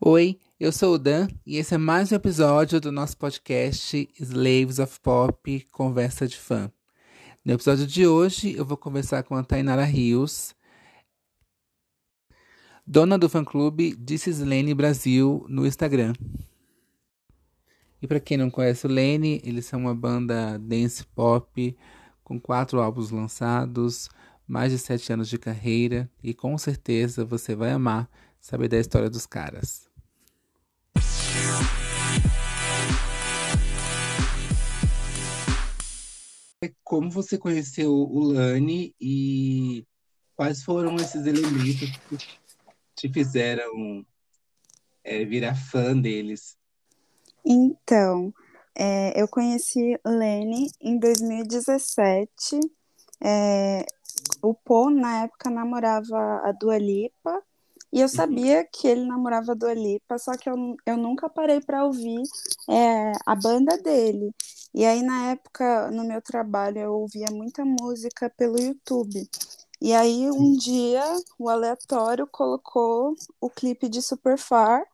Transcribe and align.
Oi, 0.00 0.38
eu 0.60 0.70
sou 0.70 0.94
o 0.94 0.98
Dan 0.98 1.26
e 1.44 1.56
esse 1.56 1.74
é 1.74 1.78
mais 1.78 2.12
um 2.12 2.14
episódio 2.14 2.80
do 2.80 2.92
nosso 2.92 3.16
podcast 3.16 4.08
Slaves 4.20 4.78
of 4.78 5.00
Pop 5.00 5.66
Conversa 5.72 6.28
de 6.28 6.36
Fã. 6.36 6.70
No 7.44 7.54
episódio 7.54 7.84
de 7.84 8.06
hoje 8.06 8.54
eu 8.54 8.64
vou 8.64 8.76
conversar 8.76 9.24
com 9.24 9.34
a 9.34 9.42
Tainara 9.42 9.82
Rios, 9.82 10.54
dona 12.86 13.18
do 13.18 13.28
fã-clube 13.28 13.96
This 13.96 14.28
is 14.28 14.38
Lene 14.38 14.72
Brasil 14.72 15.44
no 15.48 15.66
Instagram. 15.66 16.12
E 18.00 18.06
para 18.06 18.20
quem 18.20 18.36
não 18.36 18.50
conhece 18.50 18.86
o 18.86 18.88
Lene, 18.88 19.42
eles 19.42 19.66
são 19.66 19.80
uma 19.80 19.96
banda 19.96 20.58
dance 20.58 21.04
pop 21.06 21.76
com 22.22 22.40
quatro 22.40 22.80
álbuns 22.80 23.10
lançados, 23.10 24.08
mais 24.46 24.70
de 24.70 24.78
sete 24.78 25.12
anos 25.12 25.28
de 25.28 25.38
carreira 25.38 26.08
e 26.22 26.32
com 26.32 26.56
certeza 26.56 27.24
você 27.24 27.56
vai 27.56 27.72
amar 27.72 28.08
saber 28.40 28.68
da 28.68 28.78
história 28.78 29.10
dos 29.10 29.26
caras. 29.26 29.87
Como 36.82 37.10
você 37.10 37.38
conheceu 37.38 37.92
o 37.92 38.20
Lani 38.32 38.94
e 39.00 39.86
quais 40.34 40.62
foram 40.62 40.96
esses 40.96 41.26
elementos 41.26 41.90
que 42.08 42.16
te 42.94 43.12
fizeram 43.12 44.04
é, 45.04 45.24
virar 45.24 45.54
fã 45.54 45.96
deles? 45.96 46.56
Então, 47.44 48.32
é, 48.74 49.20
eu 49.20 49.28
conheci 49.28 49.98
Lene 50.04 50.70
em 50.80 50.98
2017. 50.98 52.60
É, 53.22 53.84
o 54.42 54.54
Paul, 54.54 54.90
na 54.90 55.24
época, 55.24 55.50
namorava 55.50 56.16
a 56.44 56.52
Dua 56.52 56.78
Lipa 56.78 57.42
e 57.92 58.00
eu 58.00 58.02
uhum. 58.02 58.08
sabia 58.08 58.64
que 58.64 58.86
ele 58.86 59.04
namorava 59.06 59.54
do 59.54 59.68
Lipa, 59.72 60.18
só 60.18 60.32
que 60.36 60.48
eu, 60.48 60.76
eu 60.86 60.96
nunca 60.96 61.28
parei 61.28 61.60
para 61.60 61.84
ouvir 61.84 62.22
é, 62.68 63.12
a 63.26 63.34
banda 63.34 63.76
dele. 63.78 64.32
E 64.74 64.84
aí, 64.84 65.02
na 65.02 65.30
época, 65.30 65.90
no 65.90 66.04
meu 66.04 66.20
trabalho, 66.20 66.78
eu 66.78 66.92
ouvia 66.92 67.26
muita 67.30 67.64
música 67.64 68.30
pelo 68.30 68.60
YouTube. 68.60 69.28
E 69.80 69.92
aí, 69.94 70.30
um 70.30 70.56
dia, 70.56 71.02
o 71.38 71.48
aleatório 71.48 72.26
colocou 72.26 73.14
o 73.40 73.48
clipe 73.48 73.88
de 73.88 74.02
Superfar 74.02 74.84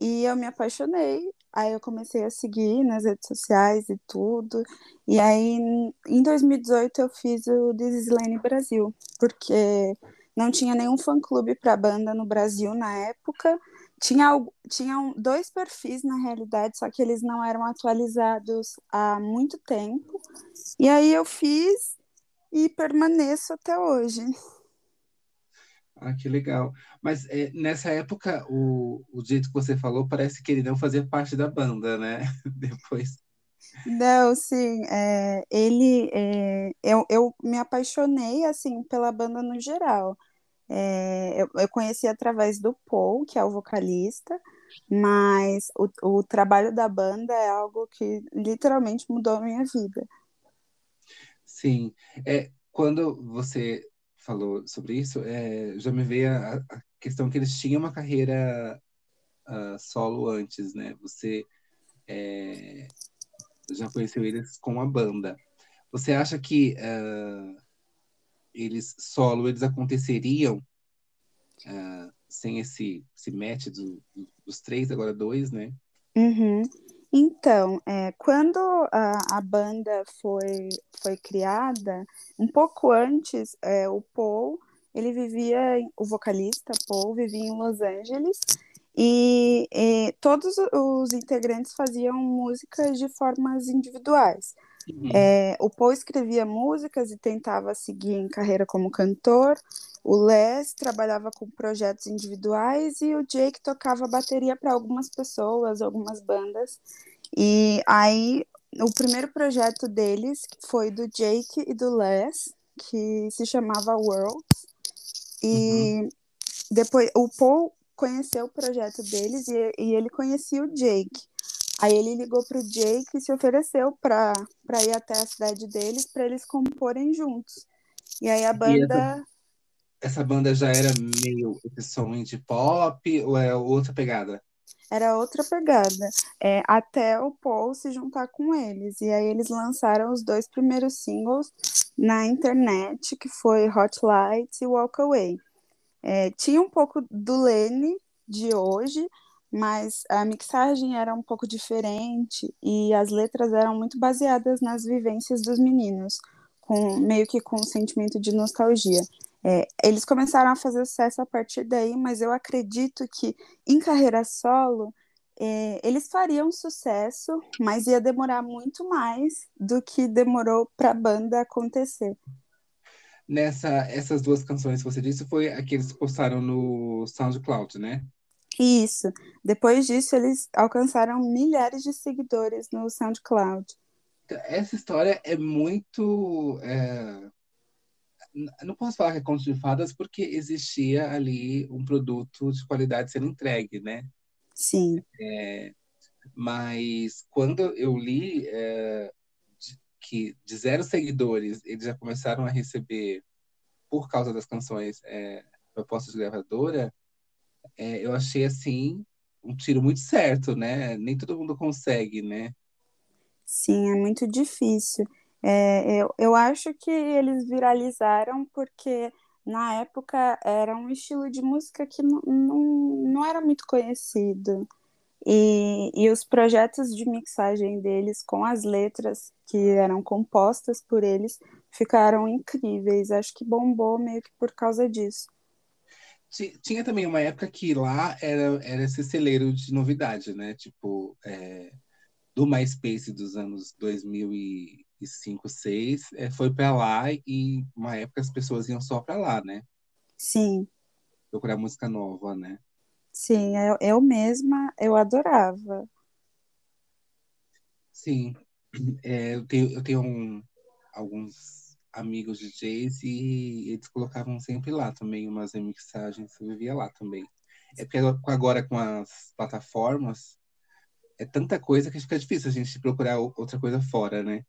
e 0.00 0.24
eu 0.24 0.36
me 0.36 0.46
apaixonei. 0.46 1.22
Aí 1.52 1.72
eu 1.72 1.80
comecei 1.80 2.24
a 2.24 2.30
seguir 2.30 2.82
nas 2.84 3.04
redes 3.04 3.28
sociais 3.28 3.88
e 3.90 3.98
tudo. 4.06 4.62
E 5.06 5.20
aí, 5.20 5.58
em 6.06 6.22
2018, 6.22 7.00
eu 7.02 7.08
fiz 7.10 7.46
o 7.46 7.74
This 7.74 7.94
is 7.94 8.08
Lane 8.08 8.38
Brasil, 8.38 8.94
porque 9.18 9.94
não 10.36 10.50
tinha 10.50 10.74
nenhum 10.74 10.96
fã-clube 10.98 11.54
para 11.54 11.76
banda 11.76 12.14
no 12.14 12.24
Brasil 12.24 12.74
na 12.74 12.92
época. 13.08 13.58
Tinha, 14.00 14.30
tinham 14.68 15.14
dois 15.16 15.50
perfis 15.50 16.02
na 16.02 16.16
realidade, 16.16 16.76
só 16.78 16.90
que 16.90 17.02
eles 17.02 17.22
não 17.22 17.44
eram 17.44 17.64
atualizados 17.64 18.80
há 18.90 19.20
muito 19.20 19.58
tempo. 19.58 20.20
E 20.78 20.88
aí 20.88 21.12
eu 21.12 21.24
fiz 21.24 21.96
e 22.52 22.68
permaneço 22.68 23.52
até 23.52 23.78
hoje. 23.78 24.24
Ah, 25.96 26.14
que 26.14 26.28
legal. 26.28 26.72
Mas 27.00 27.26
é, 27.26 27.50
nessa 27.52 27.90
época, 27.90 28.44
o, 28.48 29.04
o 29.12 29.24
jeito 29.24 29.48
que 29.48 29.54
você 29.54 29.76
falou, 29.76 30.08
parece 30.08 30.42
que 30.42 30.50
ele 30.50 30.62
não 30.62 30.76
fazia 30.76 31.06
parte 31.06 31.36
da 31.36 31.48
banda, 31.48 31.96
né? 31.96 32.20
Depois. 32.44 33.16
Não, 33.86 34.34
sim, 34.34 34.84
é, 34.86 35.44
ele, 35.50 36.10
é, 36.12 36.70
eu, 36.82 37.04
eu 37.08 37.34
me 37.42 37.58
apaixonei, 37.58 38.44
assim, 38.44 38.82
pela 38.84 39.10
banda 39.10 39.42
no 39.42 39.60
geral. 39.60 40.16
É, 40.68 41.42
eu, 41.42 41.48
eu 41.54 41.68
conheci 41.68 42.06
através 42.06 42.60
do 42.60 42.74
Paul, 42.86 43.24
que 43.26 43.38
é 43.38 43.44
o 43.44 43.50
vocalista, 43.50 44.40
mas 44.88 45.70
o, 45.76 45.88
o 46.02 46.22
trabalho 46.22 46.74
da 46.74 46.88
banda 46.88 47.34
é 47.34 47.48
algo 47.48 47.86
que 47.88 48.22
literalmente 48.32 49.04
mudou 49.08 49.36
a 49.36 49.40
minha 49.40 49.64
vida. 49.64 50.06
Sim, 51.44 51.92
é, 52.26 52.50
quando 52.70 53.22
você 53.22 53.86
falou 54.16 54.66
sobre 54.66 54.94
isso, 54.94 55.20
é, 55.24 55.78
já 55.78 55.92
me 55.92 56.04
veio 56.04 56.30
a, 56.30 56.54
a, 56.54 56.82
questão 56.98 57.28
que 57.28 57.36
eles 57.36 57.58
tinham 57.58 57.80
uma 57.80 57.92
carreira 57.92 58.80
uh, 59.48 59.78
solo 59.78 60.28
antes, 60.28 60.72
né? 60.74 60.94
Você 61.02 61.44
é, 62.06 62.86
já 63.78 63.90
conheceu 63.90 64.24
eles 64.24 64.58
com 64.58 64.80
a 64.80 64.86
banda. 64.86 65.36
Você 65.90 66.12
acha 66.12 66.38
que 66.38 66.74
uh, 66.74 67.56
eles 68.54 68.94
solo 68.98 69.48
eles 69.48 69.62
aconteceriam 69.62 70.58
uh, 71.66 72.12
sem 72.28 72.58
esse, 72.58 73.04
esse 73.16 73.30
match 73.30 73.68
do, 73.68 74.02
dos 74.44 74.60
três, 74.60 74.90
agora 74.90 75.12
dois, 75.12 75.50
né? 75.50 75.72
Uhum. 76.16 76.62
Então, 77.12 77.78
é, 77.84 78.12
quando 78.12 78.58
a, 78.90 79.36
a, 79.36 79.40
banda 79.42 80.02
foi, 80.20 80.70
foi 81.02 81.16
criada, 81.18 82.06
um 82.38 82.48
pouco 82.48 82.90
antes, 82.90 83.54
é, 83.60 83.86
o 83.86 84.00
Paul, 84.00 84.58
ele 84.94 85.12
vivia, 85.12 85.78
o 85.94 86.06
vocalista 86.06 86.72
Paul, 86.88 87.14
vivia 87.14 87.44
em 87.44 87.58
Los 87.58 87.82
Angeles 87.82 88.40
e, 88.96 89.68
e, 89.72 90.12
todos 90.20 90.54
os 90.72 91.12
integrantes 91.12 91.72
faziam 91.74 92.14
músicas 92.14 92.98
de 92.98 93.08
formas 93.08 93.68
individuais. 93.68 94.54
Uhum. 94.88 95.10
É, 95.14 95.56
o 95.60 95.70
Paul 95.70 95.92
escrevia 95.92 96.44
músicas 96.44 97.10
e 97.10 97.16
tentava 97.16 97.74
seguir 97.74 98.14
em 98.14 98.28
carreira 98.28 98.66
como 98.66 98.90
cantor. 98.90 99.58
O 100.04 100.16
Les 100.16 100.74
trabalhava 100.74 101.30
com 101.30 101.48
projetos 101.48 102.06
individuais 102.06 103.00
e 103.00 103.14
o 103.14 103.24
Jake 103.24 103.60
tocava 103.62 104.06
bateria 104.08 104.56
para 104.56 104.72
algumas 104.72 105.08
pessoas, 105.08 105.80
algumas 105.80 106.20
bandas. 106.20 106.80
E 107.34 107.80
aí, 107.86 108.44
o 108.80 108.92
primeiro 108.92 109.28
projeto 109.28 109.88
deles 109.88 110.42
foi 110.66 110.90
do 110.90 111.08
Jake 111.08 111.64
e 111.66 111.72
do 111.72 111.96
Les, 111.96 112.52
que 112.76 113.28
se 113.30 113.46
chamava 113.46 113.96
Worlds. 113.96 114.66
E 115.42 116.02
uhum. 116.02 116.08
depois 116.70 117.10
o 117.14 117.28
Paul 117.28 117.72
conheceu 118.02 118.46
o 118.46 118.48
projeto 118.48 119.00
deles 119.04 119.46
e, 119.46 119.72
e 119.78 119.94
ele 119.94 120.10
conhecia 120.10 120.64
o 120.64 120.74
Jake. 120.74 121.22
Aí 121.80 121.94
ele 121.94 122.16
ligou 122.16 122.44
para 122.44 122.58
o 122.58 122.62
Jake 122.62 123.06
e 123.14 123.20
se 123.20 123.32
ofereceu 123.32 123.96
para 124.00 124.34
ir 124.82 124.90
até 124.90 125.14
a 125.14 125.26
cidade 125.26 125.68
deles 125.68 126.10
para 126.12 126.26
eles 126.26 126.44
comporem 126.44 127.14
juntos. 127.14 127.64
E 128.20 128.28
aí 128.28 128.44
a 128.44 128.52
banda. 128.52 128.94
Essa, 128.94 129.24
essa, 130.00 130.24
banda 130.24 130.52
já 130.52 130.68
era 130.70 130.90
meio 131.24 131.60
som 131.78 132.24
de 132.24 132.38
pop 132.38 133.20
ou 133.22 133.38
é 133.38 133.54
outra 133.54 133.92
pegada? 133.92 134.42
Era 134.90 135.16
outra 135.16 135.44
pegada. 135.44 136.10
É, 136.42 136.60
até 136.66 137.20
o 137.20 137.30
Paul 137.30 137.72
se 137.72 137.92
juntar 137.92 138.26
com 138.26 138.52
eles. 138.52 139.00
E 139.00 139.08
aí 139.08 139.26
eles 139.26 139.48
lançaram 139.48 140.12
os 140.12 140.24
dois 140.24 140.48
primeiros 140.48 141.04
singles 141.04 141.52
na 141.96 142.26
internet, 142.26 143.16
que 143.16 143.28
foi 143.28 143.68
Hot 143.68 144.00
Lights 144.02 144.60
e 144.60 144.66
Walk 144.66 145.00
Away. 145.00 145.38
É, 146.02 146.30
tinha 146.32 146.60
um 146.60 146.68
pouco 146.68 147.04
do 147.10 147.42
Lene 147.42 147.96
de 148.26 148.54
hoje, 148.54 149.08
mas 149.50 150.02
a 150.08 150.24
mixagem 150.24 150.96
era 150.96 151.14
um 151.14 151.22
pouco 151.22 151.46
diferente 151.46 152.52
e 152.62 152.92
as 152.94 153.10
letras 153.10 153.52
eram 153.52 153.76
muito 153.76 153.98
baseadas 153.98 154.60
nas 154.60 154.84
vivências 154.84 155.42
dos 155.42 155.58
meninos, 155.58 156.18
com 156.60 156.96
meio 156.96 157.26
que 157.26 157.40
com 157.40 157.56
um 157.56 157.64
sentimento 157.64 158.18
de 158.18 158.34
nostalgia. 158.34 159.02
É, 159.44 159.66
eles 159.84 160.04
começaram 160.04 160.50
a 160.50 160.56
fazer 160.56 160.86
sucesso 160.86 161.20
a 161.20 161.26
partir 161.26 161.64
daí, 161.64 161.96
mas 161.96 162.20
eu 162.20 162.32
acredito 162.32 163.06
que 163.08 163.36
em 163.66 163.78
carreira 163.78 164.24
solo 164.24 164.94
é, 165.38 165.80
eles 165.82 166.08
fariam 166.08 166.50
sucesso, 166.50 167.42
mas 167.60 167.86
ia 167.86 168.00
demorar 168.00 168.42
muito 168.42 168.88
mais 168.88 169.46
do 169.58 169.82
que 169.82 170.06
demorou 170.06 170.70
para 170.76 170.92
a 170.92 170.94
banda 170.94 171.40
acontecer 171.40 172.16
nessa 173.32 173.68
essas 173.88 174.20
duas 174.20 174.44
canções 174.44 174.82
que 174.82 174.84
você 174.84 175.00
disse 175.00 175.24
foi 175.24 175.48
a 175.48 175.64
que 175.64 175.76
eles 175.76 175.90
postaram 175.90 176.42
no 176.42 177.06
SoundCloud, 177.06 177.78
né? 177.78 178.04
Isso. 178.60 179.10
Depois 179.42 179.86
disso, 179.86 180.14
eles 180.14 180.50
alcançaram 180.54 181.18
milhares 181.18 181.82
de 181.82 181.94
seguidores 181.94 182.68
no 182.70 182.88
SoundCloud. 182.90 183.66
Essa 184.28 184.76
história 184.76 185.18
é 185.24 185.36
muito. 185.36 186.60
É... 186.62 187.30
Não 188.62 188.74
posso 188.74 188.96
falar 188.98 189.12
que 189.12 189.18
é 189.18 189.22
conto 189.22 189.42
de 189.42 189.54
fadas, 189.54 189.92
porque 189.92 190.22
existia 190.22 191.10
ali 191.10 191.66
um 191.70 191.84
produto 191.84 192.52
de 192.52 192.66
qualidade 192.66 193.10
sendo 193.10 193.26
entregue, 193.26 193.80
né? 193.80 194.04
Sim. 194.54 195.02
É... 195.18 195.72
Mas 196.34 197.24
quando 197.30 197.62
eu 197.76 197.96
li, 197.96 198.46
é 198.48 199.10
que 200.02 200.36
de 200.44 200.56
zero 200.56 200.82
seguidores 200.82 201.62
eles 201.64 201.84
já 201.84 201.94
começaram 201.94 202.44
a 202.44 202.50
receber, 202.50 203.22
por 203.88 204.08
causa 204.08 204.32
das 204.32 204.44
canções, 204.44 205.00
é, 205.04 205.44
propostas 205.72 206.12
de 206.12 206.20
gravadora, 206.20 206.92
é, 207.76 208.04
eu 208.04 208.12
achei 208.12 208.44
assim 208.44 209.04
um 209.42 209.54
tiro 209.54 209.82
muito 209.82 210.00
certo, 210.00 210.54
né? 210.54 210.96
Nem 210.96 211.16
todo 211.16 211.38
mundo 211.38 211.56
consegue, 211.56 212.22
né? 212.22 212.54
Sim, 213.44 213.90
é 213.90 213.94
muito 213.94 214.26
difícil. 214.26 215.04
É, 215.42 216.00
eu, 216.00 216.14
eu 216.18 216.34
acho 216.34 216.72
que 216.74 216.90
eles 216.90 217.46
viralizaram 217.48 218.44
porque 218.52 219.12
na 219.44 219.80
época 219.80 220.38
era 220.44 220.76
um 220.76 220.88
estilo 220.88 221.28
de 221.28 221.42
música 221.42 221.86
que 221.86 222.02
não, 222.02 222.20
não, 222.24 222.58
não 223.12 223.24
era 223.26 223.40
muito 223.40 223.64
conhecido. 223.66 224.66
E, 225.24 225.90
e 225.94 226.10
os 226.10 226.24
projetos 226.24 226.94
de 226.94 227.08
mixagem 227.08 227.80
deles 227.80 228.22
com 228.26 228.44
as 228.44 228.64
letras 228.64 229.32
que 229.46 229.56
eram 229.56 230.02
compostas 230.02 230.82
por 230.82 231.04
eles 231.04 231.38
ficaram 231.70 232.26
incríveis. 232.26 233.10
Acho 233.10 233.32
que 233.34 233.44
bombou 233.44 233.98
meio 233.98 234.20
que 234.20 234.30
por 234.38 234.52
causa 234.52 234.88
disso. 234.88 235.26
Tinha 236.62 236.82
também 236.82 237.06
uma 237.06 237.20
época 237.20 237.50
que 237.50 237.74
lá 237.74 238.16
era, 238.22 238.58
era 238.64 238.82
esse 238.82 239.04
celeiro 239.04 239.52
de 239.52 239.72
novidade, 239.72 240.34
né? 240.34 240.54
Tipo, 240.54 241.16
é, 241.24 241.70
do 242.34 242.46
MySpace 242.46 243.12
dos 243.12 243.36
anos 243.36 243.74
2005, 243.78 245.42
2006, 245.42 246.12
é, 246.14 246.30
foi 246.30 246.52
para 246.52 246.74
lá 246.74 247.12
e 247.12 247.64
uma 247.76 247.96
época 247.96 248.20
as 248.20 248.30
pessoas 248.30 248.68
iam 248.68 248.80
só 248.80 249.00
para 249.00 249.16
lá, 249.16 249.42
né? 249.44 249.62
Sim. 250.16 250.66
Procurar 251.30 251.56
música 251.56 251.88
nova, 251.88 252.34
né? 252.34 252.58
Sim, 253.12 253.56
eu, 253.56 253.76
eu 253.80 254.00
mesma, 254.00 254.72
eu 254.78 254.96
adorava. 254.96 255.88
Sim, 257.92 258.34
é, 259.04 259.34
eu 259.34 259.46
tenho, 259.46 259.72
eu 259.72 259.82
tenho 259.82 260.00
um, 260.00 260.42
alguns 260.94 261.76
amigos 261.92 262.38
DJs 262.38 263.02
e 263.02 263.70
eles 263.72 263.88
colocavam 263.88 264.40
sempre 264.40 264.70
lá 264.70 264.92
também 264.92 265.28
umas 265.28 265.52
remixagens, 265.52 266.32
eu 266.40 266.48
vivia 266.48 266.74
lá 266.74 266.88
também. 266.90 267.24
É 267.76 267.84
porque 267.84 267.98
agora 268.26 268.66
com 268.66 268.78
as 268.78 269.32
plataformas 269.36 270.38
é 271.18 271.26
tanta 271.26 271.60
coisa 271.60 271.90
que 271.90 272.00
fica 272.00 272.18
difícil 272.18 272.50
a 272.50 272.52
gente 272.52 272.80
procurar 272.80 273.18
outra 273.18 273.58
coisa 273.60 273.80
fora, 273.80 274.22
né? 274.22 274.44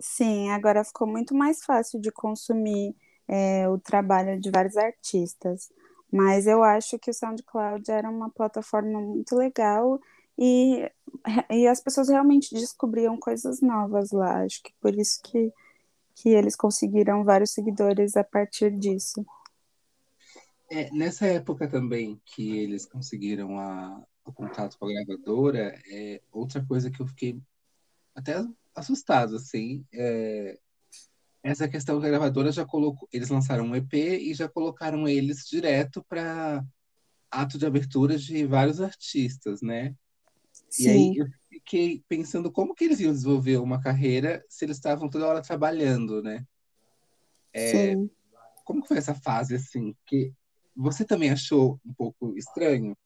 Sim, 0.00 0.50
agora 0.50 0.84
ficou 0.84 1.06
muito 1.06 1.34
mais 1.34 1.64
fácil 1.64 2.00
de 2.00 2.10
consumir 2.12 2.94
é, 3.26 3.68
o 3.68 3.78
trabalho 3.78 4.40
de 4.40 4.50
vários 4.50 4.76
artistas. 4.76 5.68
Mas 6.10 6.46
eu 6.46 6.62
acho 6.64 6.98
que 6.98 7.10
o 7.10 7.14
SoundCloud 7.14 7.90
era 7.90 8.08
uma 8.08 8.30
plataforma 8.30 9.00
muito 9.00 9.36
legal 9.36 10.00
e, 10.38 10.90
e 11.50 11.66
as 11.66 11.80
pessoas 11.80 12.08
realmente 12.08 12.54
descobriam 12.54 13.18
coisas 13.18 13.60
novas 13.60 14.10
lá. 14.10 14.44
Acho 14.44 14.62
que 14.62 14.72
por 14.80 14.94
isso 14.94 15.20
que, 15.22 15.52
que 16.14 16.30
eles 16.30 16.56
conseguiram 16.56 17.24
vários 17.24 17.50
seguidores 17.50 18.16
a 18.16 18.24
partir 18.24 18.70
disso. 18.70 19.24
É, 20.70 20.90
nessa 20.90 21.26
época 21.26 21.66
também 21.66 22.20
que 22.24 22.58
eles 22.58 22.84
conseguiram 22.84 23.58
a, 23.58 24.02
o 24.24 24.32
contato 24.32 24.78
com 24.78 24.86
a 24.86 24.88
gravadora, 24.92 25.80
é, 25.90 26.20
outra 26.30 26.64
coisa 26.64 26.90
que 26.90 27.00
eu 27.00 27.06
fiquei 27.06 27.40
até 28.14 28.44
assustado, 28.74 29.36
assim, 29.36 29.84
é, 29.92 30.58
essa 31.42 31.68
questão 31.68 32.00
da 32.00 32.08
gravadora 32.08 32.52
já 32.52 32.64
colocou, 32.64 33.08
eles 33.12 33.28
lançaram 33.28 33.64
um 33.64 33.76
EP 33.76 33.94
e 33.94 34.34
já 34.34 34.48
colocaram 34.48 35.06
eles 35.08 35.46
direto 35.48 36.04
para 36.08 36.64
ato 37.30 37.58
de 37.58 37.66
abertura 37.66 38.18
de 38.18 38.46
vários 38.46 38.80
artistas, 38.80 39.62
né? 39.62 39.94
Sim. 40.68 40.84
E 40.84 40.88
aí 40.88 41.16
eu 41.18 41.26
fiquei 41.48 42.02
pensando 42.08 42.50
como 42.50 42.74
que 42.74 42.84
eles 42.84 43.00
iam 43.00 43.12
desenvolver 43.12 43.58
uma 43.58 43.80
carreira 43.80 44.44
se 44.48 44.64
eles 44.64 44.76
estavam 44.76 45.08
toda 45.08 45.26
hora 45.26 45.42
trabalhando, 45.42 46.22
né? 46.22 46.44
É, 47.52 47.70
Sim. 47.70 48.10
Como 48.64 48.82
que 48.82 48.88
foi 48.88 48.98
essa 48.98 49.14
fase 49.14 49.54
assim? 49.54 49.94
Que 50.04 50.32
você 50.76 51.04
também 51.04 51.30
achou 51.30 51.80
um 51.84 51.92
pouco 51.94 52.36
estranho? 52.36 52.96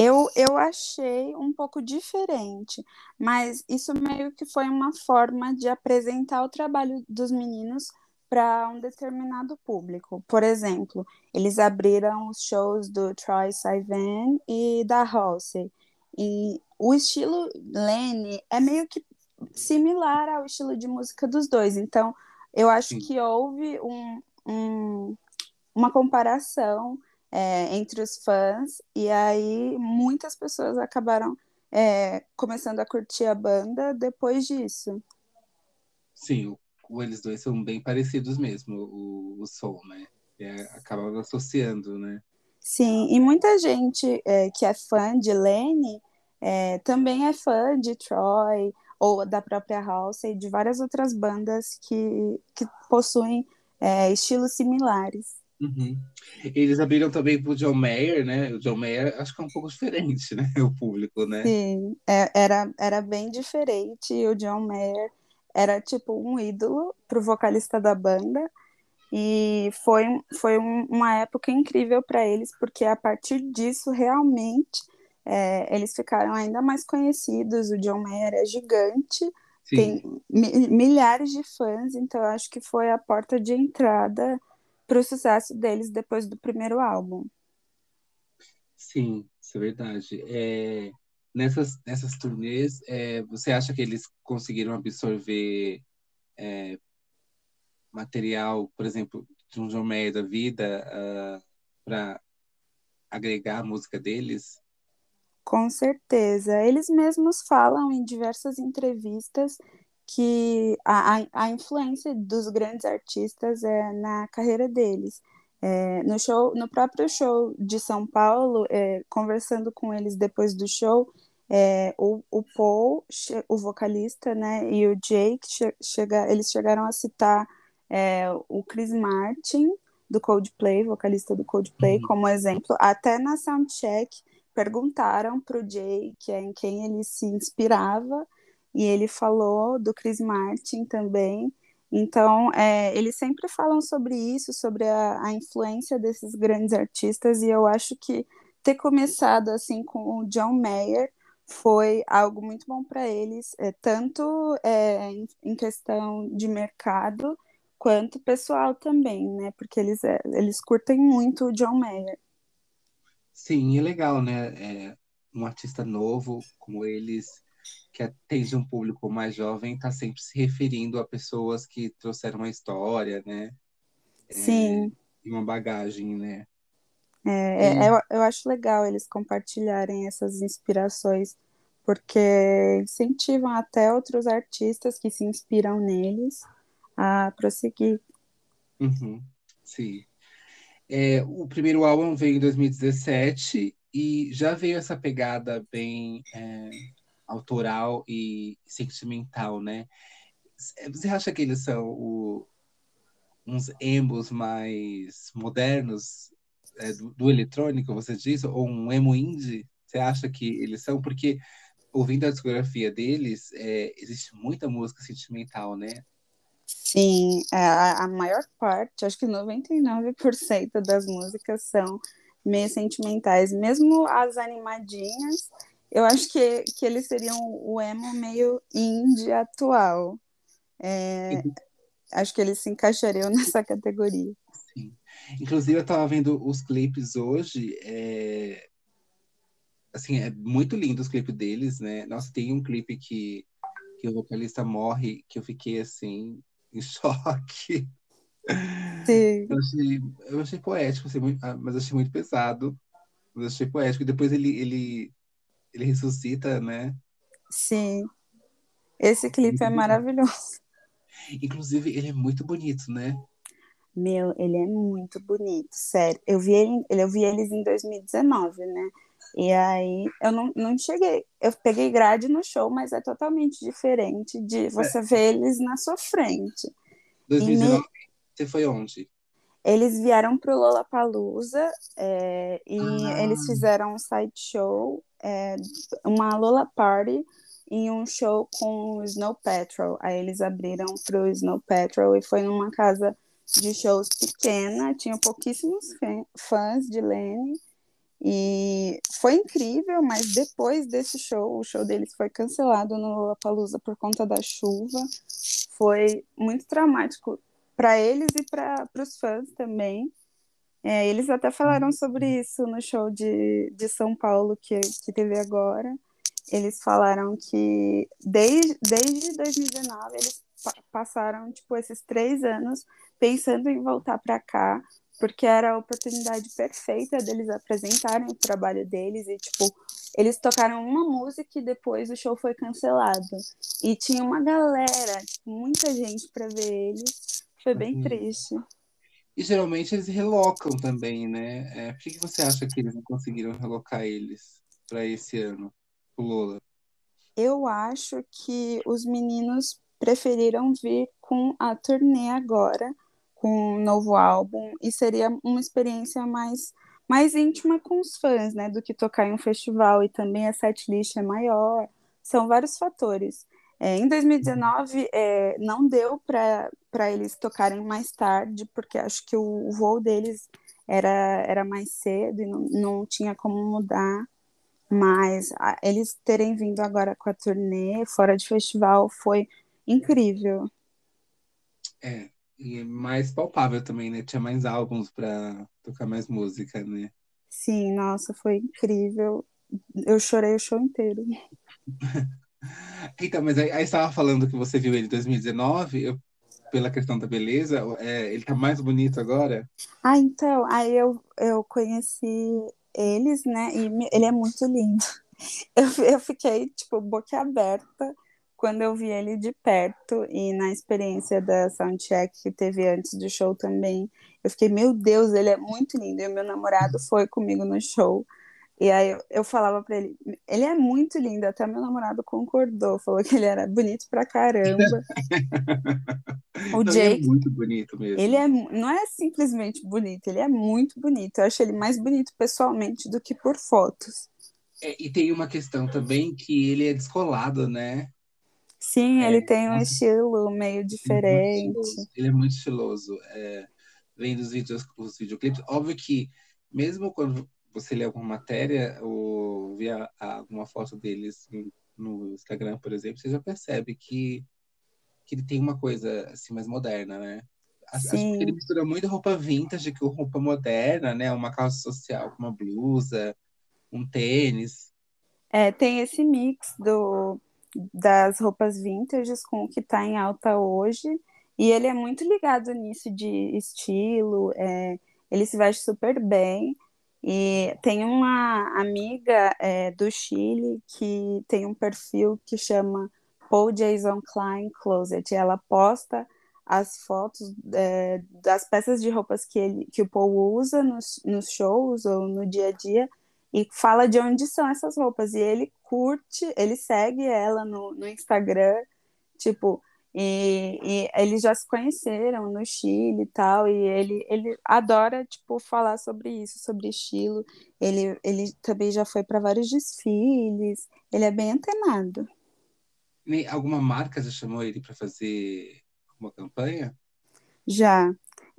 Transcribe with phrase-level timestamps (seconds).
[0.00, 2.86] Eu, eu achei um pouco diferente,
[3.18, 7.88] mas isso meio que foi uma forma de apresentar o trabalho dos meninos
[8.30, 10.22] para um determinado público.
[10.28, 11.04] Por exemplo,
[11.34, 15.68] eles abriram os shows do Troy Sivan e da Halsey.
[16.16, 19.04] E o estilo Lenny é meio que
[19.52, 21.76] similar ao estilo de música dos dois.
[21.76, 22.14] Então,
[22.54, 23.00] eu acho Sim.
[23.00, 25.16] que houve um, um,
[25.74, 26.96] uma comparação
[27.30, 31.36] é, entre os fãs, e aí muitas pessoas acabaram
[31.70, 35.02] é, começando a curtir a banda depois disso.
[36.14, 36.56] Sim,
[36.88, 40.06] o, eles dois são bem parecidos mesmo, o, o som, né?
[40.40, 42.22] É, acabava associando, né?
[42.60, 46.00] Sim, e muita gente é, que é fã de Lenny
[46.40, 51.78] é, também é fã de Troy ou da própria House e de várias outras bandas
[51.82, 53.46] que, que possuem
[53.80, 55.37] é, estilos similares.
[55.60, 55.98] Uhum.
[56.54, 58.52] Eles abriram também pro John Mayer, né?
[58.52, 60.52] O John Mayer acho que é um pouco diferente, né?
[60.58, 61.42] O público, né?
[61.42, 64.14] Sim, é, era, era bem diferente.
[64.26, 65.10] O John Mayer
[65.54, 68.48] era tipo um ídolo pro vocalista da banda.
[69.12, 70.04] E foi,
[70.38, 74.82] foi um, uma época incrível para eles, porque a partir disso, realmente,
[75.24, 77.70] é, eles ficaram ainda mais conhecidos.
[77.70, 79.24] O John Mayer é gigante,
[79.64, 79.76] Sim.
[79.76, 84.38] tem mi milhares de fãs, então acho que foi a porta de entrada
[84.88, 87.26] para o sucesso deles depois do primeiro álbum.
[88.74, 90.22] Sim, isso é verdade.
[90.26, 90.90] É,
[91.34, 95.82] nessas, nessas turnês, é, você acha que eles conseguiram absorver
[96.36, 96.78] é,
[97.92, 101.42] material, por exemplo, de um John Mayer da vida uh, ah,
[101.84, 102.20] para
[103.10, 104.60] agregar a música deles?
[105.42, 106.62] Com certeza.
[106.62, 109.56] Eles mesmos falam em diversas entrevistas
[110.08, 115.20] que a, a influência dos grandes artistas é na carreira deles.
[115.60, 120.66] É, no show, no próprio show de São Paulo, é, conversando com eles depois do
[120.66, 121.12] show,
[121.50, 123.04] é, o, o Paul,
[123.48, 127.46] o vocalista, né, e o Jake, che chega, eles chegaram a citar
[127.90, 129.68] é, o Chris Martin
[130.08, 132.02] do Coldplay, vocalista do Coldplay, uhum.
[132.02, 132.74] como exemplo.
[132.80, 134.08] Até na soundcheck
[134.54, 138.26] perguntaram para o Jake em quem ele se inspirava
[138.74, 141.52] e ele falou do Chris Martin também.
[141.90, 147.48] Então, é, eles sempre falam sobre isso, sobre a, a, influência desses grandes artistas, e
[147.48, 148.26] eu acho que
[148.62, 151.10] ter começado assim com o John Mayer
[151.46, 154.22] foi algo muito bom para eles, é, tanto
[154.62, 155.10] é,
[155.42, 157.38] em, questão de mercado
[157.78, 159.50] quanto pessoal também, né?
[159.52, 162.18] Porque eles, é, eles curtem muito o John Mayer.
[163.32, 164.48] Sim, é legal, né?
[164.48, 164.96] É,
[165.34, 167.42] um artista novo como eles
[167.98, 172.48] que atende um público mais jovem está sempre se referindo a pessoas que trouxeram uma
[172.48, 173.50] história, né?
[174.30, 174.92] Sim.
[175.24, 176.46] É, e uma bagagem, né?
[177.26, 181.36] É, é, eu, eu acho legal eles compartilharem essas inspirações,
[181.84, 186.42] porque incentivam até outros artistas que se inspiram neles
[186.96, 188.00] a prosseguir.
[188.78, 189.20] Uhum,
[189.64, 190.04] sim.
[190.88, 196.70] É, o primeiro álbum veio em 2017 e já veio essa pegada bem é,
[197.28, 199.86] autoral e sentimental, né?
[200.92, 202.48] Você acha que eles são o,
[203.46, 206.32] uns emos mais modernos
[206.78, 208.42] é, do, do, eletrônico, você diz?
[208.44, 209.66] Ou um emo indie?
[209.86, 211.00] Você acha que eles são?
[211.00, 211.38] Porque
[211.92, 216.04] ouvindo a discografia deles, é, existe muita música sentimental, né?
[216.66, 222.00] Sim, é, a, a maior parte, acho que 99% das músicas são
[222.44, 225.50] meio sentimentais, mesmo as animadinhas,
[225.90, 230.18] eu acho que, que eles seriam o emo meio indie atual.
[230.80, 231.42] É,
[232.12, 234.32] acho que eles se encaixariam nessa categoria.
[234.72, 234.94] Sim.
[235.40, 237.76] Inclusive, eu estava vendo os clipes hoje.
[237.82, 238.68] É...
[239.92, 242.06] Assim, é muito lindo os clipes deles, né?
[242.06, 243.46] Nossa, tem um clipe que,
[244.00, 246.42] que o vocalista morre, que eu fiquei assim,
[246.72, 247.88] em choque.
[249.06, 249.46] Sim.
[249.48, 252.78] Eu achei, eu achei poético, assim, muito, ah, mas achei muito pesado.
[253.34, 254.02] Mas achei poético.
[254.02, 255.12] E depois ele, ele,
[255.72, 256.94] ele ressuscita, né?
[257.50, 258.04] Sim.
[258.98, 260.60] Esse clipe é maravilhoso.
[261.42, 263.16] Inclusive, ele é muito bonito, né?
[263.94, 266.20] Meu, ele é muito bonito, sério.
[266.26, 268.88] Eu vi, ele, eu vi eles em 2019, né?
[269.36, 271.24] E aí eu não, não cheguei.
[271.40, 275.02] Eu peguei grade no show, mas é totalmente diferente de você é.
[275.02, 276.72] ver eles na sua frente.
[277.28, 277.84] 2019, me...
[278.34, 279.10] você foi onde?
[279.64, 283.22] Eles vieram para o Lollapalooza é, e ah.
[283.22, 285.56] eles fizeram um side show, é,
[286.04, 287.24] uma Lola Party
[287.70, 289.98] em um show com o Snow Patrol.
[290.00, 293.16] Aí eles abriram para o Snow Patrol e foi numa casa
[293.52, 295.86] de shows pequena, tinha pouquíssimos
[296.36, 297.52] fãs de Lenny.
[298.20, 303.96] E foi incrível, mas depois desse show, o show deles foi cancelado no Lollapalooza por
[303.96, 304.98] conta da chuva.
[305.76, 307.38] Foi muito traumático
[307.78, 310.12] para eles e para os fãs também.
[310.82, 315.38] É, eles até falaram sobre isso no show de, de São Paulo que, que teve
[315.38, 315.94] agora.
[316.50, 320.42] Eles falaram que desde, desde 2019 eles
[320.90, 322.84] passaram tipo esses três anos
[323.16, 324.82] pensando em voltar para cá
[325.20, 329.72] porque era a oportunidade perfeita deles apresentarem o trabalho deles e tipo
[330.16, 333.36] eles tocaram uma música e depois o show foi cancelado.
[333.84, 338.02] E tinha uma galera tipo, muita gente para ver eles foi bem uhum.
[338.02, 338.54] triste
[339.36, 343.52] e geralmente eles relocam também né é, por que você acha que eles não conseguiram
[343.52, 345.72] relocar eles para esse ano
[346.16, 346.58] o Lola?
[347.36, 352.92] Eu acho que os meninos preferiram vir com a turnê agora,
[353.34, 356.72] com um novo álbum, e seria uma experiência mais,
[357.06, 360.52] mais íntima com os fãs, né, do que tocar em um festival, e também a
[360.52, 361.88] setlist é maior,
[362.22, 363.46] são vários fatores.
[363.80, 369.68] É, em 2019, é, não deu para eles tocarem mais tarde, porque acho que o,
[369.68, 370.48] o voo deles
[370.86, 371.08] era,
[371.46, 374.26] era mais cedo e não, não tinha como mudar.
[374.90, 379.48] Mas a, eles terem vindo agora com a turnê fora de festival foi
[379.86, 380.68] incrível.
[382.02, 384.22] É, e mais palpável também, né?
[384.22, 387.10] Tinha mais álbuns para tocar mais música, né?
[387.50, 389.44] Sim, nossa, foi incrível.
[390.06, 391.24] Eu chorei o show inteiro.
[393.20, 396.18] então, mas aí, aí estava falando que você viu ele em 2019, eu,
[396.70, 399.68] pela questão da beleza, é, ele tá mais bonito agora?
[400.02, 402.58] Ah, então, aí eu, eu conheci
[402.94, 403.70] eles, né?
[403.74, 405.04] E ele é muito lindo.
[405.76, 408.12] Eu, eu fiquei, tipo, boquiaberta
[408.56, 413.30] quando eu vi ele de perto e na experiência da soundcheck que teve antes do
[413.30, 414.10] show também.
[414.42, 416.20] Eu fiquei, meu Deus, ele é muito lindo.
[416.20, 418.26] E o meu namorado foi comigo no show.
[418.80, 420.16] E aí eu, eu falava para ele,
[420.46, 425.02] ele é muito lindo, até meu namorado concordou, falou que ele era bonito pra caramba.
[426.74, 428.20] o Jake, é muito bonito mesmo.
[428.20, 431.38] Ele é, não é simplesmente bonito, ele é muito bonito.
[431.38, 434.28] Eu acho ele mais bonito pessoalmente do que por fotos.
[434.80, 438.08] É, e tem uma questão também que ele é descolado, né?
[438.78, 441.78] Sim, é, ele tem um estilo meio diferente.
[442.16, 443.12] Ele é muito estiloso.
[443.32, 443.66] É,
[444.16, 446.28] vendo os vídeos, os videoclipes, óbvio que
[446.72, 451.48] mesmo quando você lê alguma matéria ou via alguma foto deles
[451.96, 454.44] no Instagram, por exemplo, você já percebe que,
[455.26, 457.42] que ele tem uma coisa assim mais moderna, né?
[457.92, 461.32] Acho que ele mistura muito roupa vintage com roupa moderna, né?
[461.32, 463.34] Uma calça social com uma blusa,
[463.90, 464.92] um tênis.
[465.50, 467.40] É, tem esse mix do,
[467.92, 471.08] das roupas vintage com o que está em alta hoje.
[471.58, 474.98] E ele é muito ligado nisso de estilo, é,
[475.30, 476.76] ele se veste super bem.
[477.22, 483.10] E tem uma amiga é, do Chile que tem um perfil que chama
[483.50, 485.34] Paul Jason Klein Closet.
[485.34, 486.26] Ela posta
[486.64, 491.50] as fotos é, das peças de roupas que, ele, que o Paul usa nos, nos
[491.50, 493.08] shows ou no dia a dia.
[493.52, 495.34] e fala de onde são essas roupas.
[495.34, 498.76] E ele curte, ele segue ela no, no Instagram,
[499.38, 499.82] tipo,
[500.14, 505.58] e, e, eles já se conheceram no Chile e tal, e ele, ele adora, tipo,
[505.60, 507.44] falar sobre isso, sobre estilo.
[507.80, 512.26] Ele, ele também já foi para vários desfiles, ele é bem antenado.
[513.50, 515.82] Alguma marca já chamou ele para fazer
[516.18, 516.96] uma campanha?
[517.66, 518.10] Já.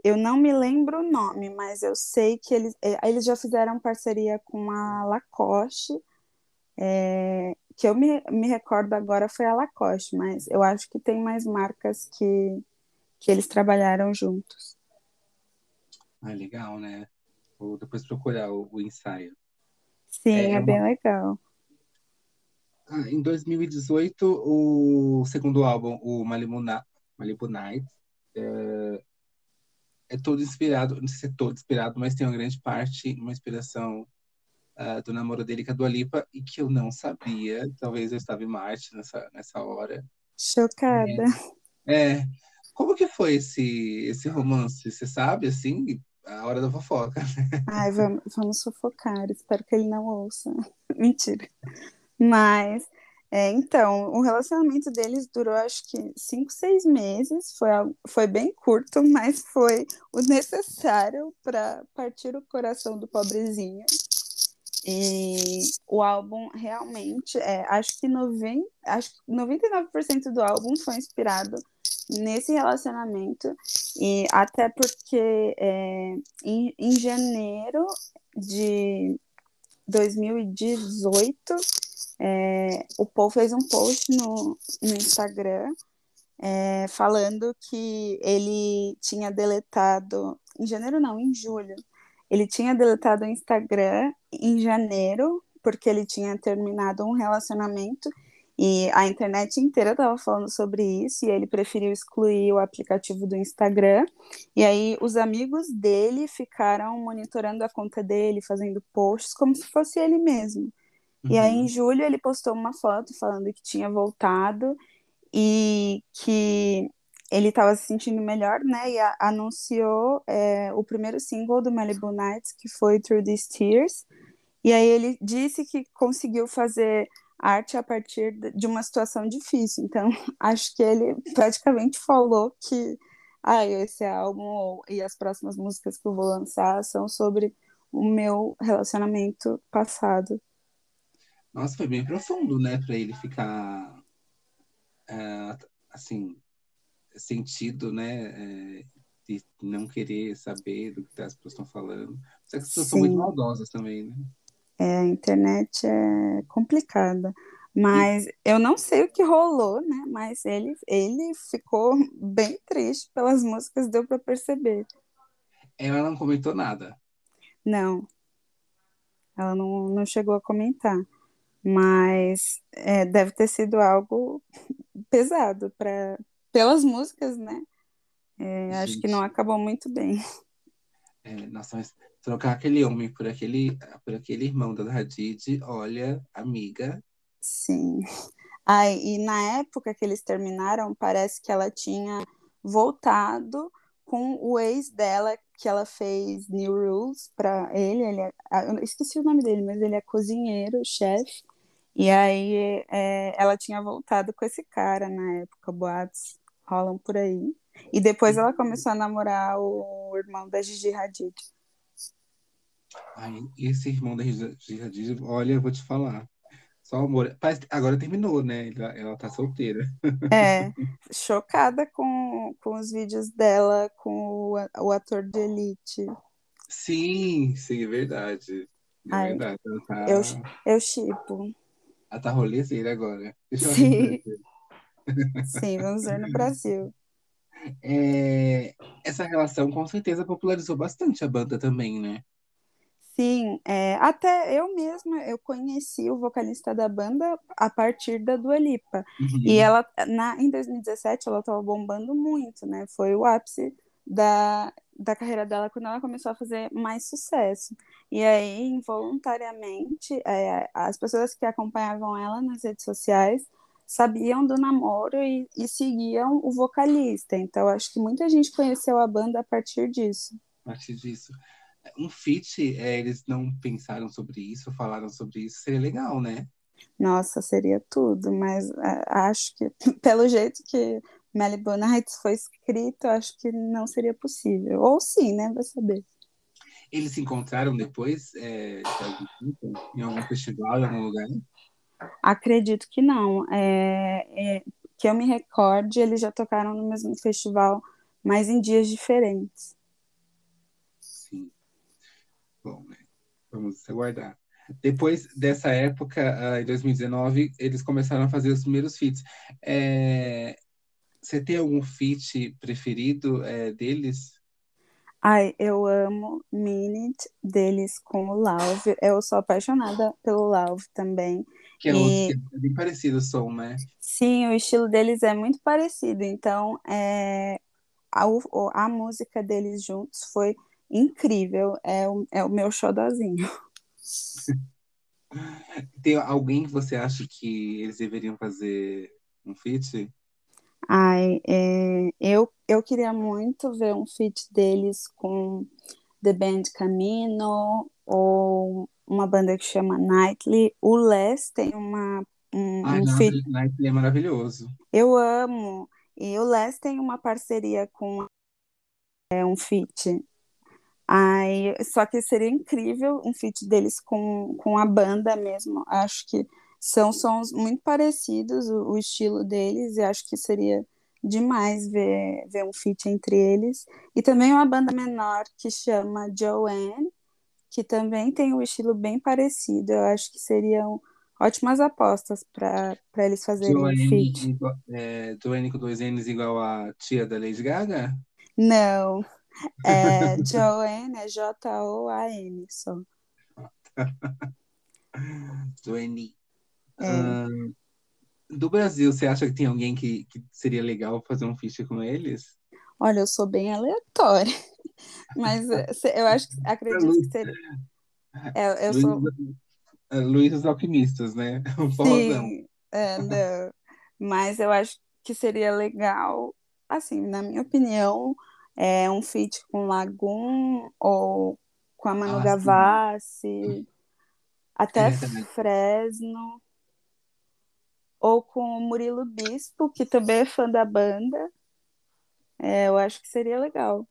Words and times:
Eu 0.03 0.15
não 0.15 0.37
me 0.37 0.53
lembro 0.53 0.99
o 0.99 1.11
nome, 1.11 1.49
mas 1.49 1.81
eu 1.81 1.95
sei 1.95 2.37
que 2.37 2.53
eles, 2.53 2.75
é, 2.81 3.09
eles 3.09 3.25
já 3.25 3.35
fizeram 3.35 3.79
parceria 3.79 4.39
com 4.45 4.71
a 4.71 5.03
Lacoste, 5.05 5.93
é, 6.77 7.53
que 7.79 7.87
eu 7.87 7.95
me, 7.95 8.21
me 8.29 8.45
recordo 8.49 8.93
agora 8.93 9.29
foi 9.29 9.45
a 9.45 9.55
Lacoste, 9.55 10.17
mas 10.17 10.47
eu 10.47 10.61
acho 10.61 10.89
que 10.89 10.99
tem 10.99 11.23
mais 11.23 11.45
marcas 11.45 12.09
que, 12.09 12.61
que 13.21 13.31
eles 13.31 13.47
trabalharam 13.47 14.13
juntos. 14.13 14.77
Ah, 16.21 16.33
legal, 16.33 16.77
né? 16.77 17.07
Vou 17.57 17.77
depois 17.77 18.05
procurar 18.05 18.51
o, 18.51 18.67
o 18.69 18.81
ensaio. 18.81 19.33
Sim, 20.09 20.31
é, 20.31 20.51
é 20.51 20.61
bem 20.61 20.77
uma... 20.77 20.89
legal. 20.89 21.39
Ah, 22.89 23.09
em 23.09 23.21
2018, 23.21 24.25
o 24.25 25.23
segundo 25.25 25.63
álbum, 25.63 25.97
o 26.03 26.25
Malibu, 26.25 26.61
Na... 26.61 26.83
Malibu 27.17 27.47
Night, 27.47 27.87
é... 28.35 29.03
é 30.09 30.17
todo 30.17 30.41
inspirado, 30.41 30.99
não 30.99 31.07
sei 31.07 31.17
se 31.17 31.25
é 31.27 31.33
todo 31.37 31.53
inspirado, 31.53 31.97
mas 31.97 32.13
tem 32.13 32.27
uma 32.27 32.35
grande 32.35 32.59
parte, 32.59 33.13
uma 33.21 33.31
inspiração 33.31 34.05
uh, 34.79 35.03
do 35.03 35.13
namoro 35.13 35.43
dele 35.43 35.65
com 35.65 35.71
a 35.71 35.75
Dua 35.75 35.89
Lipa, 35.89 36.25
e 36.33 36.41
que 36.41 36.61
eu 36.61 36.69
não 36.69 36.91
sabia, 36.91 37.69
talvez 37.79 38.11
eu 38.11 38.17
estava 38.17 38.43
em 38.43 38.47
Marte 38.47 38.95
nessa, 38.95 39.29
nessa 39.33 39.61
hora. 39.61 40.03
Chocada. 40.37 41.25
É, 41.85 42.11
é. 42.13 42.25
Como 42.73 42.95
que 42.95 43.07
foi 43.07 43.35
esse, 43.35 44.05
esse 44.05 44.29
romance? 44.29 44.89
Você 44.89 45.05
sabe, 45.05 45.47
assim, 45.47 46.01
a 46.25 46.45
hora 46.45 46.61
da 46.61 46.71
fofoca? 46.71 47.21
Ai, 47.67 47.91
vamos, 47.91 48.21
vamos 48.35 48.63
fofocar, 48.63 49.29
espero 49.29 49.63
que 49.65 49.75
ele 49.75 49.89
não 49.89 50.05
ouça. 50.05 50.49
Mentira. 50.95 51.47
Mas, 52.17 52.87
é, 53.31 53.51
então, 53.51 54.11
o 54.11 54.21
relacionamento 54.21 54.91
deles 54.91 55.27
durou 55.27 55.53
acho 55.53 55.83
que 55.89 56.13
cinco, 56.17 56.51
seis 56.51 56.85
meses. 56.85 57.53
Foi, 57.57 57.69
foi 58.07 58.27
bem 58.27 58.53
curto, 58.53 59.03
mas 59.03 59.41
foi 59.51 59.85
o 60.13 60.21
necessário 60.21 61.33
para 61.43 61.83
partir 61.93 62.35
o 62.35 62.41
coração 62.41 62.97
do 62.97 63.07
pobrezinho. 63.07 63.85
E 64.85 65.61
o 65.87 66.01
álbum 66.01 66.49
realmente, 66.49 67.37
é, 67.37 67.65
acho 67.69 67.99
que 67.99 68.07
90, 68.07 68.65
acho 68.85 69.11
que 69.11 69.31
99% 69.31 70.31
do 70.31 70.41
álbum 70.41 70.75
foi 70.77 70.95
inspirado 70.95 71.57
nesse 72.09 72.53
relacionamento. 72.53 73.55
E 73.99 74.25
até 74.31 74.69
porque 74.69 75.55
é, 75.57 76.15
em, 76.43 76.73
em 76.77 76.99
janeiro 76.99 77.85
de 78.35 79.19
2018 79.87 81.55
é, 82.19 82.85
o 82.97 83.05
Paul 83.05 83.29
fez 83.29 83.53
um 83.53 83.59
post 83.69 84.11
no, 84.15 84.57
no 84.81 84.93
Instagram 84.95 85.73
é, 86.41 86.87
falando 86.87 87.55
que 87.69 88.19
ele 88.21 88.97
tinha 89.01 89.29
deletado, 89.29 90.39
em 90.59 90.65
janeiro 90.65 90.99
não, 90.99 91.19
em 91.19 91.33
julho, 91.33 91.75
ele 92.29 92.47
tinha 92.47 92.75
deletado 92.75 93.23
o 93.23 93.27
Instagram 93.27 94.13
em 94.31 94.59
janeiro, 94.59 95.43
porque 95.63 95.89
ele 95.89 96.05
tinha 96.05 96.37
terminado 96.37 97.03
um 97.05 97.13
relacionamento 97.13 98.09
e 98.61 98.91
a 98.93 99.07
internet 99.07 99.57
inteira 99.61 99.91
estava 99.91 100.17
falando 100.17 100.51
sobre 100.51 100.83
isso 101.05 101.25
e 101.25 101.29
ele 101.29 101.47
preferiu 101.47 101.93
excluir 101.93 102.51
o 102.51 102.59
aplicativo 102.59 103.25
do 103.25 103.37
Instagram. 103.37 104.05
E 104.53 104.65
aí 104.65 104.97
os 104.99 105.15
amigos 105.15 105.71
dele 105.73 106.27
ficaram 106.27 106.99
monitorando 106.99 107.63
a 107.63 107.69
conta 107.69 108.03
dele, 108.03 108.41
fazendo 108.41 108.83
posts 108.91 109.33
como 109.33 109.55
se 109.55 109.65
fosse 109.67 109.97
ele 109.97 110.17
mesmo. 110.17 110.63
Uhum. 111.23 111.31
E 111.31 111.37
aí, 111.37 111.53
em 111.53 111.61
uhum. 111.61 111.67
julho, 111.69 112.03
ele 112.03 112.17
postou 112.17 112.51
uma 112.53 112.73
foto 112.73 113.17
falando 113.17 113.45
que 113.53 113.63
tinha 113.63 113.89
voltado 113.89 114.75
e 115.33 116.03
que 116.13 116.89
ele 117.31 117.49
estava 117.49 117.75
se 117.75 117.85
sentindo 117.85 118.21
melhor, 118.21 118.59
né? 118.63 118.91
E 118.91 118.99
a, 118.99 119.15
anunciou 119.19 120.23
é, 120.27 120.73
o 120.73 120.83
primeiro 120.83 121.19
single 121.19 121.61
do 121.61 121.71
Malibu 121.71 122.11
Nights, 122.11 122.53
que 122.57 122.67
foi 122.69 122.99
Through 122.99 123.23
These 123.23 123.49
Tears. 123.49 124.05
E 124.63 124.73
aí 124.73 124.87
ele 124.87 125.17
disse 125.21 125.63
que 125.65 125.83
conseguiu 125.93 126.47
fazer 126.47 127.07
arte 127.37 127.77
a 127.77 127.83
partir 127.83 128.33
de 128.53 128.67
uma 128.67 128.83
situação 128.83 129.27
difícil. 129.27 129.85
Então, 129.85 130.09
acho 130.39 130.75
que 130.75 130.83
ele 130.83 131.15
praticamente 131.33 131.99
falou 131.99 132.55
que 132.67 132.97
ah, 133.43 133.65
esse 133.65 134.03
álbum 134.03 134.81
e 134.89 135.01
as 135.01 135.15
próximas 135.15 135.55
músicas 135.55 135.97
que 135.97 136.07
eu 136.07 136.15
vou 136.15 136.25
lançar 136.25 136.83
são 136.83 137.07
sobre 137.07 137.55
o 137.91 138.03
meu 138.03 138.55
relacionamento 138.61 139.61
passado. 139.71 140.41
Nossa, 141.53 141.77
foi 141.77 141.87
bem 141.87 142.05
profundo, 142.05 142.59
né? 142.59 142.79
Para 142.85 142.95
ele 142.95 143.13
ficar 143.15 144.03
é, 145.07 145.57
assim 145.89 146.35
sentido, 147.19 147.91
né? 147.91 148.79
É, 148.79 148.85
de 149.27 149.43
não 149.61 149.87
querer 149.87 150.35
saber 150.35 150.91
do 150.91 151.03
que 151.03 151.21
as 151.21 151.35
pessoas 151.35 151.53
estão 151.53 151.65
falando. 151.65 152.19
Só 152.45 152.57
que 152.57 152.63
as 152.63 152.67
pessoas 152.69 152.85
Sim. 152.87 152.89
são 152.89 152.99
muito 152.99 153.15
maldosas 153.15 153.69
também, 153.69 154.05
né? 154.05 154.15
É, 154.79 154.99
a 154.99 155.05
internet 155.05 155.85
é 155.85 156.43
complicada. 156.47 157.33
Mas 157.75 158.25
eu 158.43 158.57
não 158.57 158.77
sei 158.77 159.03
o 159.03 159.11
que 159.11 159.23
rolou, 159.23 159.81
né? 159.81 160.05
Mas 160.07 160.43
ele, 160.45 160.73
ele 160.87 161.31
ficou 161.51 161.93
bem 162.15 162.59
triste 162.65 163.11
pelas 163.13 163.43
músicas, 163.43 163.87
deu 163.87 164.07
para 164.07 164.17
perceber. 164.17 164.85
Ela 165.77 166.01
não 166.01 166.17
comentou 166.17 166.55
nada. 166.55 166.97
Não. 167.63 168.07
Ela 169.37 169.53
não, 169.53 169.89
não 169.89 170.05
chegou 170.05 170.33
a 170.33 170.41
comentar 170.41 170.97
mas 171.63 172.61
é, 172.71 173.05
deve 173.05 173.31
ter 173.31 173.47
sido 173.47 173.75
algo 173.79 174.41
pesado 175.09 175.71
para 175.77 176.17
pelas 176.51 176.83
músicas, 176.83 177.37
né? 177.37 177.61
É, 178.37 178.77
acho 178.79 178.99
que 179.01 179.07
não 179.07 179.21
acabou 179.21 179.57
muito 179.59 179.89
bem. 179.89 180.23
É, 181.23 181.35
nossa, 181.47 181.77
mas 181.77 181.93
trocar 182.21 182.53
aquele 182.53 182.83
homem 182.83 183.13
por 183.13 183.27
aquele, 183.27 183.77
por 184.05 184.15
aquele 184.15 184.45
irmão 184.45 184.73
da 184.73 184.83
Hadid, 184.83 185.61
olha, 185.63 186.23
amiga. 186.33 187.03
Sim. 187.41 187.99
Ai, 188.65 188.97
e 188.97 189.17
na 189.17 189.59
época 189.59 189.93
que 189.93 190.05
eles 190.05 190.21
terminaram, 190.21 190.95
parece 190.95 191.41
que 191.41 191.51
ela 191.51 191.69
tinha 191.69 192.25
voltado 192.63 193.71
com 194.05 194.37
o 194.41 194.57
ex 194.59 194.89
dela, 194.89 195.37
que 195.57 195.67
ela 195.67 195.85
fez 195.85 196.47
New 196.49 196.73
Rules 196.73 197.31
para 197.35 197.69
ele. 197.73 198.03
ele 198.03 198.21
é, 198.21 198.31
eu 198.69 198.79
esqueci 198.83 199.19
o 199.19 199.23
nome 199.23 199.43
dele, 199.43 199.61
mas 199.61 199.81
ele 199.81 199.95
é 199.95 200.01
cozinheiro, 200.01 200.81
chefe. 200.85 201.43
E 201.95 202.09
aí 202.09 202.85
é, 202.89 203.35
ela 203.37 203.57
tinha 203.57 203.81
voltado 203.81 204.33
com 204.33 204.45
esse 204.45 204.63
cara 204.63 205.09
na 205.09 205.41
época, 205.41 205.71
boatos 205.71 206.38
rolam 206.69 206.97
por 206.97 207.17
aí. 207.17 207.55
E 207.91 207.99
depois 207.99 208.37
ela 208.37 208.53
começou 208.53 208.91
a 208.91 208.95
namorar 208.95 209.57
o 209.59 210.13
irmão 210.15 210.47
da 210.49 210.61
Gigi 210.61 210.93
Hadid. 210.93 211.33
Ai, 213.15 213.39
esse 213.57 213.89
irmão 213.89 214.15
da 214.15 214.23
Gigi 214.23 214.81
Hadid, 214.81 215.21
olha, 215.23 215.53
eu 215.53 215.61
vou 215.61 215.71
te 215.71 215.83
falar. 215.83 216.27
Só 216.83 216.97
amor. 216.97 217.37
Agora 217.69 217.99
terminou, 217.99 218.43
né? 218.43 218.71
Ela, 218.75 218.97
ela 218.97 219.17
tá 219.17 219.29
solteira. 219.29 219.85
É, 220.33 220.71
chocada 221.11 221.85
com, 221.85 222.55
com 222.59 222.79
os 222.79 222.91
vídeos 222.91 223.29
dela 223.29 223.91
com 223.97 224.53
o, 224.53 224.85
o 224.85 224.91
ator 224.91 225.23
de 225.23 225.39
Elite. 225.39 226.05
Sim, 226.67 227.55
sim, 227.55 227.83
é 227.83 227.87
verdade. 227.87 228.69
É 229.07 229.15
Ai, 229.15 229.29
verdade. 229.29 229.59
Tá... 229.87 230.05
Eu, 230.09 230.21
eu 230.65 230.79
chipo. 230.79 231.53
Ela 232.11 232.21
tá 232.21 232.31
rolezeira 232.31 232.91
agora. 232.91 233.35
Deixa 233.51 233.69
Sim. 233.69 234.19
Sim, 235.45 235.77
vamos 235.77 236.03
ver 236.03 236.19
no 236.19 236.31
Brasil. 236.33 236.93
É, 237.83 238.73
essa 239.03 239.23
relação 239.25 239.69
com 239.69 239.85
certeza 239.85 240.25
popularizou 240.25 240.75
bastante 240.75 241.23
a 241.23 241.27
banda 241.27 241.59
também, 241.59 241.99
né? 241.99 242.23
Sim, 243.15 243.59
é, 243.65 243.95
até 243.95 244.57
eu 244.57 244.73
mesma 244.73 245.17
eu 245.25 245.37
conheci 245.37 246.09
o 246.09 246.17
vocalista 246.17 246.73
da 246.73 246.87
banda 246.87 247.37
a 247.57 247.69
partir 247.69 248.17
da 248.19 248.37
Dua 248.37 248.57
Lipa. 248.57 249.03
Uhum. 249.19 249.41
E 249.45 249.57
ela 249.57 249.85
na, 250.07 250.41
em 250.41 250.49
2017 250.49 251.27
ela 251.27 251.39
estava 251.39 251.61
bombando 251.61 252.15
muito, 252.15 252.65
né? 252.65 252.85
Foi 252.95 253.13
o 253.13 253.25
ápice 253.25 253.75
da, 254.07 254.73
da 254.97 255.17
carreira 255.17 255.45
dela 255.45 255.69
quando 255.69 255.87
ela 255.87 255.99
começou 255.99 256.31
a 256.31 256.35
fazer 256.35 256.71
mais 256.71 257.09
sucesso. 257.09 257.75
E 258.09 258.23
aí, 258.23 258.61
involuntariamente, 258.69 260.21
é, 260.25 260.69
as 260.73 260.97
pessoas 260.97 261.35
que 261.35 261.45
acompanhavam 261.45 262.17
ela 262.17 262.41
nas 262.41 262.63
redes 262.63 262.85
sociais 262.85 263.43
sabiam 263.89 264.45
do 264.45 264.53
namoro 264.53 265.17
e, 265.17 265.49
e 265.57 265.67
seguiam 265.67 266.39
o 266.43 266.51
vocalista. 266.51 267.35
Então, 267.35 267.67
acho 267.67 267.91
que 267.91 267.99
muita 267.99 268.29
gente 268.29 268.51
conheceu 268.51 268.99
a 268.99 269.07
banda 269.07 269.39
a 269.39 269.43
partir 269.43 269.89
disso. 269.89 270.39
A 270.63 270.69
partir 270.69 270.95
disso. 270.95 271.33
Um 271.97 272.07
feat, 272.07 272.77
é, 272.77 272.99
eles 272.99 273.23
não 273.27 273.51
pensaram 273.59 274.07
sobre 274.07 274.41
isso, 274.41 274.71
falaram 274.73 275.09
sobre 275.09 275.39
isso, 275.39 275.61
seria 275.63 275.79
legal, 275.79 276.21
né? 276.21 276.47
Nossa, 276.99 277.41
seria 277.41 277.83
tudo, 277.89 278.31
mas 278.31 278.69
é, 278.69 279.03
acho 279.07 279.55
que, 279.55 279.71
pelo 280.03 280.29
jeito 280.29 280.61
que 280.67 281.01
Malibu 281.33 281.75
Nights 281.75 282.19
foi 282.21 282.33
escrito, 282.33 283.05
acho 283.05 283.35
que 283.39 283.51
não 283.51 283.87
seria 283.87 284.13
possível. 284.13 284.81
Ou 284.81 285.01
sim, 285.01 285.33
né? 285.33 285.51
Vai 285.51 285.63
saber. 285.63 286.05
Eles 286.91 287.13
se 287.13 287.21
encontraram 287.21 287.75
depois 287.75 288.35
é, 288.35 288.83
em 289.95 290.01
algum 290.03 290.21
festival, 290.27 290.79
em 290.79 290.85
algum 290.85 291.01
lugar? 291.05 291.25
Acredito 292.21 292.87
que 292.89 293.01
não. 293.01 293.45
É, 293.51 294.57
é, 294.57 294.63
que 294.97 295.07
eu 295.07 295.13
me 295.13 295.25
recorde, 295.25 295.99
eles 295.99 296.19
já 296.19 296.31
tocaram 296.31 296.73
no 296.73 296.89
mesmo 296.89 297.15
festival, 297.17 297.81
mas 298.23 298.49
em 298.49 298.59
dias 298.59 298.87
diferentes. 298.87 299.75
Sim. 300.99 301.49
Bom, 302.63 302.83
né? 302.87 302.97
Vamos 303.51 303.89
aguardar. 303.89 304.37
Depois 304.81 305.27
dessa 305.35 305.69
época, 305.69 306.21
uh, 306.21 306.61
em 306.61 306.65
2019, 306.65 307.51
eles 307.57 307.81
começaram 307.81 308.25
a 308.25 308.29
fazer 308.29 308.51
os 308.51 308.61
primeiros 308.61 308.97
feats. 308.97 309.23
É... 309.61 310.55
Você 311.21 311.43
tem 311.43 311.57
algum 311.57 311.81
feat 311.81 312.55
preferido 312.59 313.43
é, 313.43 313.73
deles? 313.73 314.39
Ai, 315.21 315.53
eu 315.59 315.85
amo 315.85 316.41
Minute 316.49 317.29
deles 317.43 317.99
com 317.99 318.29
o 318.29 318.39
Lauve. 318.39 318.95
Eu 319.01 319.21
sou 319.21 319.37
apaixonada 319.37 320.13
pelo 320.23 320.47
Lauve 320.47 320.85
também. 320.93 321.45
Que 321.79 321.89
é, 321.89 321.93
e... 321.93 322.31
é 322.31 322.59
bem 322.59 322.73
parecido 322.73 323.17
o 323.17 323.21
som, 323.21 323.51
né? 323.51 323.77
Sim, 323.99 324.47
o 324.47 324.53
estilo 324.53 324.89
deles 324.89 325.23
é 325.23 325.33
muito 325.33 325.59
parecido. 325.63 326.23
Então, 326.23 326.79
é... 326.87 327.59
a, 328.11 328.25
a 328.73 328.89
música 328.89 329.41
deles 329.41 329.83
juntos 329.83 330.29
foi 330.33 330.55
incrível. 330.89 331.75
É 331.83 332.07
o, 332.07 332.27
é 332.31 332.43
o 332.43 332.49
meu 332.49 332.69
xodozinho. 332.69 333.49
Tem 336.01 336.15
alguém 336.15 336.63
que 336.63 336.71
você 336.71 336.95
acha 336.95 337.25
que 337.29 337.81
eles 337.81 337.97
deveriam 337.97 338.35
fazer 338.35 339.11
um 339.45 339.55
feat? 339.55 340.11
Ai, 340.87 341.39
é, 341.47 342.09
eu, 342.19 342.51
eu 342.67 342.81
queria 342.81 343.13
muito 343.13 343.71
ver 343.73 343.93
um 343.93 344.07
feat 344.07 344.51
deles 344.51 345.07
com 345.15 345.65
The 346.23 346.33
Band 346.33 346.63
Camino 346.73 347.89
ou 348.05 348.89
uma 349.09 349.27
banda 349.27 349.57
que 349.57 349.65
chama 349.65 349.97
Nightly. 349.97 350.73
O 350.81 350.95
Les 350.95 351.49
tem 351.49 351.73
uma 351.75 352.23
um, 352.53 352.85
Ai, 352.85 353.01
um 353.01 353.07
feat... 353.17 353.33
Nightly 353.49 353.87
é 353.87 353.91
maravilhoso. 353.91 354.69
Eu 354.93 355.15
amo. 355.15 355.89
E 356.15 356.37
o 356.37 356.43
Les 356.43 356.79
tem 356.79 356.99
uma 356.99 357.17
parceria 357.17 357.87
com 357.87 358.25
é, 359.31 359.45
um 359.45 359.57
feat 359.57 360.23
Aí, 361.11 361.73
só 361.91 362.05
que 362.05 362.21
seria 362.21 362.47
incrível 362.47 363.19
um 363.25 363.33
feat 363.33 363.67
deles 363.67 363.99
com, 363.99 364.55
com 364.59 364.77
a 364.77 364.85
banda 364.85 365.35
mesmo. 365.35 365.83
Acho 365.87 366.23
que 366.27 366.45
são 366.79 367.11
sons 367.11 367.51
muito 367.51 367.81
parecidos, 367.81 368.69
o, 368.69 368.91
o 368.91 368.97
estilo 368.97 369.43
deles, 369.43 369.97
e 369.97 370.03
acho 370.03 370.29
que 370.29 370.37
seria 370.37 370.85
demais 371.23 371.87
ver, 371.89 372.47
ver 372.51 372.63
um 372.63 372.71
feat 372.71 373.09
entre 373.09 373.35
eles. 373.35 373.87
E 374.15 374.21
também 374.21 374.53
uma 374.53 374.65
banda 374.67 374.93
menor 374.93 375.45
que 375.57 375.71
chama 375.71 376.27
Joanne, 376.37 377.09
que 377.69 377.83
também 377.83 378.31
tem 378.31 378.53
um 378.53 378.61
estilo 378.61 378.93
bem 378.93 379.19
parecido. 379.19 379.91
Eu 379.91 380.03
acho 380.05 380.31
que 380.31 380.39
seriam 380.39 381.01
ótimas 381.39 381.79
apostas 381.79 382.43
para 382.43 382.97
eles 383.17 383.45
fazerem 383.45 383.73
Joanne, 383.73 384.05
um 384.05 384.09
feat. 384.09 384.57
É, 384.89 385.37
Joanne 385.41 385.71
com 385.71 385.77
dois 385.77 385.99
N's 385.99 386.27
igual 386.27 386.59
a 386.59 386.93
tia 386.93 387.25
da 387.25 387.37
Lady 387.37 387.63
Gaga? 387.63 388.17
Não. 388.57 389.23
É 389.85 390.37
Joanne, 390.43 391.17
é 391.17 391.27
J-O-A-N 391.27 392.65
só. 392.69 392.99
Joanne. 395.85 396.35
É. 396.99 397.11
Uh, 397.11 397.75
do 398.49 398.69
Brasil, 398.69 399.11
você 399.11 399.27
acha 399.27 399.45
que 399.45 399.53
tem 399.53 399.67
alguém 399.67 399.93
que, 399.93 400.25
que 400.25 400.43
seria 400.51 400.81
legal 400.81 401.23
fazer 401.25 401.45
um 401.45 401.55
feat 401.55 401.85
com 401.85 402.01
eles? 402.01 402.57
Olha, 402.99 403.19
eu 403.19 403.27
sou 403.27 403.45
bem 403.47 403.71
aleatória, 403.71 404.53
mas 405.35 405.69
eh, 405.69 405.85
eu 406.15 406.27
acho 406.27 406.49
que 406.49 406.55
acredito 406.65 407.13
que 407.13 407.31
seria. 407.31 407.53
É, 408.55 408.87
eu 408.87 408.91
Luiz, 408.91 409.01
sou. 409.01 409.21
Luiz 410.11 410.51
dos 410.51 410.65
Alquimistas, 410.65 411.35
né? 411.35 411.61
Sim, 411.95 412.65
é. 412.91 413.71
Mas 414.17 414.59
eu 414.59 414.71
acho 414.71 414.97
que 415.23 415.33
seria 415.33 415.75
legal, 415.75 416.53
assim, 416.87 417.21
na 417.25 417.41
minha 417.41 417.61
opinião, 417.61 418.35
é, 418.75 419.09
um 419.09 419.21
feat 419.21 419.61
com 419.71 419.85
Lagoon 419.85 420.89
ou 420.99 421.57
com 421.95 422.09
a 422.09 422.15
Manu 422.15 422.37
ah, 422.37 422.43
Gavassi, 422.43 423.87
até 424.75 425.07
é, 425.07 425.11
Fresno, 425.11 426.61
ou 428.19 428.41
com 428.41 428.61
o 428.61 428.81
Murilo 428.81 429.25
Bispo, 429.25 429.89
que 429.89 430.05
também 430.05 430.39
é 430.39 430.45
fã 430.45 430.69
da 430.69 430.83
banda. 430.83 431.51
É, 432.57 432.87
eu 432.87 432.97
acho 432.97 433.21
que 433.21 433.27
seria 433.27 433.59
legal. 433.59 434.07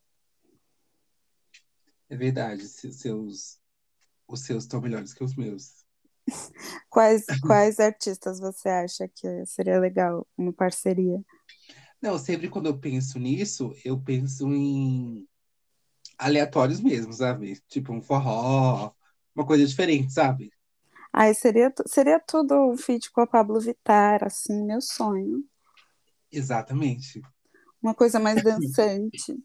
É 2.10 2.16
verdade, 2.16 2.66
seus, 2.66 3.58
os 4.26 4.40
seus 4.40 4.64
estão 4.64 4.80
melhores 4.80 5.12
que 5.12 5.22
os 5.22 5.36
meus. 5.36 5.84
quais, 6.88 7.26
quais 7.46 7.78
artistas 7.78 8.40
você 8.40 8.68
acha 8.68 9.08
que 9.08 9.44
seria 9.46 9.78
legal 9.78 10.26
uma 10.36 10.52
parceria? 10.52 11.22
Não, 12.00 12.18
sempre 12.18 12.48
quando 12.48 12.66
eu 12.66 12.78
penso 12.78 13.18
nisso, 13.18 13.74
eu 13.84 14.00
penso 14.00 14.52
em 14.52 15.26
aleatórios 16.16 16.80
mesmo, 16.80 17.12
sabe? 17.12 17.60
Tipo 17.68 17.92
um 17.92 18.00
forró, 18.00 18.92
uma 19.34 19.46
coisa 19.46 19.66
diferente, 19.66 20.12
sabe? 20.12 20.50
Ai, 21.12 21.34
seria, 21.34 21.72
seria 21.86 22.20
tudo 22.20 22.54
um 22.54 22.76
feat 22.76 23.10
com 23.10 23.20
a 23.20 23.26
Pablo 23.26 23.60
Vittar, 23.60 24.24
assim, 24.24 24.64
meu 24.64 24.80
sonho. 24.80 25.44
Exatamente. 26.30 27.20
Uma 27.82 27.94
coisa 27.94 28.20
mais 28.20 28.40
dançante. 28.44 29.36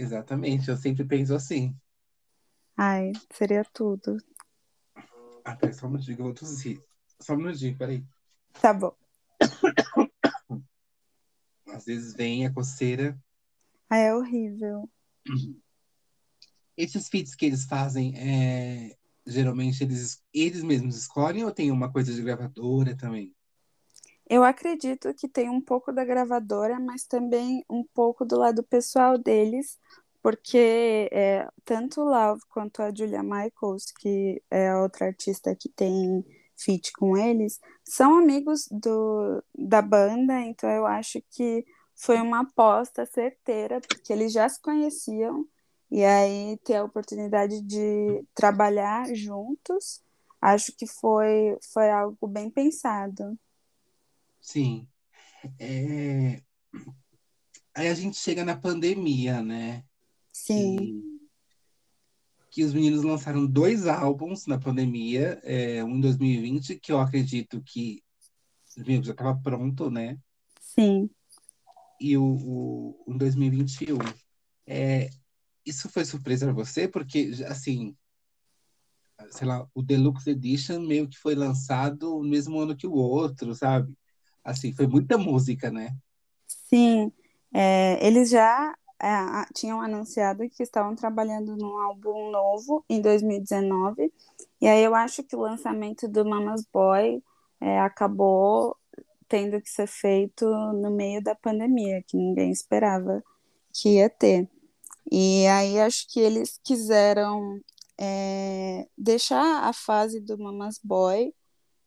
Exatamente, 0.00 0.70
eu 0.70 0.78
sempre 0.78 1.04
penso 1.04 1.34
assim. 1.34 1.76
Ai, 2.74 3.12
seria 3.30 3.62
tudo. 3.66 4.16
Ah, 5.44 5.54
peraí, 5.54 5.74
só 5.74 5.86
um 5.86 5.90
minutinho 5.90 6.16
que 6.16 6.22
eu 6.22 6.26
vou 6.26 6.34
tossir. 6.34 6.82
Só 7.20 7.34
um 7.34 7.36
minutinho, 7.36 7.76
peraí. 7.76 8.02
Tá 8.62 8.72
bom. 8.72 8.96
Às 11.68 11.84
vezes 11.84 12.14
vem 12.14 12.46
a 12.46 12.52
coceira. 12.52 13.22
Ah, 13.90 13.98
é 13.98 14.14
horrível. 14.14 14.90
Esses 16.74 17.10
feats 17.10 17.34
que 17.34 17.44
eles 17.44 17.66
fazem, 17.66 18.14
é, 18.16 18.96
geralmente 19.26 19.84
eles, 19.84 20.24
eles 20.32 20.62
mesmos 20.62 20.96
escolhem 20.96 21.44
ou 21.44 21.52
tem 21.52 21.70
uma 21.70 21.92
coisa 21.92 22.10
de 22.14 22.22
gravadora 22.22 22.96
também? 22.96 23.36
Eu 24.30 24.44
acredito 24.44 25.12
que 25.14 25.28
tem 25.28 25.50
um 25.50 25.60
pouco 25.60 25.92
da 25.92 26.04
gravadora, 26.04 26.78
mas 26.78 27.04
também 27.04 27.64
um 27.68 27.84
pouco 27.92 28.24
do 28.24 28.38
lado 28.38 28.62
pessoal 28.62 29.18
deles, 29.18 29.76
porque 30.22 31.08
é, 31.12 31.48
tanto 31.64 32.00
o 32.02 32.04
Love 32.04 32.40
quanto 32.48 32.80
a 32.80 32.94
Julia 32.94 33.24
Michaels, 33.24 33.86
que 33.98 34.40
é 34.48 34.68
a 34.70 34.82
outra 34.82 35.06
artista 35.06 35.56
que 35.56 35.68
tem 35.68 36.24
feat 36.56 36.92
com 36.92 37.16
eles, 37.16 37.58
são 37.84 38.18
amigos 38.18 38.68
do, 38.70 39.42
da 39.52 39.82
banda, 39.82 40.40
então 40.42 40.70
eu 40.70 40.86
acho 40.86 41.20
que 41.30 41.64
foi 41.96 42.20
uma 42.20 42.42
aposta 42.42 43.04
certeira, 43.06 43.80
porque 43.80 44.12
eles 44.12 44.32
já 44.32 44.48
se 44.48 44.60
conheciam, 44.62 45.44
e 45.90 46.04
aí 46.04 46.56
ter 46.64 46.76
a 46.76 46.84
oportunidade 46.84 47.60
de 47.62 48.24
trabalhar 48.34 49.12
juntos, 49.12 50.00
acho 50.40 50.72
que 50.76 50.86
foi, 50.86 51.58
foi 51.72 51.90
algo 51.90 52.28
bem 52.28 52.48
pensado. 52.48 53.36
Sim. 54.50 54.88
É... 55.60 56.42
Aí 57.72 57.86
a 57.86 57.94
gente 57.94 58.16
chega 58.16 58.44
na 58.44 58.56
pandemia, 58.56 59.40
né? 59.44 59.84
Sim. 60.32 60.76
E 60.76 61.10
que 62.50 62.64
os 62.64 62.74
meninos 62.74 63.04
lançaram 63.04 63.46
dois 63.46 63.86
álbuns 63.86 64.48
na 64.48 64.58
pandemia, 64.58 65.40
é, 65.44 65.84
um 65.84 65.98
em 65.98 66.00
2020, 66.00 66.80
que 66.80 66.90
eu 66.90 66.98
acredito 66.98 67.62
que 67.62 68.02
já 68.76 69.12
estava 69.12 69.40
pronto, 69.40 69.88
né? 69.88 70.18
Sim. 70.60 71.08
E 72.00 72.16
o, 72.16 72.24
o, 72.24 73.04
o 73.06 73.14
em 73.14 73.18
2021. 73.18 73.98
É, 74.66 75.10
isso 75.64 75.88
foi 75.88 76.04
surpresa 76.04 76.46
para 76.46 76.54
você? 76.54 76.88
Porque, 76.88 77.30
assim, 77.46 77.96
sei 79.30 79.46
lá, 79.46 79.64
o 79.72 79.80
Deluxe 79.80 80.30
Edition 80.30 80.80
meio 80.80 81.08
que 81.08 81.18
foi 81.18 81.36
lançado 81.36 82.18
no 82.18 82.28
mesmo 82.28 82.58
ano 82.58 82.76
que 82.76 82.88
o 82.88 82.94
outro, 82.94 83.54
sabe? 83.54 83.94
Assim, 84.44 84.72
foi 84.72 84.86
muita 84.86 85.18
música, 85.18 85.70
né? 85.70 85.94
Sim. 86.46 87.12
É, 87.52 88.04
eles 88.06 88.30
já 88.30 88.74
é, 89.02 89.44
tinham 89.54 89.80
anunciado 89.80 90.48
que 90.48 90.62
estavam 90.62 90.94
trabalhando 90.94 91.56
num 91.56 91.78
álbum 91.78 92.30
novo 92.30 92.84
em 92.88 93.00
2019. 93.00 94.12
E 94.60 94.66
aí 94.66 94.82
eu 94.82 94.94
acho 94.94 95.22
que 95.22 95.34
o 95.34 95.40
lançamento 95.40 96.06
do 96.06 96.24
Mama's 96.24 96.64
Boy 96.72 97.22
é, 97.60 97.80
acabou 97.80 98.76
tendo 99.28 99.60
que 99.60 99.70
ser 99.70 99.86
feito 99.86 100.44
no 100.74 100.90
meio 100.90 101.22
da 101.22 101.34
pandemia, 101.34 102.02
que 102.02 102.16
ninguém 102.16 102.50
esperava 102.50 103.22
que 103.72 103.96
ia 103.96 104.10
ter. 104.10 104.48
E 105.10 105.46
aí 105.46 105.78
acho 105.80 106.08
que 106.08 106.20
eles 106.20 106.60
quiseram 106.62 107.60
é, 107.98 108.86
deixar 108.96 109.64
a 109.64 109.72
fase 109.72 110.20
do 110.20 110.38
Mamas 110.38 110.80
Boy 110.82 111.32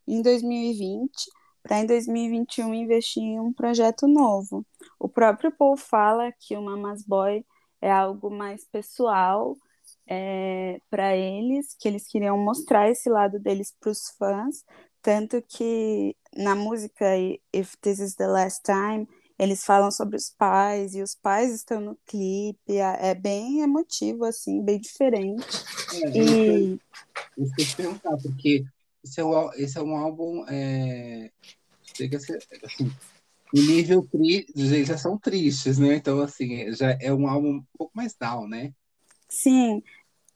em 0.08 0.22
2020 0.22 1.32
para 1.64 1.80
em 1.80 1.86
2021 1.86 2.74
investir 2.74 3.24
em 3.24 3.40
um 3.40 3.54
projeto 3.54 4.06
novo. 4.08 4.66
O 5.00 5.08
próprio 5.08 5.52
Paul 5.52 5.78
fala 5.78 6.32
que 6.38 6.56
o 6.58 6.62
Mamas 6.62 7.04
Boy 7.04 7.46
é 7.82 7.90
algo 7.90 8.30
mais 8.30 8.66
pessoal 8.66 9.56
é, 10.06 10.80
para 10.90 11.16
eles, 11.16 11.76
que 11.80 11.88
eles 11.88 12.08
queriam 12.08 12.38
mostrar 12.38 12.90
esse 12.90 13.10
lado 13.10 13.40
deles 13.40 13.74
para 13.80 13.92
os 13.92 14.10
fãs, 14.18 14.64
tanto 15.02 15.42
que 15.42 16.16
na 16.36 16.56
música 16.56 17.06
If 17.54 17.76
This 17.82 18.00
Is 18.00 18.16
the 18.16 18.28
Last 18.28 18.62
Time 18.64 19.08
eles 19.40 19.66
falam 19.66 19.92
sobre 19.92 20.16
os 20.16 20.30
pais 20.30 20.94
e 20.96 21.02
os 21.02 21.16
pais 21.16 21.54
estão 21.54 21.82
no 21.82 21.98
clipe, 22.06 22.78
é, 22.78 23.10
é 23.10 23.16
bem 23.16 23.62
emotivo 23.62 24.26
assim, 24.26 24.64
bem 24.64 24.80
diferente. 24.80 25.46
É, 26.04 26.18
e 26.18 26.80
que 27.36 27.62
eu 27.62 27.66
te 27.66 27.76
perguntar, 27.76 28.18
porque 28.18 28.64
esse 29.04 29.20
é, 29.20 29.24
o, 29.24 29.52
esse 29.54 29.78
é 29.78 29.82
um 29.82 29.96
álbum 29.96 30.46
é, 30.48 31.32
chega 31.96 32.18
a 32.18 32.20
ser 32.20 32.40
assim, 32.64 32.90
o 33.54 33.62
nível 33.62 34.08
tri, 34.08 34.48
já 34.86 34.98
são 34.98 35.18
tristes, 35.18 35.78
né? 35.78 35.96
Então 35.96 36.22
assim, 36.22 36.72
já 36.74 36.98
é 37.00 37.14
um 37.14 37.28
álbum 37.28 37.58
um 37.58 37.66
pouco 37.78 37.92
mais 37.96 38.16
down, 38.16 38.48
né? 38.48 38.74
Sim, 39.30 39.82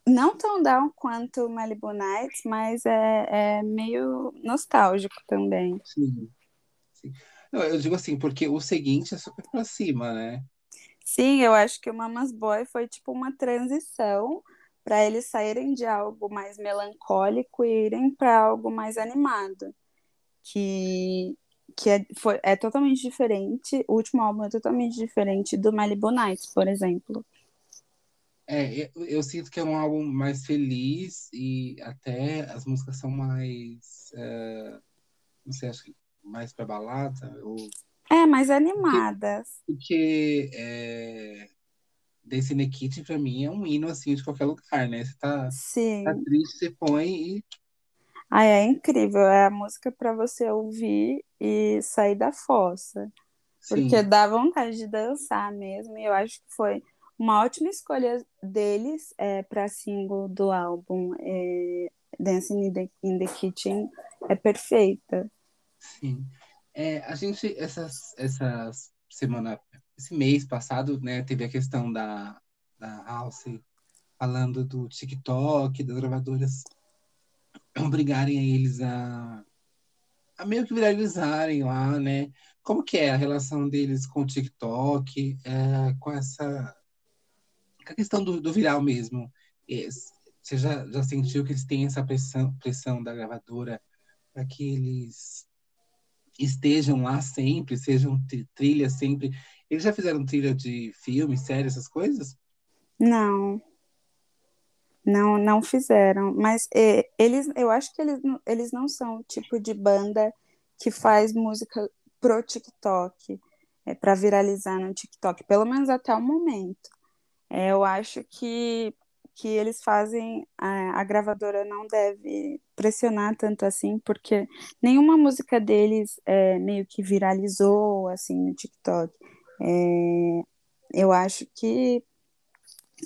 não 0.08 0.38
tão 0.38 0.62
down 0.62 0.91
quanto 0.95 1.49
Malibu 1.49 1.91
Nights, 1.93 2.41
mas 2.45 2.86
é, 2.86 3.60
é 3.60 3.63
meio 3.63 4.34
nostálgico 4.43 5.15
também. 5.27 5.80
Sim, 5.84 6.30
sim. 6.93 7.12
Não, 7.51 7.63
eu 7.63 7.80
digo 7.80 7.95
assim, 7.95 8.17
porque 8.17 8.47
o 8.47 8.60
seguinte 8.60 9.13
é 9.13 9.17
super 9.17 9.45
pra 9.49 9.63
cima, 9.63 10.13
né? 10.13 10.43
Sim, 11.06 11.41
eu 11.41 11.53
acho 11.53 11.80
que 11.80 11.89
o 11.89 11.93
Mamas 11.93 12.32
Boy 12.32 12.65
foi 12.65 12.88
tipo 12.88 13.12
uma 13.12 13.32
transição 13.32 14.43
para 14.88 15.06
eles 15.06 15.26
saírem 15.26 15.73
de 15.73 15.86
algo 15.86 16.34
mais 16.34 16.58
melancólico 16.58 17.65
e 17.65 17.88
irem 17.88 18.10
para 18.10 18.39
algo 18.39 18.71
mais 18.71 18.97
animado. 18.97 19.76
Que, 20.41 21.38
que 21.76 21.89
é, 21.89 22.06
foi, 22.17 22.39
é 22.41 22.56
totalmente 22.56 23.02
diferente. 23.02 23.84
O 23.86 23.95
último 23.95 24.21
álbum 24.21 24.45
é 24.45 24.50
totalmente 24.50 24.95
diferente 24.95 25.58
do 25.58 25.73
Malibu 25.73 26.10
Nights, 26.10 26.54
por 26.54 26.69
exemplo. 26.69 27.26
É, 28.47 28.89
eu, 28.95 29.06
eu, 29.06 29.21
sinto 29.21 29.52
que 29.52 29.60
é 29.60 29.63
um 29.63 29.76
álbum 29.76 30.06
mais 30.06 30.45
feliz 30.45 31.28
e 31.34 31.76
até 31.82 32.50
as 32.50 32.65
músicas 32.65 32.95
são 32.95 33.12
mais. 33.12 34.13
Uh, 34.13 34.82
não 35.45 35.52
sei, 35.52 35.67
acho 35.67 35.84
que 35.84 35.93
mais 36.23 36.54
pra 36.54 36.65
balada. 36.65 37.38
Ou... 37.43 37.58
É, 38.10 38.26
mais 38.26 38.50
animadas. 38.50 39.50
Porque, 39.65 40.47
porque 40.47 40.52
é, 40.54 41.57
Destiny 42.28 42.70
Kitchen, 42.70 43.04
pra 43.04 43.18
mim, 43.18 43.46
é 43.46 43.52
um 43.52 43.66
hino 43.66 43.88
assim 43.88 44.13
de 44.16 44.24
qualquer 44.24 44.46
lugar, 44.46 44.88
né? 44.88 45.04
Você 45.04 45.18
tá, 45.18 45.50
Sim. 45.52 46.04
tá 46.04 46.13
triste, 46.13 46.58
você 46.58 46.72
põe 46.72 47.38
e. 47.38 47.44
Ah, 48.30 48.44
é 48.44 48.63
incrível. 48.66 49.22
É 49.22 49.46
a 49.46 49.50
música 49.50 49.92
para 49.92 50.13
você 50.13 50.50
ouvir 50.52 51.24
e 51.40 51.82
sair 51.82 52.16
da 52.16 52.32
fossa. 52.32 53.12
Porque 53.70 54.02
Sim. 54.02 54.10
dá 54.10 54.28
vontade 54.28 54.78
de 54.78 54.88
dançar 54.88 55.52
mesmo. 55.52 55.98
E 55.98 56.06
eu 56.06 56.13
acho 56.13 56.40
que 56.40 56.56
foi 56.56 56.84
uma 57.18 57.44
ótima 57.44 57.70
escolha 57.70 58.24
deles 58.44 59.13
é, 59.18 59.44
para 59.44 59.68
single 59.68 60.28
do 60.28 60.52
álbum. 60.52 61.13
É, 61.20 61.88
Dancing 62.20 62.66
in 62.66 62.74
the, 62.74 62.90
in 63.04 63.20
the 63.20 63.28
Kitchen 63.28 63.90
é 64.30 64.36
perfeita. 64.36 65.30
Sim. 65.80 66.26
É, 66.74 67.00
a 67.00 67.16
gente, 67.16 67.58
essas, 67.58 68.13
essas 68.18 68.92
semana, 69.10 69.60
esse 69.98 70.14
mês 70.14 70.46
passado, 70.46 71.00
né, 71.02 71.24
teve 71.24 71.44
a 71.44 71.50
questão 71.50 71.92
da, 71.92 72.40
da 72.78 73.04
House 73.04 73.46
falando 74.18 74.64
do 74.64 74.88
TikTok, 74.88 75.84
das 75.84 75.98
gravadoras 75.98 76.64
obrigarem 77.78 78.56
eles 78.56 78.82
a, 78.82 79.44
a 80.38 80.46
meio 80.46 80.66
que 80.66 80.74
viralizarem 80.74 81.64
lá, 81.64 82.00
né? 82.00 82.32
Como 82.64 82.84
que 82.84 82.98
é 82.98 83.12
a 83.12 83.18
relação 83.18 83.70
deles 83.70 84.06
com 84.06 84.22
o 84.22 84.26
TikTok, 84.26 85.38
é, 85.44 85.94
com 86.00 86.12
essa 86.12 86.76
com 87.86 87.94
a 87.94 87.96
questão 87.96 88.24
do, 88.24 88.42
do 88.42 88.52
viral 88.52 88.82
mesmo? 88.82 89.32
Você 90.42 90.58
já, 90.58 90.86
já 90.88 91.04
sentiu 91.04 91.44
que 91.44 91.52
eles 91.52 91.66
têm 91.66 91.86
essa 91.86 92.04
pressão, 92.04 92.54
pressão 92.56 93.02
da 93.02 93.14
gravadora 93.14 93.82
para 94.34 94.46
que 94.46 94.76
eles 94.76 95.48
estejam 96.38 97.02
lá 97.02 97.22
sempre, 97.22 97.78
sejam 97.78 98.22
trilha 98.54 98.90
sempre. 98.90 99.32
Eles 99.69 99.84
já 99.84 99.91
fizeram 99.91 100.25
trilha 100.25 100.53
de 100.53 100.91
filme, 101.03 101.38
série, 101.38 101.67
essas 101.67 101.88
coisas? 101.88 102.38
Não. 102.99 103.62
Não, 105.06 105.38
não 105.38 105.62
fizeram. 105.62 106.34
Mas 106.34 106.67
é, 106.73 107.10
eles, 107.17 107.49
eu 107.56 107.69
acho 107.69 107.93
que 107.93 108.01
eles, 108.01 108.19
eles 108.45 108.71
não 108.71 108.88
são 108.88 109.17
o 109.17 109.23
tipo 109.23 109.60
de 109.60 109.73
banda 109.73 110.34
que 110.80 110.91
faz 110.91 111.34
música 111.34 111.89
pro 112.19 112.43
TikTok, 112.43 113.39
é, 113.86 113.95
para 113.95 114.15
viralizar 114.15 114.80
no 114.80 114.93
TikTok, 114.93 115.43
pelo 115.45 115.65
menos 115.65 115.89
até 115.89 116.13
o 116.13 116.21
momento. 116.21 116.89
É, 117.49 117.71
eu 117.71 117.84
acho 117.84 118.23
que 118.23 118.93
que 119.38 119.47
eles 119.47 119.84
fazem, 119.84 120.47
a, 120.58 120.99
a, 120.99 121.03
gravadora 121.03 121.63
não 121.63 121.86
deve 121.86 122.60
pressionar 122.75 123.36
tanto 123.38 123.65
assim, 123.65 123.99
porque 123.99 124.47
nenhuma 124.82 125.15
música 125.15 125.60
deles 125.60 126.19
é, 126.25 126.58
meio 126.58 126.88
que 126.88 127.03
viralizou 127.03 128.08
assim 128.08 128.36
no 128.36 128.56
TikTok. 128.56 129.13
É, 129.62 130.43
eu 130.93 131.12
acho 131.12 131.46
que, 131.56 132.04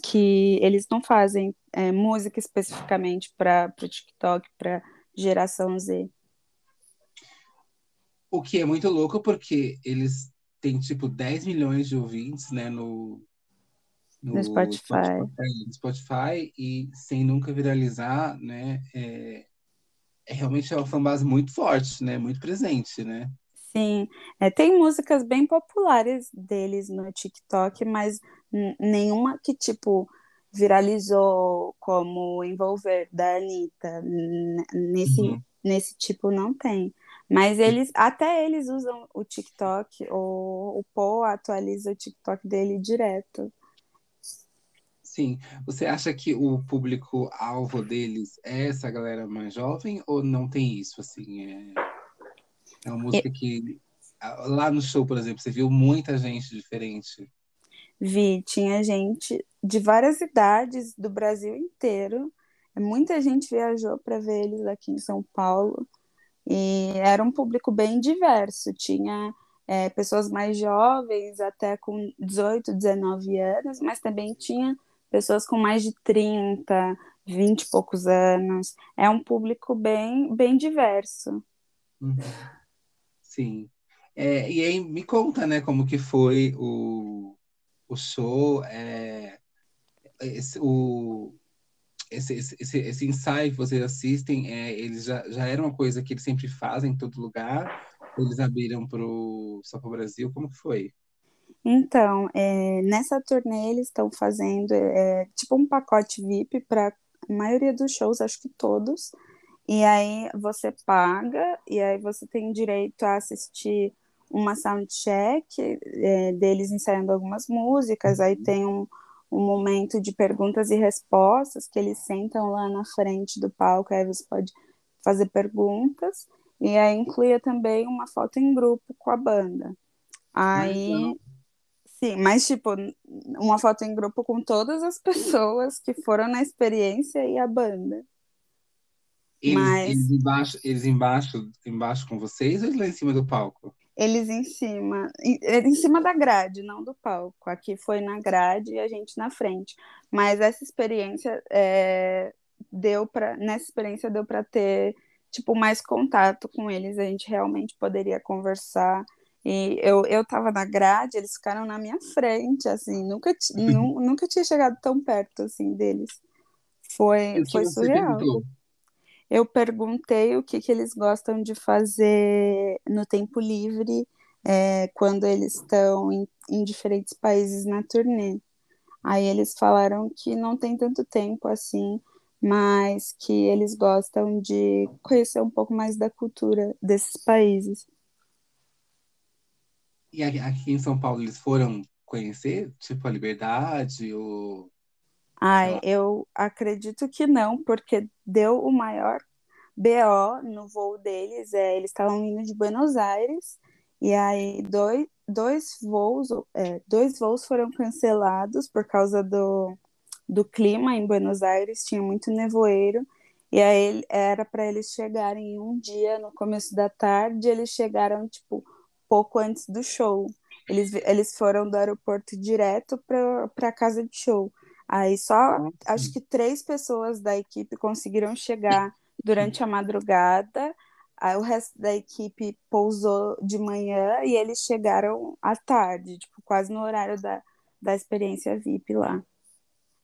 que 0.04 0.60
eles 0.62 0.86
não 0.90 1.02
fazem 1.02 1.56
é, 1.74 1.92
música 1.92 2.40
especificamente 2.40 3.34
para 3.38 3.74
o 3.82 3.88
TikTok, 3.88 4.48
para 4.58 4.82
geração 5.16 5.78
Z. 5.78 6.10
O 8.30 8.42
que 8.42 8.60
é 8.60 8.66
muito 8.66 8.90
louco, 8.90 9.22
porque 9.22 9.78
eles 9.84 10.32
têm 10.62 10.80
tipo 10.80 11.10
10 11.10 11.46
milhões 11.46 11.90
de 11.90 11.98
ouvintes 11.98 12.52
né, 12.52 12.70
no, 12.70 13.22
no, 14.22 14.36
no 14.36 14.44
Spotify. 14.44 14.84
Spotify, 14.84 15.66
no 15.66 15.74
Spotify 15.74 16.54
e 16.58 16.90
sem 16.94 17.26
nunca 17.26 17.52
viralizar, 17.52 18.38
né? 18.40 18.82
É, 18.94 19.46
é 20.26 20.34
realmente 20.34 20.74
é 20.74 20.78
uma 20.78 20.86
fanbase 20.86 21.26
muito 21.26 21.54
forte, 21.54 22.04
né? 22.04 22.18
Muito 22.18 22.40
presente, 22.40 23.04
né? 23.04 23.30
Sim, 23.72 24.10
é, 24.38 24.50
tem 24.50 24.78
músicas 24.78 25.24
bem 25.24 25.48
populares 25.48 26.30
deles 26.34 26.90
no 26.90 27.10
TikTok, 27.12 27.86
mas 27.86 28.20
nenhuma 28.78 29.40
que, 29.42 29.54
tipo, 29.56 30.10
viralizou 30.52 31.74
como 31.80 32.44
Envolver, 32.44 33.08
da 33.12 33.38
Anitta. 33.38 34.02
Nesse, 34.74 35.22
uhum. 35.22 35.42
nesse 35.64 35.96
tipo 35.98 36.30
não 36.32 36.54
tem. 36.54 36.94
Mas 37.30 37.60
eles, 37.60 37.90
até 37.96 38.46
eles 38.46 38.68
usam 38.68 39.08
o 39.14 39.24
TikTok, 39.24 40.06
o, 40.12 40.80
o 40.80 40.84
Paul 40.94 41.24
atualiza 41.24 41.92
o 41.92 41.96
TikTok 41.96 42.46
dele 42.46 42.78
direto. 42.78 43.52
Sim. 45.02 45.40
Você 45.66 45.86
acha 45.86 46.14
que 46.14 46.34
o 46.34 46.62
público-alvo 46.64 47.82
deles 47.82 48.38
é 48.44 48.68
essa 48.68 48.92
galera 48.92 49.26
mais 49.28 49.54
jovem 49.54 50.04
ou 50.06 50.22
não 50.22 50.50
tem 50.50 50.78
isso? 50.78 51.00
Assim, 51.00 51.52
é, 51.54 51.74
é 52.86 52.90
uma 52.90 53.04
música 53.04 53.30
que. 53.30 53.80
Lá 54.46 54.70
no 54.70 54.82
show, 54.82 55.04
por 55.06 55.18
exemplo, 55.18 55.42
você 55.42 55.50
viu 55.50 55.70
muita 55.70 56.16
gente 56.18 56.56
diferente? 56.56 57.28
Vi, 58.00 58.44
tinha 58.44 58.84
gente 58.84 59.44
de 59.64 59.80
várias 59.80 60.22
idades 60.22 60.94
do 60.96 61.10
Brasil 61.10 61.56
inteiro. 61.56 62.32
Muita 62.78 63.20
gente 63.20 63.50
viajou 63.50 63.98
para 63.98 64.20
ver 64.20 64.46
eles 64.46 64.66
aqui 64.66 64.92
em 64.92 64.98
São 65.00 65.24
Paulo. 65.34 65.88
E 66.48 66.94
era 66.96 67.24
um 67.24 67.32
público 67.32 67.72
bem 67.72 68.00
diverso. 68.00 68.72
Tinha 68.74 69.34
é, 69.68 69.90
pessoas 69.90 70.30
mais 70.30 70.58
jovens, 70.58 71.40
até 71.40 71.78
com 71.78 72.12
18, 72.20 72.74
19 72.74 73.40
anos, 73.40 73.80
mas 73.80 74.00
também 74.00 74.34
tinha 74.34 74.76
pessoas 75.10 75.46
com 75.46 75.58
mais 75.58 75.84
de 75.84 75.94
30, 76.04 76.98
20 77.26 77.62
e 77.62 77.70
poucos 77.70 78.08
anos. 78.08 78.76
É 78.98 79.10
um 79.10 79.24
público 79.24 79.76
bem, 79.76 80.34
bem 80.36 80.58
diverso. 80.58 81.44
Uhum. 82.02 82.18
Sim. 83.32 83.70
É, 84.14 84.52
e 84.52 84.62
aí 84.62 84.82
me 84.82 85.06
conta, 85.06 85.48
né, 85.48 85.62
como 85.62 85.86
que 85.86 85.98
foi 85.98 86.54
o, 86.58 87.38
o 87.88 87.96
show, 87.96 88.62
é, 88.66 89.40
esse, 90.20 90.60
o, 90.62 91.34
esse, 92.12 92.34
esse, 92.34 92.78
esse 92.78 93.08
ensaio 93.08 93.52
que 93.52 93.58
vocês 93.58 93.82
assistem, 93.82 94.52
é, 94.52 94.74
eles 94.78 95.06
já, 95.06 95.24
já 95.30 95.48
era 95.48 95.62
uma 95.62 95.74
coisa 95.74 96.04
que 96.04 96.12
eles 96.12 96.24
sempre 96.24 96.50
fazem 96.50 96.92
em 96.92 96.98
todo 96.98 97.22
lugar? 97.22 97.88
Eles 98.18 98.38
abriram 98.38 98.86
pro, 98.86 99.62
só 99.64 99.80
para 99.80 99.88
o 99.88 99.92
Brasil? 99.92 100.30
Como 100.34 100.50
que 100.50 100.58
foi? 100.58 100.92
Então, 101.64 102.28
é, 102.34 102.82
nessa 102.82 103.22
turnê 103.26 103.72
eles 103.72 103.88
estão 103.88 104.12
fazendo 104.12 104.74
é, 104.74 105.26
tipo 105.38 105.56
um 105.56 105.66
pacote 105.66 106.22
VIP 106.22 106.66
para 106.68 106.90
a 106.90 107.34
maioria 107.34 107.74
dos 107.74 107.94
shows, 107.94 108.20
acho 108.20 108.42
que 108.42 108.50
todos. 108.58 109.12
E 109.72 109.86
aí 109.86 110.30
você 110.36 110.74
paga 110.86 111.58
e 111.66 111.80
aí 111.80 111.98
você 111.98 112.28
tem 112.28 112.52
direito 112.52 113.04
a 113.04 113.16
assistir 113.16 113.94
uma 114.30 114.54
soundcheck 114.54 115.46
é, 115.86 116.34
deles 116.34 116.72
ensaiando 116.72 117.14
algumas 117.14 117.48
músicas. 117.48 118.20
Aí 118.20 118.36
tem 118.36 118.66
um, 118.66 118.86
um 119.32 119.40
momento 119.40 120.02
de 120.02 120.12
perguntas 120.12 120.72
e 120.72 120.76
respostas, 120.76 121.70
que 121.70 121.80
eles 121.80 122.00
sentam 122.00 122.52
lá 122.52 122.68
na 122.68 122.84
frente 122.84 123.40
do 123.40 123.50
palco, 123.50 123.94
aí 123.94 124.06
você 124.06 124.26
pode 124.30 124.52
fazer 125.06 125.30
perguntas, 125.30 126.28
e 126.60 126.78
aí 126.78 126.98
incluía 126.98 127.40
também 127.40 127.88
uma 127.88 128.08
foto 128.08 128.40
em 128.40 128.54
grupo 128.54 128.94
com 129.00 129.10
a 129.10 129.16
banda. 129.18 129.74
Aí, 130.34 131.18
sim, 131.86 132.18
mas 132.18 132.46
tipo, 132.48 132.72
uma 133.40 133.60
foto 133.60 133.84
em 133.86 133.96
grupo 133.96 134.24
com 134.24 134.44
todas 134.44 134.84
as 134.84 135.00
pessoas 135.02 135.80
que 135.80 135.94
foram 136.04 136.28
na 136.28 136.42
experiência 136.42 137.26
e 137.26 137.38
a 137.38 137.48
banda. 137.48 138.06
Eles, 139.42 139.58
Mas- 139.58 139.90
eles 139.90 140.12
embaixo, 140.12 140.60
eles 140.64 140.86
embaixo, 140.86 141.52
embaixo 141.66 142.08
com 142.08 142.20
vocês 142.20 142.62
ou 142.62 142.68
eles 142.68 142.80
lá 142.80 142.88
em 142.88 142.92
cima 142.92 143.14
do 143.14 143.26
palco? 143.26 143.74
Eles 143.98 144.30
em 144.30 144.44
cima, 144.44 145.12
em, 145.24 145.38
em 145.44 145.76
cima 145.76 146.02
da 146.02 146.14
grade, 146.14 146.64
não 146.64 146.84
do 146.84 146.94
palco. 146.96 147.50
Aqui 147.50 147.76
foi 147.76 148.02
na 148.02 148.20
grade 148.20 148.74
e 148.74 148.80
a 148.80 148.88
gente 148.88 149.18
na 149.18 149.30
frente. 149.30 149.76
Mas 150.10 150.40
essa 150.40 150.64
experiência 150.64 151.42
é, 151.52 152.34
deu 152.72 153.06
para, 153.06 153.36
nessa 153.38 153.66
experiência 153.66 154.10
deu 154.10 154.26
para 154.26 154.44
ter 154.44 154.96
tipo 155.30 155.56
mais 155.56 155.82
contato 155.82 156.48
com 156.50 156.70
eles. 156.70 156.98
A 156.98 157.04
gente 157.04 157.30
realmente 157.30 157.76
poderia 157.80 158.20
conversar. 158.20 159.04
E 159.44 159.80
eu 159.82 160.06
eu 160.06 160.22
estava 160.22 160.52
na 160.52 160.66
grade, 160.66 161.18
eles 161.18 161.34
ficaram 161.34 161.66
na 161.66 161.78
minha 161.78 161.98
frente, 162.14 162.70
assim, 162.70 163.04
nunca 163.08 163.36
nu, 163.56 164.00
nunca 164.00 164.28
tinha 164.28 164.44
chegado 164.46 164.78
tão 164.82 165.04
perto 165.04 165.44
assim 165.44 165.74
deles. 165.74 166.22
Foi 166.96 167.44
foi 167.52 167.66
surreal. 167.66 168.18
perguntou? 168.18 168.44
Eu 169.32 169.46
perguntei 169.46 170.36
o 170.36 170.44
que, 170.44 170.60
que 170.60 170.70
eles 170.70 170.94
gostam 170.94 171.42
de 171.42 171.56
fazer 171.56 172.82
no 172.86 173.06
tempo 173.06 173.40
livre, 173.40 174.06
é, 174.44 174.90
quando 174.90 175.26
eles 175.26 175.56
estão 175.56 176.12
em, 176.12 176.28
em 176.50 176.66
diferentes 176.66 177.14
países 177.14 177.66
na 177.66 177.82
turnê. 177.82 178.42
Aí 179.02 179.24
eles 179.24 179.54
falaram 179.58 180.12
que 180.14 180.36
não 180.36 180.58
tem 180.58 180.76
tanto 180.76 181.06
tempo 181.06 181.48
assim, 181.48 182.02
mas 182.42 183.16
que 183.18 183.32
eles 183.32 183.74
gostam 183.74 184.42
de 184.42 184.90
conhecer 185.02 185.42
um 185.42 185.50
pouco 185.50 185.74
mais 185.74 185.96
da 185.96 186.10
cultura 186.10 186.76
desses 186.82 187.16
países. 187.24 187.88
E 190.12 190.24
aqui, 190.24 190.74
em 190.74 190.80
São 190.80 191.00
Paulo 191.00 191.22
eles 191.22 191.38
foram 191.38 191.82
conhecer, 192.06 192.70
tipo, 192.80 193.08
a 193.08 193.12
Liberdade 193.12 194.14
ou, 194.14 194.70
Ai, 195.42 195.80
lá, 195.80 195.82
eu 195.84 196.28
acredito 196.36 197.10
que 197.10 197.26
não, 197.28 197.64
porque 197.64 198.08
deu 198.26 198.60
o 198.64 198.72
maior 198.72 199.20
BO 199.76 200.42
no 200.44 200.68
voo 200.68 200.98
deles. 201.00 201.54
É, 201.54 201.78
eles 201.78 201.92
estavam 201.92 202.24
indo 202.26 202.44
de 202.44 202.54
Buenos 202.56 202.96
Aires 202.98 203.60
e 204.02 204.14
aí 204.14 204.62
dois, 204.64 205.08
dois 205.28 205.78
voos, 205.82 206.30
é, 206.56 206.82
dois 206.88 207.18
voos 207.20 207.46
foram 207.46 207.72
cancelados 207.72 208.68
por 208.68 208.86
causa 208.86 209.24
do, 209.24 209.78
do 210.30 210.46
clima 210.46 210.96
em 210.96 211.08
Buenos 211.08 211.44
Aires, 211.44 211.84
tinha 211.86 212.02
muito 212.02 212.32
nevoeiro. 212.32 213.06
E 213.52 213.62
aí 213.62 214.04
era 214.10 214.46
para 214.46 214.66
eles 214.68 214.92
chegarem 214.94 215.60
um 215.60 215.80
dia 215.80 216.20
no 216.20 216.32
começo 216.34 216.76
da 216.76 216.90
tarde, 216.90 217.50
eles 217.50 217.70
chegaram 217.72 218.28
tipo 218.28 218.64
pouco 219.10 219.40
antes 219.40 219.68
do 219.68 219.84
show. 219.84 220.28
Eles, 220.70 220.94
eles 220.94 221.36
foram 221.38 221.70
do 221.70 221.76
aeroporto 221.78 222.38
direto 222.40 222.98
para 223.08 223.48
para 223.50 223.70
a 223.70 223.74
casa 223.74 224.04
de 224.04 224.16
show. 224.18 224.52
Aí 224.92 225.18
só 225.18 225.36
nossa, 225.58 225.78
acho 225.88 226.12
que 226.14 226.22
três 226.22 226.64
pessoas 226.64 227.22
da 227.22 227.38
equipe 227.38 227.78
conseguiram 227.78 228.36
chegar 228.36 228.94
durante 229.24 229.64
a 229.64 229.68
madrugada. 229.68 230.76
Aí 231.18 231.38
o 231.38 231.42
resto 231.42 231.80
da 231.80 231.96
equipe 231.96 232.58
pousou 232.70 233.38
de 233.44 233.60
manhã 233.60 234.22
e 234.26 234.36
eles 234.38 234.62
chegaram 234.62 235.38
à 235.42 235.56
tarde, 235.58 236.20
tipo, 236.20 236.42
quase 236.46 236.74
no 236.74 236.82
horário 236.82 237.22
da, 237.22 237.42
da 237.82 237.96
experiência 237.96 238.60
VIP 238.60 238.96
lá. 238.96 239.24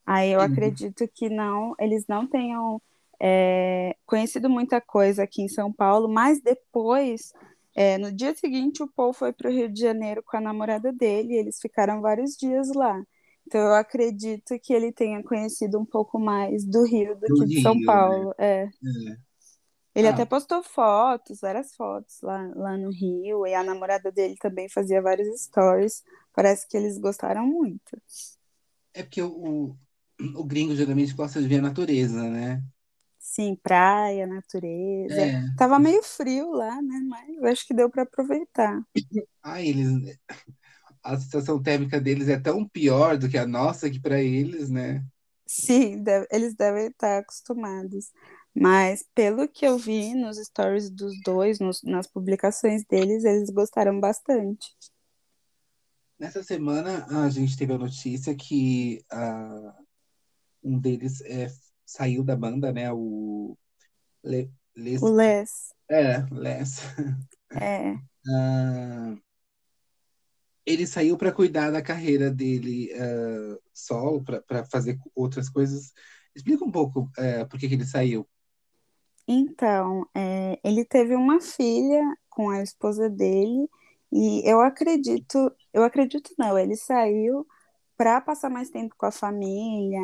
Aí 0.06 0.30
eu 0.30 0.40
e- 0.40 0.42
acredito 0.42 1.06
que 1.14 1.28
não, 1.28 1.74
eles 1.78 2.06
não 2.08 2.26
tenham 2.26 2.80
é, 3.20 3.96
conhecido 4.06 4.48
muita 4.50 4.80
coisa 4.80 5.24
aqui 5.24 5.42
em 5.42 5.48
São 5.48 5.72
Paulo, 5.72 6.08
mas 6.08 6.40
depois, 6.42 7.32
é, 7.76 7.98
no 7.98 8.10
dia 8.12 8.34
seguinte, 8.34 8.82
o 8.82 8.88
Paul 8.88 9.12
foi 9.12 9.32
para 9.32 9.50
o 9.50 9.52
Rio 9.52 9.68
de 9.72 9.80
Janeiro 9.80 10.22
com 10.24 10.36
a 10.38 10.40
namorada 10.40 10.92
dele, 10.92 11.34
e 11.34 11.38
eles 11.38 11.60
ficaram 11.60 12.00
vários 12.00 12.36
dias 12.36 12.68
lá. 12.74 13.02
Então 13.48 13.60
eu 13.62 13.74
acredito 13.74 14.58
que 14.60 14.74
ele 14.74 14.92
tenha 14.92 15.22
conhecido 15.24 15.80
um 15.80 15.84
pouco 15.86 16.20
mais 16.20 16.64
do 16.66 16.84
Rio 16.84 17.16
do 17.18 17.28
do 17.28 17.34
que 17.34 17.46
de 17.46 17.58
São 17.60 17.80
Rio, 17.80 17.98
né? 18.08 18.28
Paulo. 18.28 18.34
É. 18.38 18.68
É. 18.84 19.18
Ele 19.94 20.06
Ah, 20.06 20.08
até 20.08 20.24
postou 20.24 20.62
fotos, 20.62 21.40
várias 21.40 21.74
fotos 21.74 22.20
lá, 22.22 22.46
lá 22.54 22.76
no 22.76 22.90
Rio, 22.90 23.46
e 23.46 23.54
a 23.54 23.62
namorada 23.64 24.12
dele 24.12 24.36
também 24.36 24.68
fazia 24.68 25.02
vários 25.02 25.42
stories. 25.42 26.04
Parece 26.32 26.66
que 26.68 26.76
eles 26.76 26.98
gostaram 26.98 27.46
muito. 27.46 28.00
é 28.94 29.02
porque 29.02 29.22
o, 29.22 29.30
o, 29.70 29.78
o 30.40 30.44
gringo 30.44 30.74
geralmente 30.76 31.14
gosta 31.14 31.40
de 31.40 31.48
ver 31.48 31.58
a 31.58 31.62
natureza, 31.62 32.22
né? 32.28 32.62
Sim, 33.18 33.56
praia, 33.56 34.26
natureza. 34.26 35.30
É. 35.30 35.42
Tava 35.56 35.78
meio 35.78 36.02
frio 36.02 36.50
lá, 36.52 36.80
né? 36.82 37.00
Mas 37.08 37.42
acho 37.52 37.66
que 37.66 37.74
deu 37.74 37.90
para 37.90 38.02
aproveitar. 38.02 38.82
Ah, 39.42 39.60
eles, 39.62 40.18
a 41.14 41.18
situação 41.18 41.62
térmica 41.62 42.00
deles 42.00 42.28
é 42.28 42.38
tão 42.38 42.66
pior 42.68 43.16
do 43.18 43.28
que 43.28 43.38
a 43.38 43.46
nossa 43.46 43.90
que 43.90 44.00
para 44.00 44.20
eles, 44.22 44.68
né? 44.70 45.04
Sim, 45.46 46.02
deve- 46.02 46.26
eles 46.30 46.54
devem 46.54 46.88
estar 46.88 47.18
acostumados. 47.18 48.10
Mas 48.54 49.04
pelo 49.14 49.48
que 49.48 49.66
eu 49.66 49.78
vi 49.78 50.14
nos 50.14 50.36
stories 50.38 50.90
dos 50.90 51.12
dois, 51.22 51.58
nos- 51.58 51.82
nas 51.82 52.06
publicações 52.06 52.84
deles, 52.84 53.24
eles 53.24 53.50
gostaram 53.50 53.98
bastante. 54.00 54.66
Nessa 56.18 56.42
semana 56.42 57.06
a 57.24 57.30
gente 57.30 57.56
teve 57.56 57.72
a 57.72 57.78
notícia 57.78 58.34
que 58.34 59.04
ah, 59.10 59.74
um 60.62 60.78
deles 60.78 61.20
é, 61.22 61.48
saiu 61.86 62.24
da 62.24 62.36
banda, 62.36 62.72
né? 62.72 62.92
O 62.92 63.56
Le, 64.24 64.50
Les, 64.76 65.00
O 65.02 65.08
Les, 65.10 65.70
é, 65.90 66.18
Les. 66.32 66.80
é, 67.52 67.98
Ah, 68.30 69.16
ele 70.68 70.86
saiu 70.86 71.16
para 71.16 71.32
cuidar 71.32 71.70
da 71.70 71.80
carreira 71.80 72.30
dele 72.30 72.92
ah, 72.94 73.58
solo, 73.72 74.22
para 74.22 74.64
fazer 74.66 74.98
outras 75.14 75.48
coisas. 75.48 75.92
Explica 76.34 76.64
um 76.64 76.70
pouco 76.70 77.10
eh, 77.16 77.44
por 77.46 77.58
que 77.58 77.68
que 77.68 77.74
ele 77.74 77.84
saiu. 77.84 78.28
Então, 79.26 80.06
é, 80.14 80.58
ele 80.64 80.84
teve 80.84 81.14
uma 81.14 81.40
filha 81.40 82.02
com 82.30 82.48
a 82.48 82.62
esposa 82.62 83.10
dele 83.10 83.68
e 84.10 84.42
eu 84.48 84.60
acredito, 84.60 85.52
eu 85.72 85.82
acredito 85.82 86.32
não, 86.38 86.58
ele 86.58 86.76
saiu 86.76 87.46
para 87.96 88.20
passar 88.20 88.48
mais 88.48 88.70
tempo 88.70 88.94
com 88.96 89.04
a 89.04 89.10
família, 89.10 90.00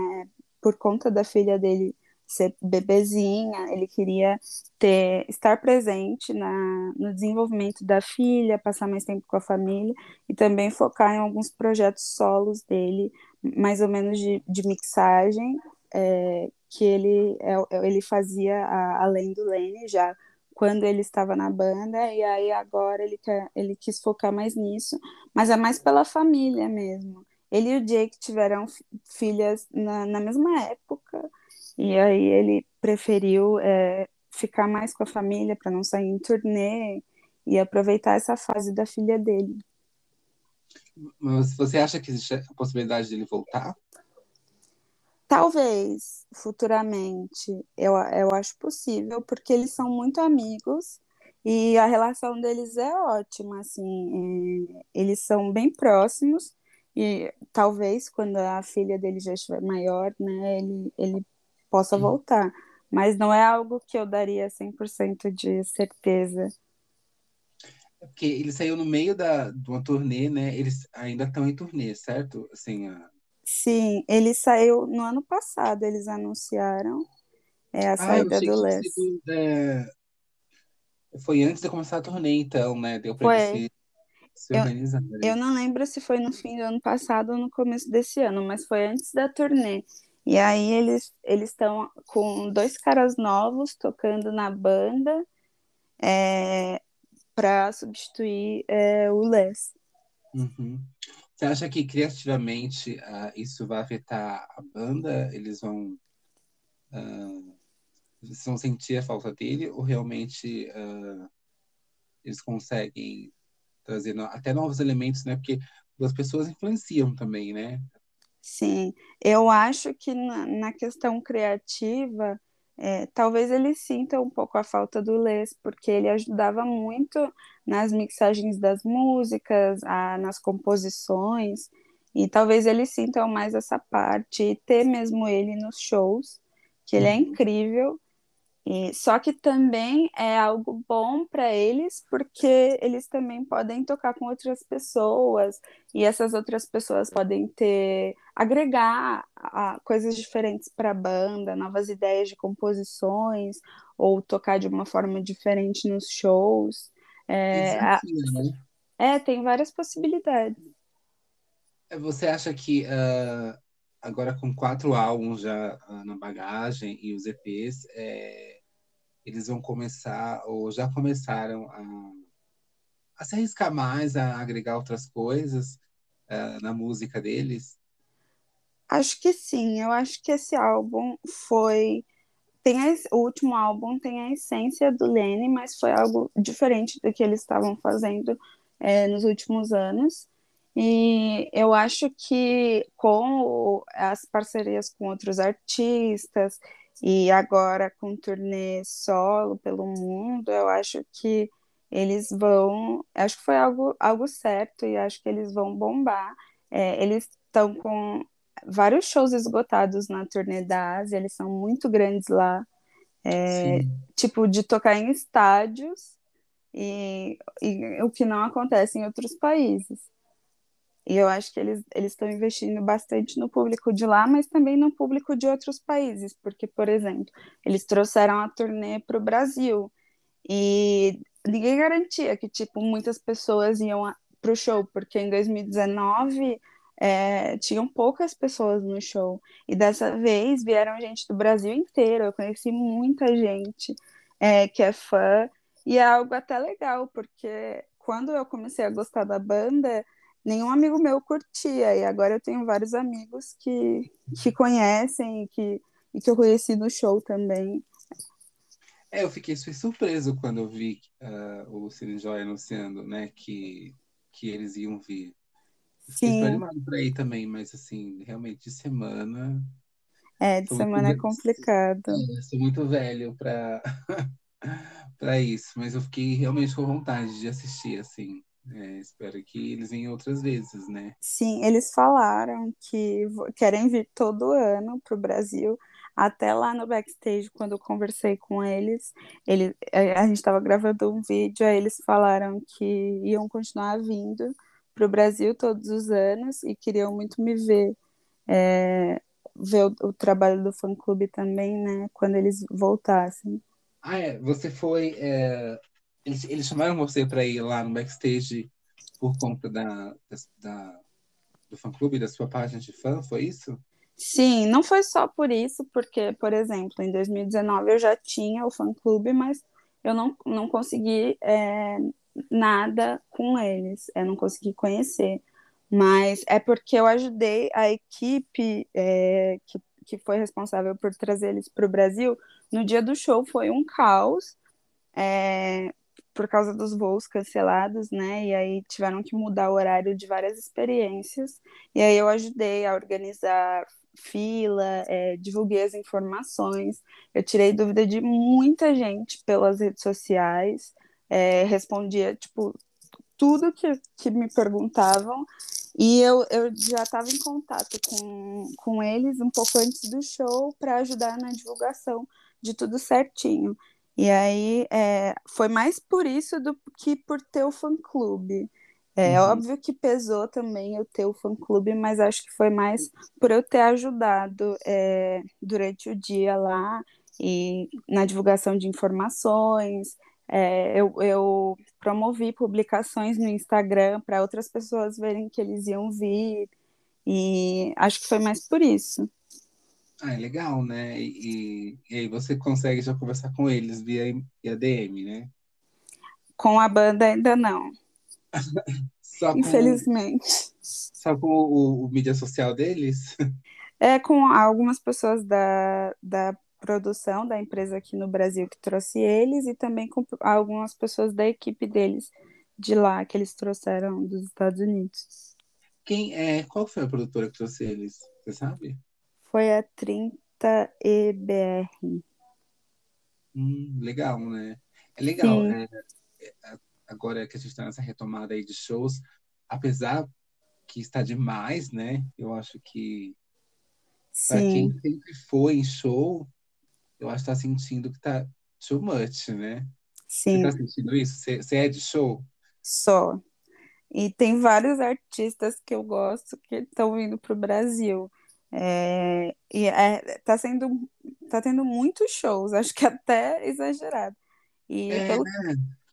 por 0.60 0.76
conta 0.76 1.10
da 1.10 1.24
filha 1.24 1.58
dele 1.58 1.96
ser 2.26 2.54
bebezinha, 2.62 3.72
ele 3.72 3.86
queria 3.86 4.38
ter, 4.78 5.24
estar 5.28 5.60
presente 5.60 6.32
na, 6.32 6.92
no 6.96 7.12
desenvolvimento 7.14 7.84
da 7.84 8.00
filha, 8.00 8.58
passar 8.58 8.86
mais 8.88 9.04
tempo 9.04 9.24
com 9.26 9.36
a 9.36 9.40
família 9.40 9.94
e 10.28 10.34
também 10.34 10.70
focar 10.70 11.14
em 11.14 11.18
alguns 11.18 11.50
projetos 11.50 12.04
solos 12.14 12.62
dele, 12.62 13.12
mais 13.56 13.80
ou 13.80 13.88
menos 13.88 14.18
de, 14.18 14.42
de 14.48 14.66
mixagem, 14.66 15.56
é, 15.94 16.50
que 16.70 16.84
ele, 16.84 17.36
é- 17.40 17.86
ele 17.86 18.00
fazia 18.02 18.56
a- 18.66 19.04
além 19.04 19.32
do 19.32 19.44
Lenny 19.44 19.86
já 19.88 20.14
quando 20.54 20.84
ele 20.84 21.00
estava 21.00 21.34
na 21.34 21.50
banda, 21.50 22.12
e 22.12 22.22
aí 22.22 22.52
agora 22.52 23.02
ele, 23.02 23.18
quer, 23.18 23.48
ele 23.56 23.74
quis 23.76 24.00
focar 24.00 24.32
mais 24.32 24.54
nisso, 24.54 24.98
mas 25.34 25.50
é 25.50 25.56
mais 25.56 25.78
pela 25.80 26.04
família 26.04 26.68
mesmo. 26.68 27.26
Ele 27.50 27.70
e 27.70 27.76
o 27.78 27.84
Jake 27.84 28.18
tiveram 28.20 28.66
fi- 28.68 28.84
filhas 29.04 29.66
na, 29.72 30.06
na 30.06 30.20
mesma 30.20 30.60
época, 30.62 31.28
e 31.76 31.98
aí 31.98 32.24
ele 32.24 32.66
preferiu 32.80 33.58
é, 33.58 34.08
ficar 34.30 34.68
mais 34.68 34.94
com 34.94 35.02
a 35.02 35.06
família 35.06 35.56
para 35.56 35.72
não 35.72 35.82
sair 35.82 36.06
em 36.06 36.18
turnê 36.18 37.02
e 37.46 37.58
aproveitar 37.58 38.14
essa 38.14 38.36
fase 38.36 38.74
da 38.74 38.86
filha 38.86 39.18
dele. 39.18 39.58
Mas 41.18 41.56
você 41.56 41.78
acha 41.78 42.00
que 42.00 42.10
existe 42.10 42.34
a 42.34 42.42
possibilidade 42.56 43.10
dele 43.10 43.24
voltar? 43.24 43.76
Talvez 45.26 46.26
futuramente, 46.32 47.50
eu, 47.76 47.94
eu 47.96 48.30
acho 48.34 48.56
possível, 48.58 49.20
porque 49.22 49.52
eles 49.52 49.72
são 49.72 49.88
muito 49.88 50.20
amigos 50.20 51.00
e 51.44 51.76
a 51.76 51.86
relação 51.86 52.40
deles 52.40 52.76
é 52.76 52.94
ótima, 52.94 53.60
assim, 53.60 54.68
é, 54.78 54.82
eles 54.94 55.20
são 55.20 55.52
bem 55.52 55.72
próximos 55.72 56.54
e 56.94 57.32
talvez 57.52 58.08
quando 58.08 58.36
a 58.36 58.62
filha 58.62 58.98
dele 58.98 59.18
já 59.18 59.34
estiver 59.34 59.60
maior, 59.60 60.14
né, 60.20 60.58
ele, 60.58 60.92
ele 60.96 61.26
possa 61.74 61.98
voltar, 61.98 62.52
mas 62.88 63.18
não 63.18 63.34
é 63.34 63.42
algo 63.44 63.80
que 63.88 63.98
eu 63.98 64.06
daria 64.06 64.48
100% 64.48 65.28
de 65.32 65.64
certeza. 65.64 66.48
É 68.00 68.06
Porque 68.06 68.26
ele 68.26 68.52
saiu 68.52 68.76
no 68.76 68.84
meio 68.84 69.14
da, 69.14 69.50
de 69.50 69.68
uma 69.70 69.82
turnê, 69.82 70.28
né? 70.28 70.56
Eles 70.56 70.86
ainda 70.94 71.24
estão 71.24 71.48
em 71.48 71.56
turnê, 71.56 71.94
certo? 71.94 72.48
Assim, 72.52 72.86
a... 72.88 73.10
Sim, 73.46 74.04
ele 74.08 74.34
saiu 74.34 74.86
no 74.86 75.02
ano 75.02 75.22
passado, 75.22 75.82
eles 75.84 76.08
anunciaram 76.08 77.04
é, 77.72 77.88
a 77.90 77.96
Ah, 77.98 78.06
saída 78.06 78.40
do 78.40 78.46
que 78.46 78.46
tinha 78.46 78.62
Les. 78.62 78.86
sido, 78.92 79.32
é, 79.32 79.86
Foi 81.24 81.42
antes 81.42 81.62
de 81.62 81.68
começar 81.70 81.98
a 81.98 82.02
turnê, 82.02 82.34
então, 82.34 82.78
né? 82.80 82.98
Deu 82.98 83.16
pra 83.16 83.26
Foi. 83.26 83.36
ele 83.36 83.40
se. 83.40 83.70
se 84.34 84.54
organizarem. 84.54 85.08
Eu, 85.22 85.30
eu 85.30 85.36
não 85.36 85.54
lembro 85.54 85.86
se 85.86 86.00
foi 86.00 86.18
no 86.18 86.32
fim 86.32 86.56
do 86.56 86.62
ano 86.62 86.80
passado 86.80 87.32
ou 87.32 87.38
no 87.38 87.50
começo 87.50 87.90
desse 87.90 88.20
ano, 88.20 88.44
mas 88.44 88.66
foi 88.66 88.86
antes 88.86 89.12
da 89.12 89.28
turnê. 89.28 89.84
E 90.26 90.38
aí 90.38 90.72
eles 90.72 91.12
eles 91.22 91.50
estão 91.50 91.90
com 92.06 92.50
dois 92.50 92.78
caras 92.78 93.16
novos 93.16 93.74
tocando 93.74 94.32
na 94.32 94.50
banda 94.50 95.24
é, 96.02 96.80
para 97.34 97.72
substituir 97.72 98.64
é, 98.68 99.10
o 99.10 99.20
Les. 99.20 99.72
Uhum. 100.34 100.80
Você 101.34 101.46
acha 101.46 101.68
que 101.68 101.84
criativamente 101.84 102.94
uh, 102.94 103.32
isso 103.34 103.66
vai 103.66 103.80
afetar 103.80 104.46
a 104.50 104.62
banda? 104.62 105.30
Eles 105.32 105.60
vão, 105.60 105.98
uh, 106.92 107.58
eles 108.22 108.44
vão 108.44 108.56
sentir 108.56 108.96
a 108.96 109.02
falta 109.02 109.32
dele 109.32 109.68
ou 109.68 109.82
realmente 109.82 110.70
uh, 110.70 111.28
eles 112.24 112.40
conseguem 112.40 113.32
trazer 113.84 114.14
no, 114.14 114.24
até 114.24 114.52
novos 114.52 114.80
elementos, 114.80 115.24
né? 115.24 115.36
Porque 115.36 115.58
as 116.00 116.12
pessoas 116.12 116.48
influenciam 116.48 117.14
também, 117.14 117.52
né? 117.52 117.80
Sim, 118.46 118.92
eu 119.22 119.48
acho 119.48 119.94
que 119.94 120.12
na, 120.12 120.46
na 120.46 120.70
questão 120.70 121.18
criativa, 121.18 122.38
é, 122.76 123.06
talvez 123.06 123.50
ele 123.50 123.74
sinta 123.74 124.20
um 124.20 124.28
pouco 124.28 124.58
a 124.58 124.62
falta 124.62 125.00
do 125.02 125.16
Les, 125.16 125.56
porque 125.62 125.90
ele 125.90 126.10
ajudava 126.10 126.62
muito 126.62 127.18
nas 127.66 127.90
mixagens 127.90 128.58
das 128.58 128.82
músicas, 128.84 129.82
a, 129.84 130.18
nas 130.18 130.38
composições, 130.38 131.70
e 132.14 132.28
talvez 132.28 132.66
ele 132.66 132.84
sinta 132.84 133.26
mais 133.26 133.54
essa 133.54 133.78
parte, 133.78 134.42
e 134.42 134.56
ter 134.66 134.84
mesmo 134.84 135.26
ele 135.26 135.56
nos 135.56 135.78
shows, 135.80 136.38
que 136.84 136.96
ele 136.96 137.06
é 137.06 137.14
uhum. 137.14 137.20
incrível, 137.20 137.98
e, 138.66 138.94
só 138.94 139.18
que 139.18 139.32
também 139.32 140.10
é 140.16 140.38
algo 140.38 140.82
bom 140.88 141.26
para 141.26 141.52
eles, 141.52 142.02
porque 142.08 142.78
eles 142.80 143.06
também 143.06 143.44
podem 143.44 143.84
tocar 143.84 144.14
com 144.14 144.26
outras 144.26 144.62
pessoas, 144.62 145.60
e 145.94 146.02
essas 146.02 146.32
outras 146.32 146.64
pessoas 146.64 147.10
podem 147.10 147.46
ter, 147.46 148.14
agregar 148.34 149.26
a, 149.36 149.78
coisas 149.84 150.16
diferentes 150.16 150.70
para 150.74 150.92
a 150.92 150.94
banda, 150.94 151.54
novas 151.54 151.90
ideias 151.90 152.30
de 152.30 152.36
composições, 152.36 153.58
ou 153.98 154.22
tocar 154.22 154.58
de 154.58 154.66
uma 154.66 154.86
forma 154.86 155.22
diferente 155.22 155.86
nos 155.86 156.08
shows. 156.08 156.90
É, 157.28 157.78
a, 157.78 158.00
né? 158.02 158.50
é 158.98 159.18
tem 159.18 159.42
várias 159.42 159.70
possibilidades. 159.70 160.56
É, 161.90 161.98
você 161.98 162.28
acha 162.28 162.52
que 162.54 162.84
uh, 162.84 163.63
agora 164.04 164.38
com 164.38 164.54
quatro 164.54 164.94
álbuns 164.94 165.40
já 165.40 165.78
uh, 165.88 166.04
na 166.04 166.16
bagagem 166.16 166.98
e 167.02 167.14
os 167.14 167.24
EPs, 167.26 167.86
é 167.90 168.60
eles 169.24 169.46
vão 169.46 169.60
começar, 169.60 170.42
ou 170.46 170.70
já 170.70 170.86
começaram 170.92 171.66
a, 171.70 172.12
a 173.18 173.24
se 173.24 173.34
arriscar 173.34 173.72
mais, 173.72 174.16
a 174.16 174.38
agregar 174.38 174.76
outras 174.76 175.06
coisas 175.06 175.78
uh, 176.28 176.60
na 176.60 176.74
música 176.74 177.22
deles? 177.22 177.78
Acho 178.86 179.18
que 179.18 179.32
sim, 179.32 179.80
eu 179.80 179.90
acho 179.90 180.22
que 180.22 180.30
esse 180.30 180.54
álbum 180.54 181.16
foi. 181.26 182.04
Tem 182.62 182.78
a, 182.78 182.94
o 183.12 183.24
último 183.24 183.54
álbum 183.54 183.98
tem 183.98 184.20
a 184.20 184.32
essência 184.32 184.92
do 184.92 185.10
Lenny, 185.10 185.48
mas 185.48 185.78
foi 185.78 185.92
algo 185.92 186.30
diferente 186.36 187.00
do 187.02 187.12
que 187.12 187.22
eles 187.22 187.40
estavam 187.40 187.76
fazendo 187.76 188.38
é, 188.78 189.08
nos 189.08 189.24
últimos 189.24 189.72
anos. 189.72 190.28
E 190.76 191.48
eu 191.52 191.72
acho 191.72 192.10
que 192.10 192.86
com 192.96 193.82
as 193.94 194.24
parcerias 194.24 194.90
com 194.90 195.08
outros 195.08 195.38
artistas 195.38 196.58
e 197.02 197.30
agora 197.30 197.92
com 198.00 198.16
turnê 198.16 198.82
solo 198.84 199.56
pelo 199.58 199.86
mundo, 199.86 200.50
eu 200.50 200.68
acho 200.68 201.04
que 201.12 201.48
eles 201.90 202.28
vão. 202.30 203.04
Acho 203.14 203.38
que 203.38 203.44
foi 203.44 203.56
algo, 203.56 203.96
algo 204.00 204.26
certo 204.26 204.84
e 204.84 204.96
acho 204.96 205.22
que 205.22 205.28
eles 205.28 205.54
vão 205.54 205.76
bombar. 205.76 206.34
É, 206.70 207.02
eles 207.02 207.28
estão 207.46 207.74
com 207.74 208.24
vários 208.66 209.06
shows 209.06 209.32
esgotados 209.32 210.08
na 210.08 210.26
turnê 210.26 210.62
da 210.62 210.98
Ásia, 210.98 211.16
eles 211.18 211.34
são 211.34 211.48
muito 211.50 211.88
grandes 211.88 212.28
lá. 212.28 212.66
É, 213.24 213.80
tipo, 214.16 214.46
de 214.46 214.62
tocar 214.62 214.96
em 214.96 215.10
estádios 215.10 216.18
e, 216.74 217.38
e 217.62 218.02
o 218.02 218.10
que 218.10 218.24
não 218.24 218.42
acontece 218.44 218.98
em 218.98 219.06
outros 219.06 219.34
países. 219.36 219.98
E 221.06 221.16
eu 221.16 221.28
acho 221.28 221.52
que 221.52 221.60
eles 221.60 221.84
estão 221.94 222.28
investindo 222.30 222.80
bastante 222.82 223.38
no 223.38 223.48
público 223.48 223.92
de 223.92 224.06
lá, 224.06 224.26
mas 224.26 224.46
também 224.46 224.76
no 224.76 224.90
público 224.90 225.36
de 225.36 225.46
outros 225.46 225.78
países, 225.78 226.34
porque, 226.42 226.66
por 226.66 226.88
exemplo, 226.88 227.26
eles 227.64 227.84
trouxeram 227.84 228.40
a 228.40 228.48
turnê 228.48 229.00
para 229.00 229.18
o 229.18 229.20
Brasil. 229.20 229.92
E 230.48 231.20
ninguém 231.46 231.76
garantia 231.78 232.36
que 232.36 232.48
tipo 232.48 232.80
muitas 232.80 233.18
pessoas 233.18 233.80
iam 233.80 234.12
para 234.40 234.52
o 234.52 234.56
show, 234.56 234.84
porque 234.92 235.18
em 235.18 235.30
2019 235.30 236.60
é, 237.00 237.58
tinham 237.58 237.86
poucas 237.88 238.34
pessoas 238.34 238.82
no 238.82 239.00
show. 239.00 239.40
E 239.68 239.74
dessa 239.76 240.16
vez 240.16 240.64
vieram 240.64 241.00
gente 241.00 241.26
do 241.28 241.34
Brasil 241.34 241.72
inteiro. 241.72 242.24
Eu 242.24 242.32
conheci 242.32 242.70
muita 242.72 243.26
gente 243.36 243.94
é, 244.40 244.68
que 244.68 244.82
é 244.82 244.92
fã. 244.92 245.48
E 245.86 245.98
é 245.98 246.04
algo 246.04 246.34
até 246.34 246.58
legal, 246.58 247.08
porque 247.08 247.84
quando 247.98 248.32
eu 248.32 248.44
comecei 248.46 248.84
a 248.84 248.90
gostar 248.90 249.24
da 249.24 249.38
banda 249.38 250.04
nenhum 250.44 250.70
amigo 250.70 250.98
meu 250.98 251.20
curtia, 251.20 251.96
e 251.96 252.04
agora 252.04 252.34
eu 252.34 252.40
tenho 252.40 252.66
vários 252.66 252.94
amigos 252.94 253.56
que, 253.58 254.10
que 254.42 254.52
conhecem 254.52 255.44
e 255.44 255.48
que, 255.48 255.80
e 256.12 256.20
que 256.20 256.30
eu 256.30 256.36
conheci 256.36 256.76
no 256.76 256.90
show 256.90 257.20
também. 257.20 257.82
É, 259.10 259.22
eu 259.22 259.30
fiquei 259.30 259.56
surpreso 259.56 260.36
quando 260.36 260.58
eu 260.58 260.68
vi 260.68 261.00
uh, 261.22 261.76
o 261.76 261.90
Cine 261.90 262.18
Joy 262.18 262.42
anunciando, 262.42 263.04
né, 263.04 263.28
que, 263.34 263.94
que 264.32 264.48
eles 264.48 264.76
iam 264.76 265.00
vir. 265.00 265.34
Sim. 266.08 266.34
Estou 266.34 266.48
animado 266.48 266.82
para 266.84 267.00
ir 267.00 267.14
também, 267.14 267.46
mas 267.46 267.74
assim, 267.74 268.22
realmente 268.24 268.64
de 268.64 268.70
semana. 268.72 269.64
É, 270.40 270.60
de 270.60 270.74
semana 270.74 271.10
é 271.10 271.16
complicado. 271.16 272.10
É, 272.10 272.42
sou 272.42 272.58
muito 272.58 272.86
velho 272.86 273.34
para 273.34 273.82
para 275.18 275.40
isso, 275.40 275.72
mas 275.76 275.94
eu 275.94 276.00
fiquei 276.00 276.34
realmente 276.34 276.74
com 276.74 276.84
vontade 276.84 277.38
de 277.40 277.48
assistir, 277.48 277.98
assim. 277.98 278.42
É, 278.72 278.98
espero 278.98 279.42
que 279.44 279.72
eles 279.72 279.90
venham 279.90 280.12
outras 280.12 280.40
vezes, 280.40 280.88
né? 280.88 281.14
Sim, 281.20 281.64
eles 281.64 281.92
falaram 281.92 282.72
que 282.80 283.26
querem 283.56 283.88
vir 283.88 284.08
todo 284.14 284.52
ano 284.52 285.00
para 285.02 285.14
o 285.14 285.20
Brasil. 285.20 285.78
Até 286.16 286.54
lá 286.54 286.72
no 286.72 286.86
backstage, 286.86 287.50
quando 287.50 287.72
eu 287.72 287.78
conversei 287.78 288.36
com 288.36 288.62
eles, 288.62 289.12
ele, 289.46 289.76
a 289.92 290.26
gente 290.26 290.36
estava 290.36 290.60
gravando 290.60 291.12
um 291.12 291.20
vídeo, 291.20 291.66
aí 291.66 291.76
eles 291.76 291.96
falaram 292.06 292.62
que 292.76 293.20
iam 293.24 293.48
continuar 293.48 293.98
vindo 293.98 294.54
para 294.94 295.04
o 295.04 295.08
Brasil 295.08 295.54
todos 295.54 295.88
os 295.88 296.08
anos 296.10 296.62
e 296.62 296.76
queriam 296.76 297.12
muito 297.12 297.42
me 297.42 297.56
ver, 297.56 297.96
é, 298.48 299.20
ver 299.56 299.86
o, 299.86 300.08
o, 300.08 300.12
trabalho 300.12 300.62
do 300.62 300.72
fã-clube 300.72 301.26
também, 301.26 301.76
né, 301.76 302.06
quando 302.12 302.36
eles 302.36 302.64
voltassem. 302.70 303.60
Ah, 304.00 304.18
é, 304.18 304.38
você 304.38 304.70
foi 304.70 305.16
é, 305.18 305.80
eles, 306.24 306.44
eles 306.44 306.66
chamaram 306.66 306.96
você 306.96 307.26
para 307.26 307.44
ir 307.44 307.60
lá 307.60 307.84
no 307.84 307.92
backstage 307.92 308.70
por 309.18 309.36
conta 309.38 309.68
da, 309.68 310.14
da, 310.58 311.00
do 311.70 311.76
fã-clube, 311.76 312.18
da 312.18 312.28
sua 312.28 312.48
página 312.48 312.80
de 312.80 312.92
fã, 312.92 313.22
foi 313.22 313.44
isso? 313.44 313.78
Sim, 314.16 314.66
não 314.66 314.82
foi 314.82 315.02
só 315.02 315.26
por 315.26 315.50
isso, 315.50 315.84
porque, 315.92 316.32
por 316.34 316.52
exemplo, 316.52 317.02
em 317.02 317.10
2019 317.10 317.92
eu 317.92 317.98
já 317.98 318.16
tinha 318.16 318.64
o 318.64 318.70
fã-clube, 318.70 319.32
mas 319.32 319.62
eu 320.02 320.14
não, 320.14 320.36
não 320.46 320.68
consegui 320.68 321.36
é, 321.42 321.98
nada 322.50 323.20
com 323.30 323.58
eles, 323.58 324.10
eu 324.14 324.24
não 324.24 324.36
consegui 324.36 324.72
conhecer. 324.72 325.42
Mas 325.90 326.42
é 326.46 326.58
porque 326.58 326.96
eu 326.96 327.06
ajudei 327.06 327.70
a 327.74 327.90
equipe 327.90 328.88
é, 328.94 329.58
que, 329.66 329.80
que 330.06 330.18
foi 330.18 330.38
responsável 330.38 330.96
por 330.96 331.14
trazer 331.14 331.50
eles 331.50 331.68
para 331.68 331.86
o 331.86 331.88
Brasil. 331.88 332.36
No 332.72 332.84
dia 332.84 333.02
do 333.02 333.14
show 333.14 333.44
foi 333.44 333.70
um 333.70 333.84
caos, 333.84 334.56
é, 335.14 335.92
por 336.34 336.48
causa 336.48 336.74
dos 336.74 336.96
voos 336.96 337.26
cancelados, 337.26 338.10
né? 338.10 338.46
E 338.46 338.54
aí 338.54 338.82
tiveram 338.88 339.22
que 339.22 339.36
mudar 339.36 339.70
o 339.70 339.74
horário 339.74 340.16
de 340.16 340.26
várias 340.26 340.58
experiências. 340.58 341.60
E 341.94 342.00
aí 342.02 342.16
eu 342.16 342.28
ajudei 342.28 342.86
a 342.86 342.94
organizar 342.94 343.86
fila, 344.16 345.04
é, 345.08 345.36
divulguei 345.36 345.82
as 345.82 345.94
informações, 345.94 347.02
eu 347.34 347.42
tirei 347.42 347.72
dúvida 347.72 348.06
de 348.06 348.20
muita 348.20 348.94
gente 348.94 349.42
pelas 349.44 349.80
redes 349.80 350.02
sociais, 350.02 350.94
é, 351.28 351.64
respondia, 351.64 352.34
tipo, 352.36 352.74
tudo 353.36 353.72
que, 353.72 354.00
que 354.16 354.30
me 354.30 354.48
perguntavam, 354.48 355.44
e 355.98 356.20
eu, 356.20 356.44
eu 356.50 356.74
já 356.74 357.02
estava 357.04 357.28
em 357.30 357.38
contato 357.38 357.98
com, 358.06 358.68
com 358.76 359.02
eles 359.02 359.40
um 359.40 359.50
pouco 359.50 359.78
antes 359.78 360.10
do 360.10 360.20
show 360.22 360.74
para 360.78 360.96
ajudar 360.96 361.38
na 361.38 361.50
divulgação 361.50 362.26
de 362.60 362.74
tudo 362.74 362.98
certinho. 362.98 363.76
E 364.16 364.30
aí 364.30 364.86
é, 364.90 365.34
foi 365.48 365.68
mais 365.68 365.98
por 366.00 366.26
isso 366.26 366.60
do 366.60 366.76
que 366.98 367.16
por 367.16 367.40
ter 367.42 367.64
o 367.64 367.72
fã-clube. 367.72 368.70
É 369.16 369.40
uhum. 369.40 369.48
óbvio 369.52 369.78
que 369.78 369.92
pesou 369.92 370.48
também 370.48 370.96
eu 370.96 371.04
ter 371.04 371.24
o 371.26 371.34
fã-clube, 371.34 371.94
mas 371.94 372.20
acho 372.20 372.42
que 372.44 372.52
foi 372.56 372.70
mais 372.70 373.10
por 373.40 373.50
eu 373.50 373.62
ter 373.62 373.80
ajudado 373.80 374.76
é, 374.86 375.42
durante 375.62 376.10
o 376.10 376.16
dia 376.16 376.56
lá 376.56 377.02
e 377.40 377.88
na 378.08 378.24
divulgação 378.26 378.76
de 378.78 378.88
informações, 378.88 380.16
É, 380.46 381.00
eu, 381.00 381.14
eu 381.22 381.76
promovi 382.00 382.52
publicações 382.52 383.38
no 383.38 383.48
Instagram 383.48 384.20
para 384.20 384.42
outras 384.42 384.68
pessoas 384.68 385.16
verem 385.16 385.48
que 385.48 385.60
eles 385.60 385.86
iam 385.86 386.10
vir, 386.10 386.68
e 387.26 387.92
acho 387.96 388.20
que 388.20 388.28
foi 388.28 388.38
mais 388.38 388.66
por 388.68 388.82
isso. 388.82 389.28
Ah, 390.24 390.32
é 390.32 390.38
legal, 390.38 390.82
né? 390.82 391.20
E, 391.20 391.98
e 392.08 392.16
aí 392.16 392.28
você 392.28 392.56
consegue 392.56 393.02
já 393.02 393.14
conversar 393.14 393.52
com 393.52 393.68
eles 393.68 394.00
via, 394.00 394.24
via 394.62 394.74
DM, 394.74 395.22
né? 395.22 395.50
Com 396.56 396.80
a 396.80 396.88
banda 396.88 397.26
ainda 397.26 397.54
não. 397.54 397.92
Com, 399.38 399.58
Infelizmente. 399.58 400.72
só 400.80 401.36
com 401.36 401.48
o, 401.48 402.04
o 402.04 402.08
mídia 402.08 402.32
social 402.34 402.72
deles? 402.72 403.36
É 403.98 404.18
com 404.18 404.46
algumas 404.46 404.98
pessoas 404.98 405.44
da, 405.44 406.14
da 406.22 406.56
produção 406.78 407.46
da 407.46 407.60
empresa 407.60 407.96
aqui 407.96 408.16
no 408.16 408.28
Brasil 408.28 408.68
que 408.68 408.78
trouxe 408.78 409.18
eles 409.18 409.66
e 409.66 409.74
também 409.74 410.08
com 410.08 410.24
algumas 410.40 410.94
pessoas 410.94 411.34
da 411.34 411.46
equipe 411.46 411.86
deles 411.86 412.30
de 412.78 412.94
lá 412.94 413.24
que 413.24 413.36
eles 413.36 413.54
trouxeram 413.54 414.24
dos 414.24 414.44
Estados 414.44 414.80
Unidos. 414.80 415.56
Quem 416.04 416.34
é? 416.34 416.62
Qual 416.62 416.86
foi 416.86 417.02
a 417.02 417.08
produtora 417.08 417.50
que 417.50 417.58
trouxe 417.58 417.84
eles? 417.84 418.20
Você 418.42 418.52
sabe? 418.52 418.96
Foi 419.54 419.70
a 419.72 419.84
30EBR. 419.84 421.88
Hum, 423.54 424.00
legal, 424.00 424.40
né? 424.50 424.76
É 425.14 425.22
legal. 425.22 425.60
Sim. 425.60 425.70
É, 425.70 425.88
é, 426.42 426.52
agora 427.06 427.46
que 427.46 427.56
a 427.56 427.60
gente 427.60 427.68
está 427.68 427.84
nessa 427.84 428.02
retomada 428.02 428.52
aí 428.52 428.64
de 428.64 428.74
shows, 428.74 429.20
apesar 429.68 430.28
que 430.88 431.00
está 431.00 431.22
demais, 431.22 431.92
né? 431.92 432.26
Eu 432.36 432.52
acho 432.52 432.80
que 432.80 433.36
para 434.48 434.60
quem 434.60 434.90
sempre 435.00 435.34
foi 435.48 435.76
em 435.76 435.84
show, 435.84 436.48
eu 437.20 437.28
acho 437.28 437.44
que 437.44 437.50
está 437.52 437.54
sentindo 437.54 438.10
que 438.10 438.18
tá 438.18 438.44
too 438.88 439.00
much, 439.00 439.50
né? 439.50 439.86
Você 439.86 439.86
sim, 440.26 440.56
está 440.56 440.72
sentindo 440.72 441.14
isso? 441.14 441.38
Você, 441.38 441.62
você 441.62 441.76
é 441.76 441.88
de 441.88 442.00
show? 442.00 442.44
só. 442.82 443.40
E 444.12 444.32
tem 444.32 444.60
vários 444.60 444.98
artistas 445.00 445.80
que 445.86 445.94
eu 445.94 446.02
gosto 446.02 446.58
que 446.58 446.74
estão 446.76 447.14
vindo 447.14 447.38
para 447.38 447.52
o 447.52 447.56
Brasil. 447.56 448.28
É, 448.76 449.54
e 449.72 449.86
é, 449.86 450.38
tá 450.40 450.58
sendo, 450.58 450.88
tá 451.50 451.62
tendo 451.62 451.84
muitos 451.84 452.30
shows, 452.32 452.72
acho 452.72 452.92
que 452.94 453.06
até 453.06 453.66
exagerado. 453.68 454.36
E 454.88 455.20
É, 455.20 455.24
pelo, 455.26 455.48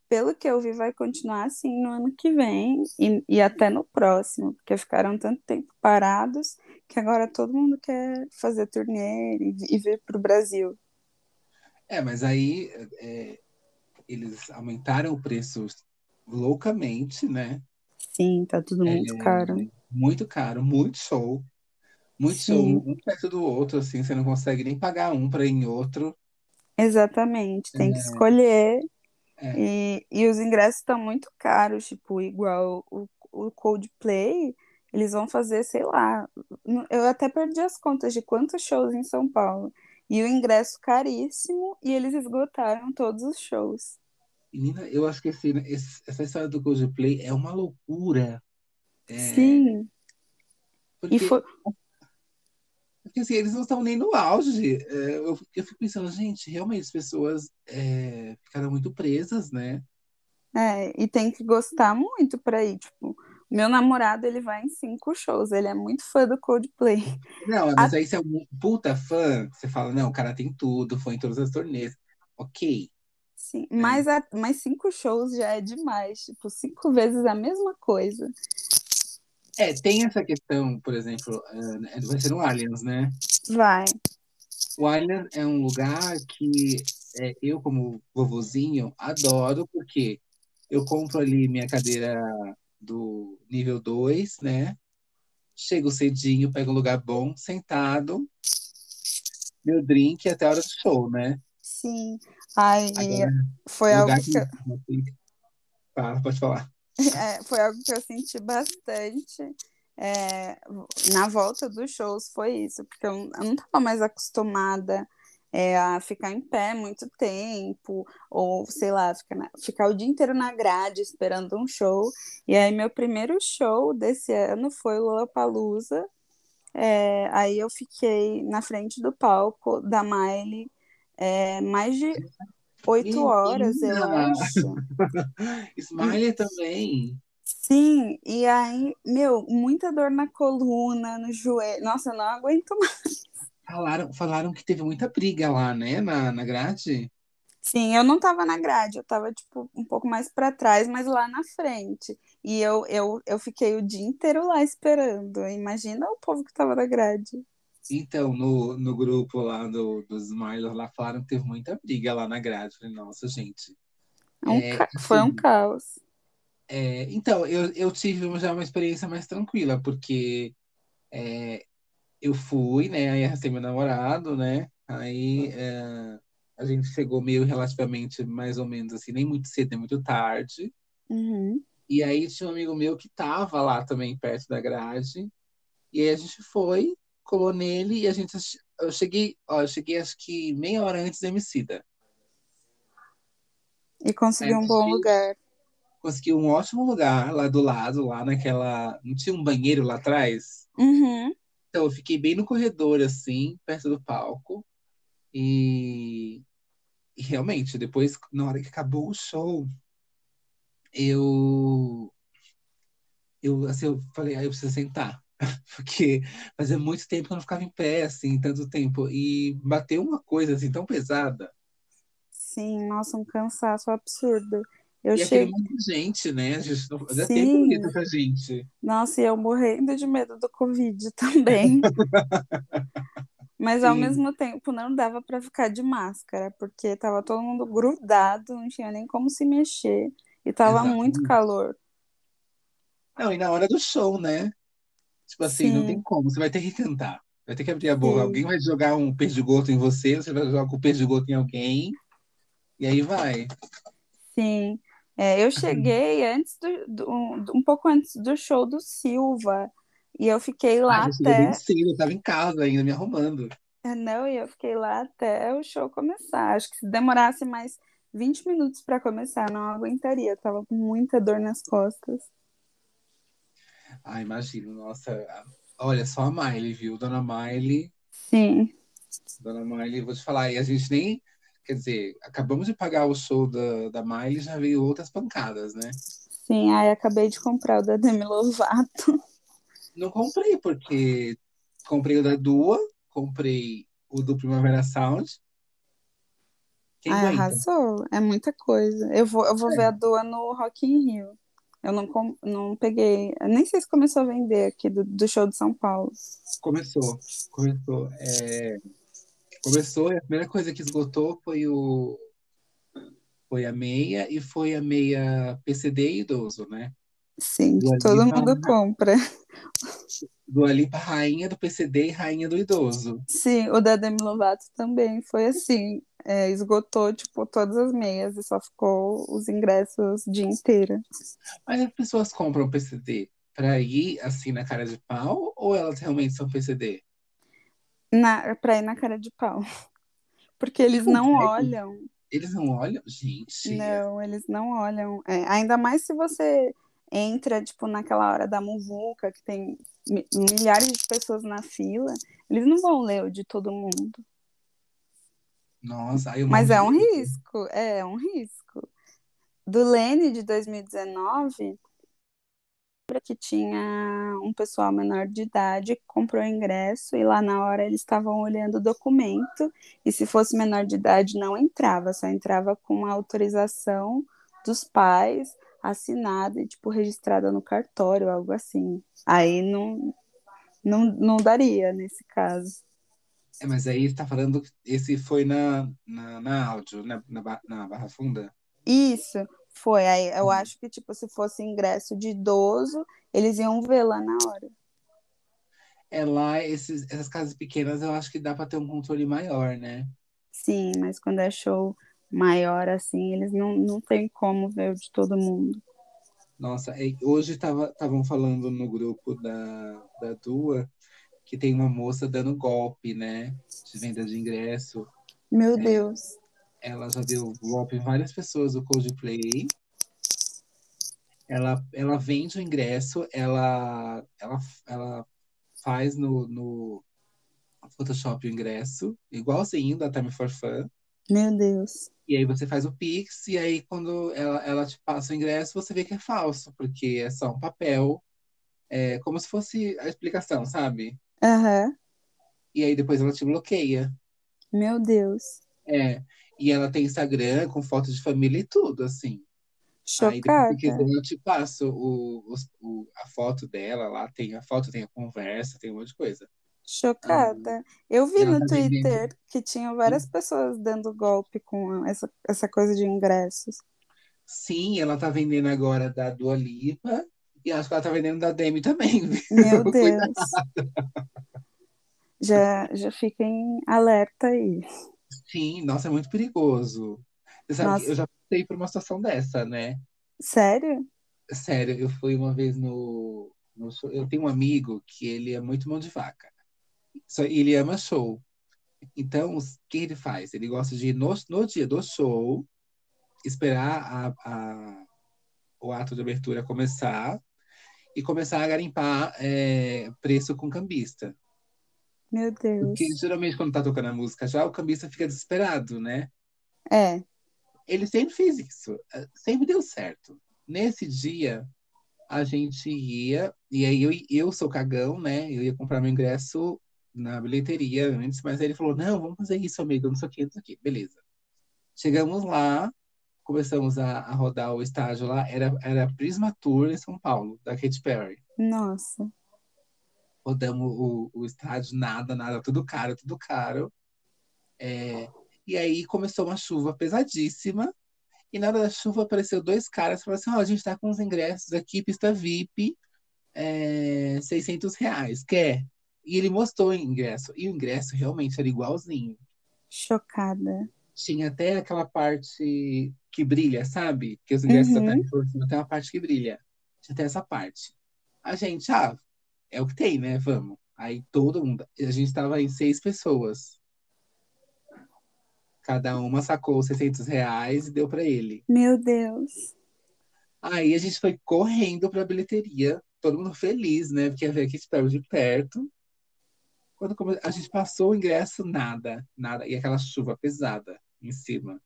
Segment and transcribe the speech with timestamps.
[0.10, 3.84] pelo que eu vi, vai continuar assim no ano que vem e, e até no
[3.86, 6.58] próximo, porque ficaram tanto tempo parados
[6.90, 10.78] que agora todo mundo quer fazer turnê e, e vir para o Brasil.
[11.88, 13.40] é, mas aí é,
[14.08, 15.66] eles aumentaram o preço
[16.28, 17.62] loucamente, né?
[18.12, 19.66] Sim, tá tudo É, muito caro.
[19.90, 21.44] muito caro, muito show,
[22.22, 25.46] muito show, Sim, um perto do outro, assim, você não consegue nem pagar um para
[25.46, 26.18] ir em outro.
[26.78, 27.74] exatamente.
[27.76, 28.80] Tem que É, escolher
[29.38, 34.56] é, e, e os ingressos estão muito caros, tipo, igual o, o Coldplay,
[34.94, 36.28] eles vão fazer, sei lá,
[36.90, 39.74] eu até perdi as contas de quantos shows em São Paulo.
[40.10, 44.00] E o ingresso caríssimo e eles esgotaram todos os shows.
[44.54, 48.42] menina, eu acho que esse, esse- essa história do Coldplay é uma loucura,
[49.10, 49.90] é, Sim,
[51.10, 51.42] e porque foi,
[53.12, 54.78] Porque assim, eles não estão nem no auge.
[54.78, 59.84] É, eu, eu fico pensando, gente, realmente as pessoas é, ficaram muito presas, né?
[60.56, 63.16] é, e tem que gostar muito pra ir, tipo,
[63.50, 66.98] meu namorado, ele vai em cinco shows, ele é muito fã do Coldplay.
[67.46, 70.54] Não, mas A- aí você é um puta fã, você fala, não, o cara tem
[70.54, 71.96] tudo, foi em todas as turnês.
[72.38, 72.90] Ok,
[73.36, 73.96] Sim, né?
[73.96, 78.30] mas, a, mas cinco shows já é demais, tipo, cinco vezes a mesma coisa.
[79.62, 81.40] É, tem essa questão, por exemplo,
[81.94, 83.12] é, vai ser no Allianz, né?
[83.48, 83.86] Vai.
[84.76, 86.78] O Allianz é um lugar que
[87.20, 90.20] é, eu, como vovozinho, adoro, porque
[90.68, 92.20] eu compro ali minha cadeira
[92.80, 94.76] do nível 2, né?
[95.56, 98.28] Chego cedinho, pego um lugar bom, sentado,
[99.64, 101.40] meu drink até a hora do show, né?
[101.62, 102.18] Sim.
[102.58, 103.32] Aí Agora,
[103.70, 104.32] foi algo que
[105.04, 105.14] que.
[105.94, 106.72] Fala, pode falar.
[107.40, 109.56] é, foi algo que eu senti bastante
[109.98, 110.58] é,
[111.14, 115.08] na volta dos shows, foi isso, porque eu, eu não estava mais acostumada
[115.52, 120.08] é, a ficar em pé muito tempo, ou sei lá, ficar, na- ficar o dia
[120.08, 122.10] inteiro na grade esperando um show.
[122.48, 126.06] E aí, meu primeiro show desse ano foi Lollapalooza.
[126.74, 130.72] É, aí eu fiquei na frente do palco da Miley
[131.18, 132.14] é, mais de
[132.88, 134.76] oito horas, eu acho.
[135.78, 137.20] Smiley também.
[137.44, 141.84] sim, e aí, meu, muita dor na coluna, no joelho.
[141.84, 143.30] Nossa, eu não aguento mais.
[143.66, 146.00] Falaram, falaram que teve muita briga lá, né?
[146.02, 147.12] Na, na grade.
[147.62, 151.06] Sim, eu não tava na grade, eu tava, tipo, um pouco mais para trás, mas
[151.06, 152.20] lá na frente.
[152.44, 155.48] E eu, eu, eu fiquei o dia inteiro lá esperando.
[155.48, 157.46] Imagina o povo que tava na grade.
[157.90, 162.28] Então, no, no grupo lá do, dos Smilers, lá falaram que teve muita briga lá
[162.28, 162.78] na grade.
[162.78, 163.76] Falei, nossa, gente.
[164.46, 165.84] É Um É, ca- Foi um assim, caos.
[166.68, 170.54] é, então, eu, eu tive já uma experiência mais tranquila, porque
[171.12, 171.66] é,
[172.22, 173.10] eu fui, né?
[173.10, 174.70] Aí arrastei meu namorado, né?
[174.88, 176.20] Aí é,
[176.58, 180.74] a gente chegou meio relativamente, mais ou menos assim, nem muito cedo, nem muito tarde.
[181.10, 181.62] Uhum.
[181.90, 185.28] E aí tinha um amigo meu que tava lá também perto da grade.
[185.92, 188.38] E aí a gente foi, colou nele e a gente.
[188.80, 191.86] Eu cheguei, ó, eu cheguei acho que meia hora antes do Emicida.
[194.04, 195.36] E Aí conseguiu um bom lugar.
[196.02, 199.00] conseguiu um ótimo lugar lá do lado, lá naquela.
[199.04, 200.68] Não tinha um banheiro lá atrás?
[200.78, 201.34] Uhum.
[201.70, 204.66] Então eu fiquei bem no corredor, assim, perto do palco.
[205.34, 206.44] E,
[207.16, 209.66] e realmente, depois, na hora que acabou o show,
[210.92, 212.12] eu,
[213.42, 215.24] eu, assim, eu falei, ah, eu preciso sentar.
[215.76, 216.22] Porque
[216.58, 219.10] fazia muito tempo que eu não ficava em pé, assim, tanto tempo.
[219.10, 221.52] E bateu uma coisa, assim, tão pesada.
[222.32, 224.66] sim, nossa, um cansaço absurdo.
[225.04, 225.52] Eu E cheguei.
[225.64, 226.56] de gente, né?
[226.56, 228.68] A gente não tempo Sim, bonito pra gente.
[228.82, 231.88] nossa, e eu morrendo de medo do Covid também.
[233.58, 237.66] Mas ao Sim, mesmo tempo não dava para ficar de máscara, porque tava todo mundo
[237.66, 240.12] grudado, não tinha nem como se mexer,
[240.46, 241.22] e tava muito exatamente.
[241.22, 241.76] calor.
[243.18, 244.52] Não, e na hora do show, né?
[245.32, 246.30] Tipo assim, não tem Sim, como.
[246.32, 247.22] Você vai ter que cantar.
[247.48, 248.22] Vai ter que abrir a boca.
[248.22, 251.92] sim, Alguém vai jogar um perdigoto em você, você vai jogar o perdigoto em alguém,
[252.80, 253.48] e aí vai.
[254.38, 254.80] sim.
[255.18, 259.72] É, eu cheguei antes do, do- um um pouco antes do show do Silva,
[260.20, 262.84] e eu fiquei Ai, lá já chegou bem até, cedo, eu tava em casa ainda
[262.84, 263.50] me arrumando.
[263.84, 266.56] é, não, e eu fiquei lá até o show começar.
[266.56, 267.80] Acho que se demorasse mais
[268.14, 272.22] 20 minutos para começar, não aguentaria, eu tava com muita dor nas costas.
[274.04, 275.26] Ah, imagino, nossa.
[275.78, 276.98] Olha, só a Miley, viu?
[276.98, 278.74] Dona Miley, Sim,
[279.40, 281.22] Dona Miley, vou te falar, e a gente nem.
[281.66, 285.92] Quer dizer, acabamos de pagar o show da, da Miley, já veio outras pancadas, né?
[286.30, 289.20] sim, aí acabei de comprar o da Demi Lovato.
[289.96, 291.38] Não comprei, porque
[291.88, 292.78] comprei o da Dua,
[293.10, 295.40] comprei o do Primavera Sound.
[297.02, 297.38] Quem aguenta?
[297.40, 298.06] arrasou.
[298.12, 299.14] É muita coisa.
[299.14, 301.38] Eu vou, eu vou ver a É, Dua no Rock in Rio.
[301.84, 303.34] Eu não, não peguei.
[303.42, 306.12] Nem sei se começou a vender aqui do, do show de São Paulo.
[306.62, 307.20] começou.
[307.52, 308.10] Começou.
[308.20, 308.78] É,
[309.64, 312.20] começou, e a primeira coisa que esgotou foi o,
[313.50, 316.94] foi a meia e foi a meia PCD idoso, né?
[317.40, 319.16] Sim, Dua todo Lipa, mundo compra.
[320.48, 323.24] Dua Lipa, rainha do PCD e rainha do idoso.
[323.28, 326.02] Sim, o da Demi Lovato também foi assim.
[326.26, 331.00] É, esgotou, tipo, todas as meias e só ficou os ingressos dia inteiro.
[331.68, 336.34] Mas as pessoas compram PCD pra ir assim na cara de pau ou elas realmente
[336.34, 337.04] são PCD?
[338.14, 339.60] Na, pra ir na cara de pau.
[340.60, 341.98] Porque eles não olham.
[342.30, 343.02] Eles não olham?
[343.06, 345.22] Gente, Não, eles não olham.
[345.28, 346.74] É, ainda mais se você
[347.12, 352.14] entra, tipo, naquela hora da muvuca, que tem mi- milhares de pessoas na fila,
[352.50, 354.14] eles não vão ler o de todo mundo.
[355.82, 358.88] Nossa, aí eu Mas é um risco, é, é um risco.
[359.66, 361.80] Do Lene de 2019,
[363.20, 368.02] que tinha um pessoal menor de idade que comprou ingresso e lá na hora eles
[368.02, 369.74] estavam olhando o documento
[370.06, 374.24] e se fosse menor de idade não entrava, só entrava com a autorização
[374.66, 379.04] dos pais assinada e tipo registrada no cartório, algo assim.
[379.26, 380.14] Aí não,
[380.84, 382.84] não, não daria nesse caso.
[383.62, 387.42] É, mas aí você tá falando que esse foi na, na, na áudio, na, na,
[387.42, 388.54] Ba- na Barra Funda?
[388.86, 389.40] Isso
[389.74, 390.06] foi.
[390.08, 394.38] Aí eu acho que tipo se fosse ingresso de idoso, eles iam ver lá na
[394.44, 394.70] hora.
[396.10, 399.78] É lá, esses, essas casas pequenas eu acho que dá pra ter um controle maior,
[399.78, 400.08] né?
[400.54, 401.94] Sim, mas quando é show
[402.32, 405.82] maior assim, eles não, não tem como ver o de todo mundo.
[406.58, 410.90] Nossa, é- hoje estavam falando no grupo da, da Dua
[411.52, 413.54] que tem uma moça dando golpe, né?
[413.92, 415.06] De venda de ingresso.
[415.52, 416.22] Meu Deus.
[416.82, 419.68] Ela já deu golpe em várias pessoas do Coldplay.
[421.50, 425.28] Ela, ela vende o ingresso, ela, ela, ela
[425.84, 427.04] faz no, no
[427.98, 430.90] Photoshop o ingresso, igualzinho da Time for Fun.
[431.30, 432.10] Meu Deus.
[432.26, 435.74] E aí você faz o Pix, e aí quando ela, ela te passa o ingresso,
[435.74, 438.24] você vê que é falso, porque é só um papel,
[438.90, 441.20] é como se fosse a explicação, sabe?
[441.42, 441.96] Aham.
[442.76, 444.12] E aí depois ela te bloqueia.
[444.70, 445.62] Meu Deus.
[445.88, 446.24] É.
[446.60, 449.44] E ela tem Instagram com fotos de família e tudo, assim.
[450.20, 450.42] Aí
[450.78, 451.04] quiser, Chocada.
[451.08, 455.08] eu te passo o, os- o- a foto dela lá, tem a foto, tem a
[455.10, 456.50] conversa, tem um monte de coisa.
[457.24, 457.84] Ah, Chocada.
[458.10, 458.66] Eu e vi no tá.
[458.68, 463.78] Twitter que tinham várias pessoas dando golpe com essa, essa coisa de ingressos.
[464.46, 467.26] Sim, ela tá vendendo agora da Dua Lipa,
[467.64, 469.42] e acho que ela tá vendendo da Demi também, viu?
[469.50, 469.84] Meu.
[469.84, 470.62] Deus.
[472.44, 474.82] Já, já fiquem alerta aí.
[475.48, 477.24] Sim, nossa, é muito perigoso.
[477.68, 480.00] Você sabe que eu já passei por uma situação dessa, né?
[480.42, 481.08] sério?
[481.54, 484.10] Sério, eu fui uma vez no, no show.
[484.12, 486.50] Eu tenho um amigo que ele é muito mão de vaca.
[487.28, 488.42] Só ele ama show.
[489.18, 490.54] Então, o que ele faz?
[490.54, 492.68] Ele gosta de ir no, no dia do show,
[493.46, 495.06] esperar a, a-
[495.82, 497.42] o ato de abertura começar
[498.16, 501.36] e começar a garimpar é, preço com cambista.
[502.32, 503.20] Meu Porque Deus.
[503.20, 506.30] geralmente quando tá tocando a música já, o cambista fica desesperado, né?
[506.92, 507.24] É,
[507.88, 510.40] Ele sempre fez isso, eh, sempre deu certo.
[510.68, 511.68] Nesse dia,
[512.30, 515.52] a gente ia, e aí eu, eu sou cagão, né?
[515.52, 516.80] Eu ia comprar meu ingresso
[517.14, 520.32] na bilheteria antes, mas aí ele falou: não, vamos fazer isso, amigo, não sei o
[520.32, 520.80] que, não sei o que.
[520.82, 521.20] Beleza.
[521.96, 522.92] Chegamos lá,
[523.44, 527.76] começamos a, a rodar o estádio lá, era, era Prisma Tour em São Paulo, da
[527.76, 528.38] Katy Perry.
[528.58, 529.30] Nossa.
[530.46, 533.92] Rodamos o, o estádio, nada, nada, tudo caro, tudo caro.
[534.80, 535.30] É,
[535.68, 537.94] e aí começou uma chuva pesadíssima.
[538.52, 540.98] E na hora da chuva apareceu dois caras e falaram assim: ó, a gente tá
[540.98, 542.98] com os ingressos aqui, pista VIP,
[543.54, 545.86] é, 600 reais, quer?
[546.26, 547.54] E ele mostrou o ingresso.
[547.56, 549.38] E o ingresso realmente era igualzinho.
[549.90, 550.90] Chocada.
[551.14, 554.40] Tinha até aquela parte que brilha, sabe?
[554.46, 555.10] Que os ingressos Uhum.
[555.10, 556.60] até por cima tem uma parte que brilha.
[557.02, 557.94] Tinha até essa parte.
[558.44, 559.18] A gente, ah,
[559.72, 560.38] é o que tem, né?
[560.38, 560.78] Vamos.
[560.98, 561.86] Aí todo mundo.
[562.00, 563.80] A gente tava em seis pessoas.
[565.82, 568.64] Cada uma sacou 600 reais e deu pra ele.
[568.70, 569.76] Meu Deus.
[570.62, 574.30] Aí a gente foi correndo pra bilheteria, todo mundo feliz, né?
[574.30, 575.92] Porque ia ver aqui de de perto.
[576.96, 579.68] Quando a gente passou o ingresso, nada, nada.
[579.68, 581.82] E aquela chuva pesada em cima.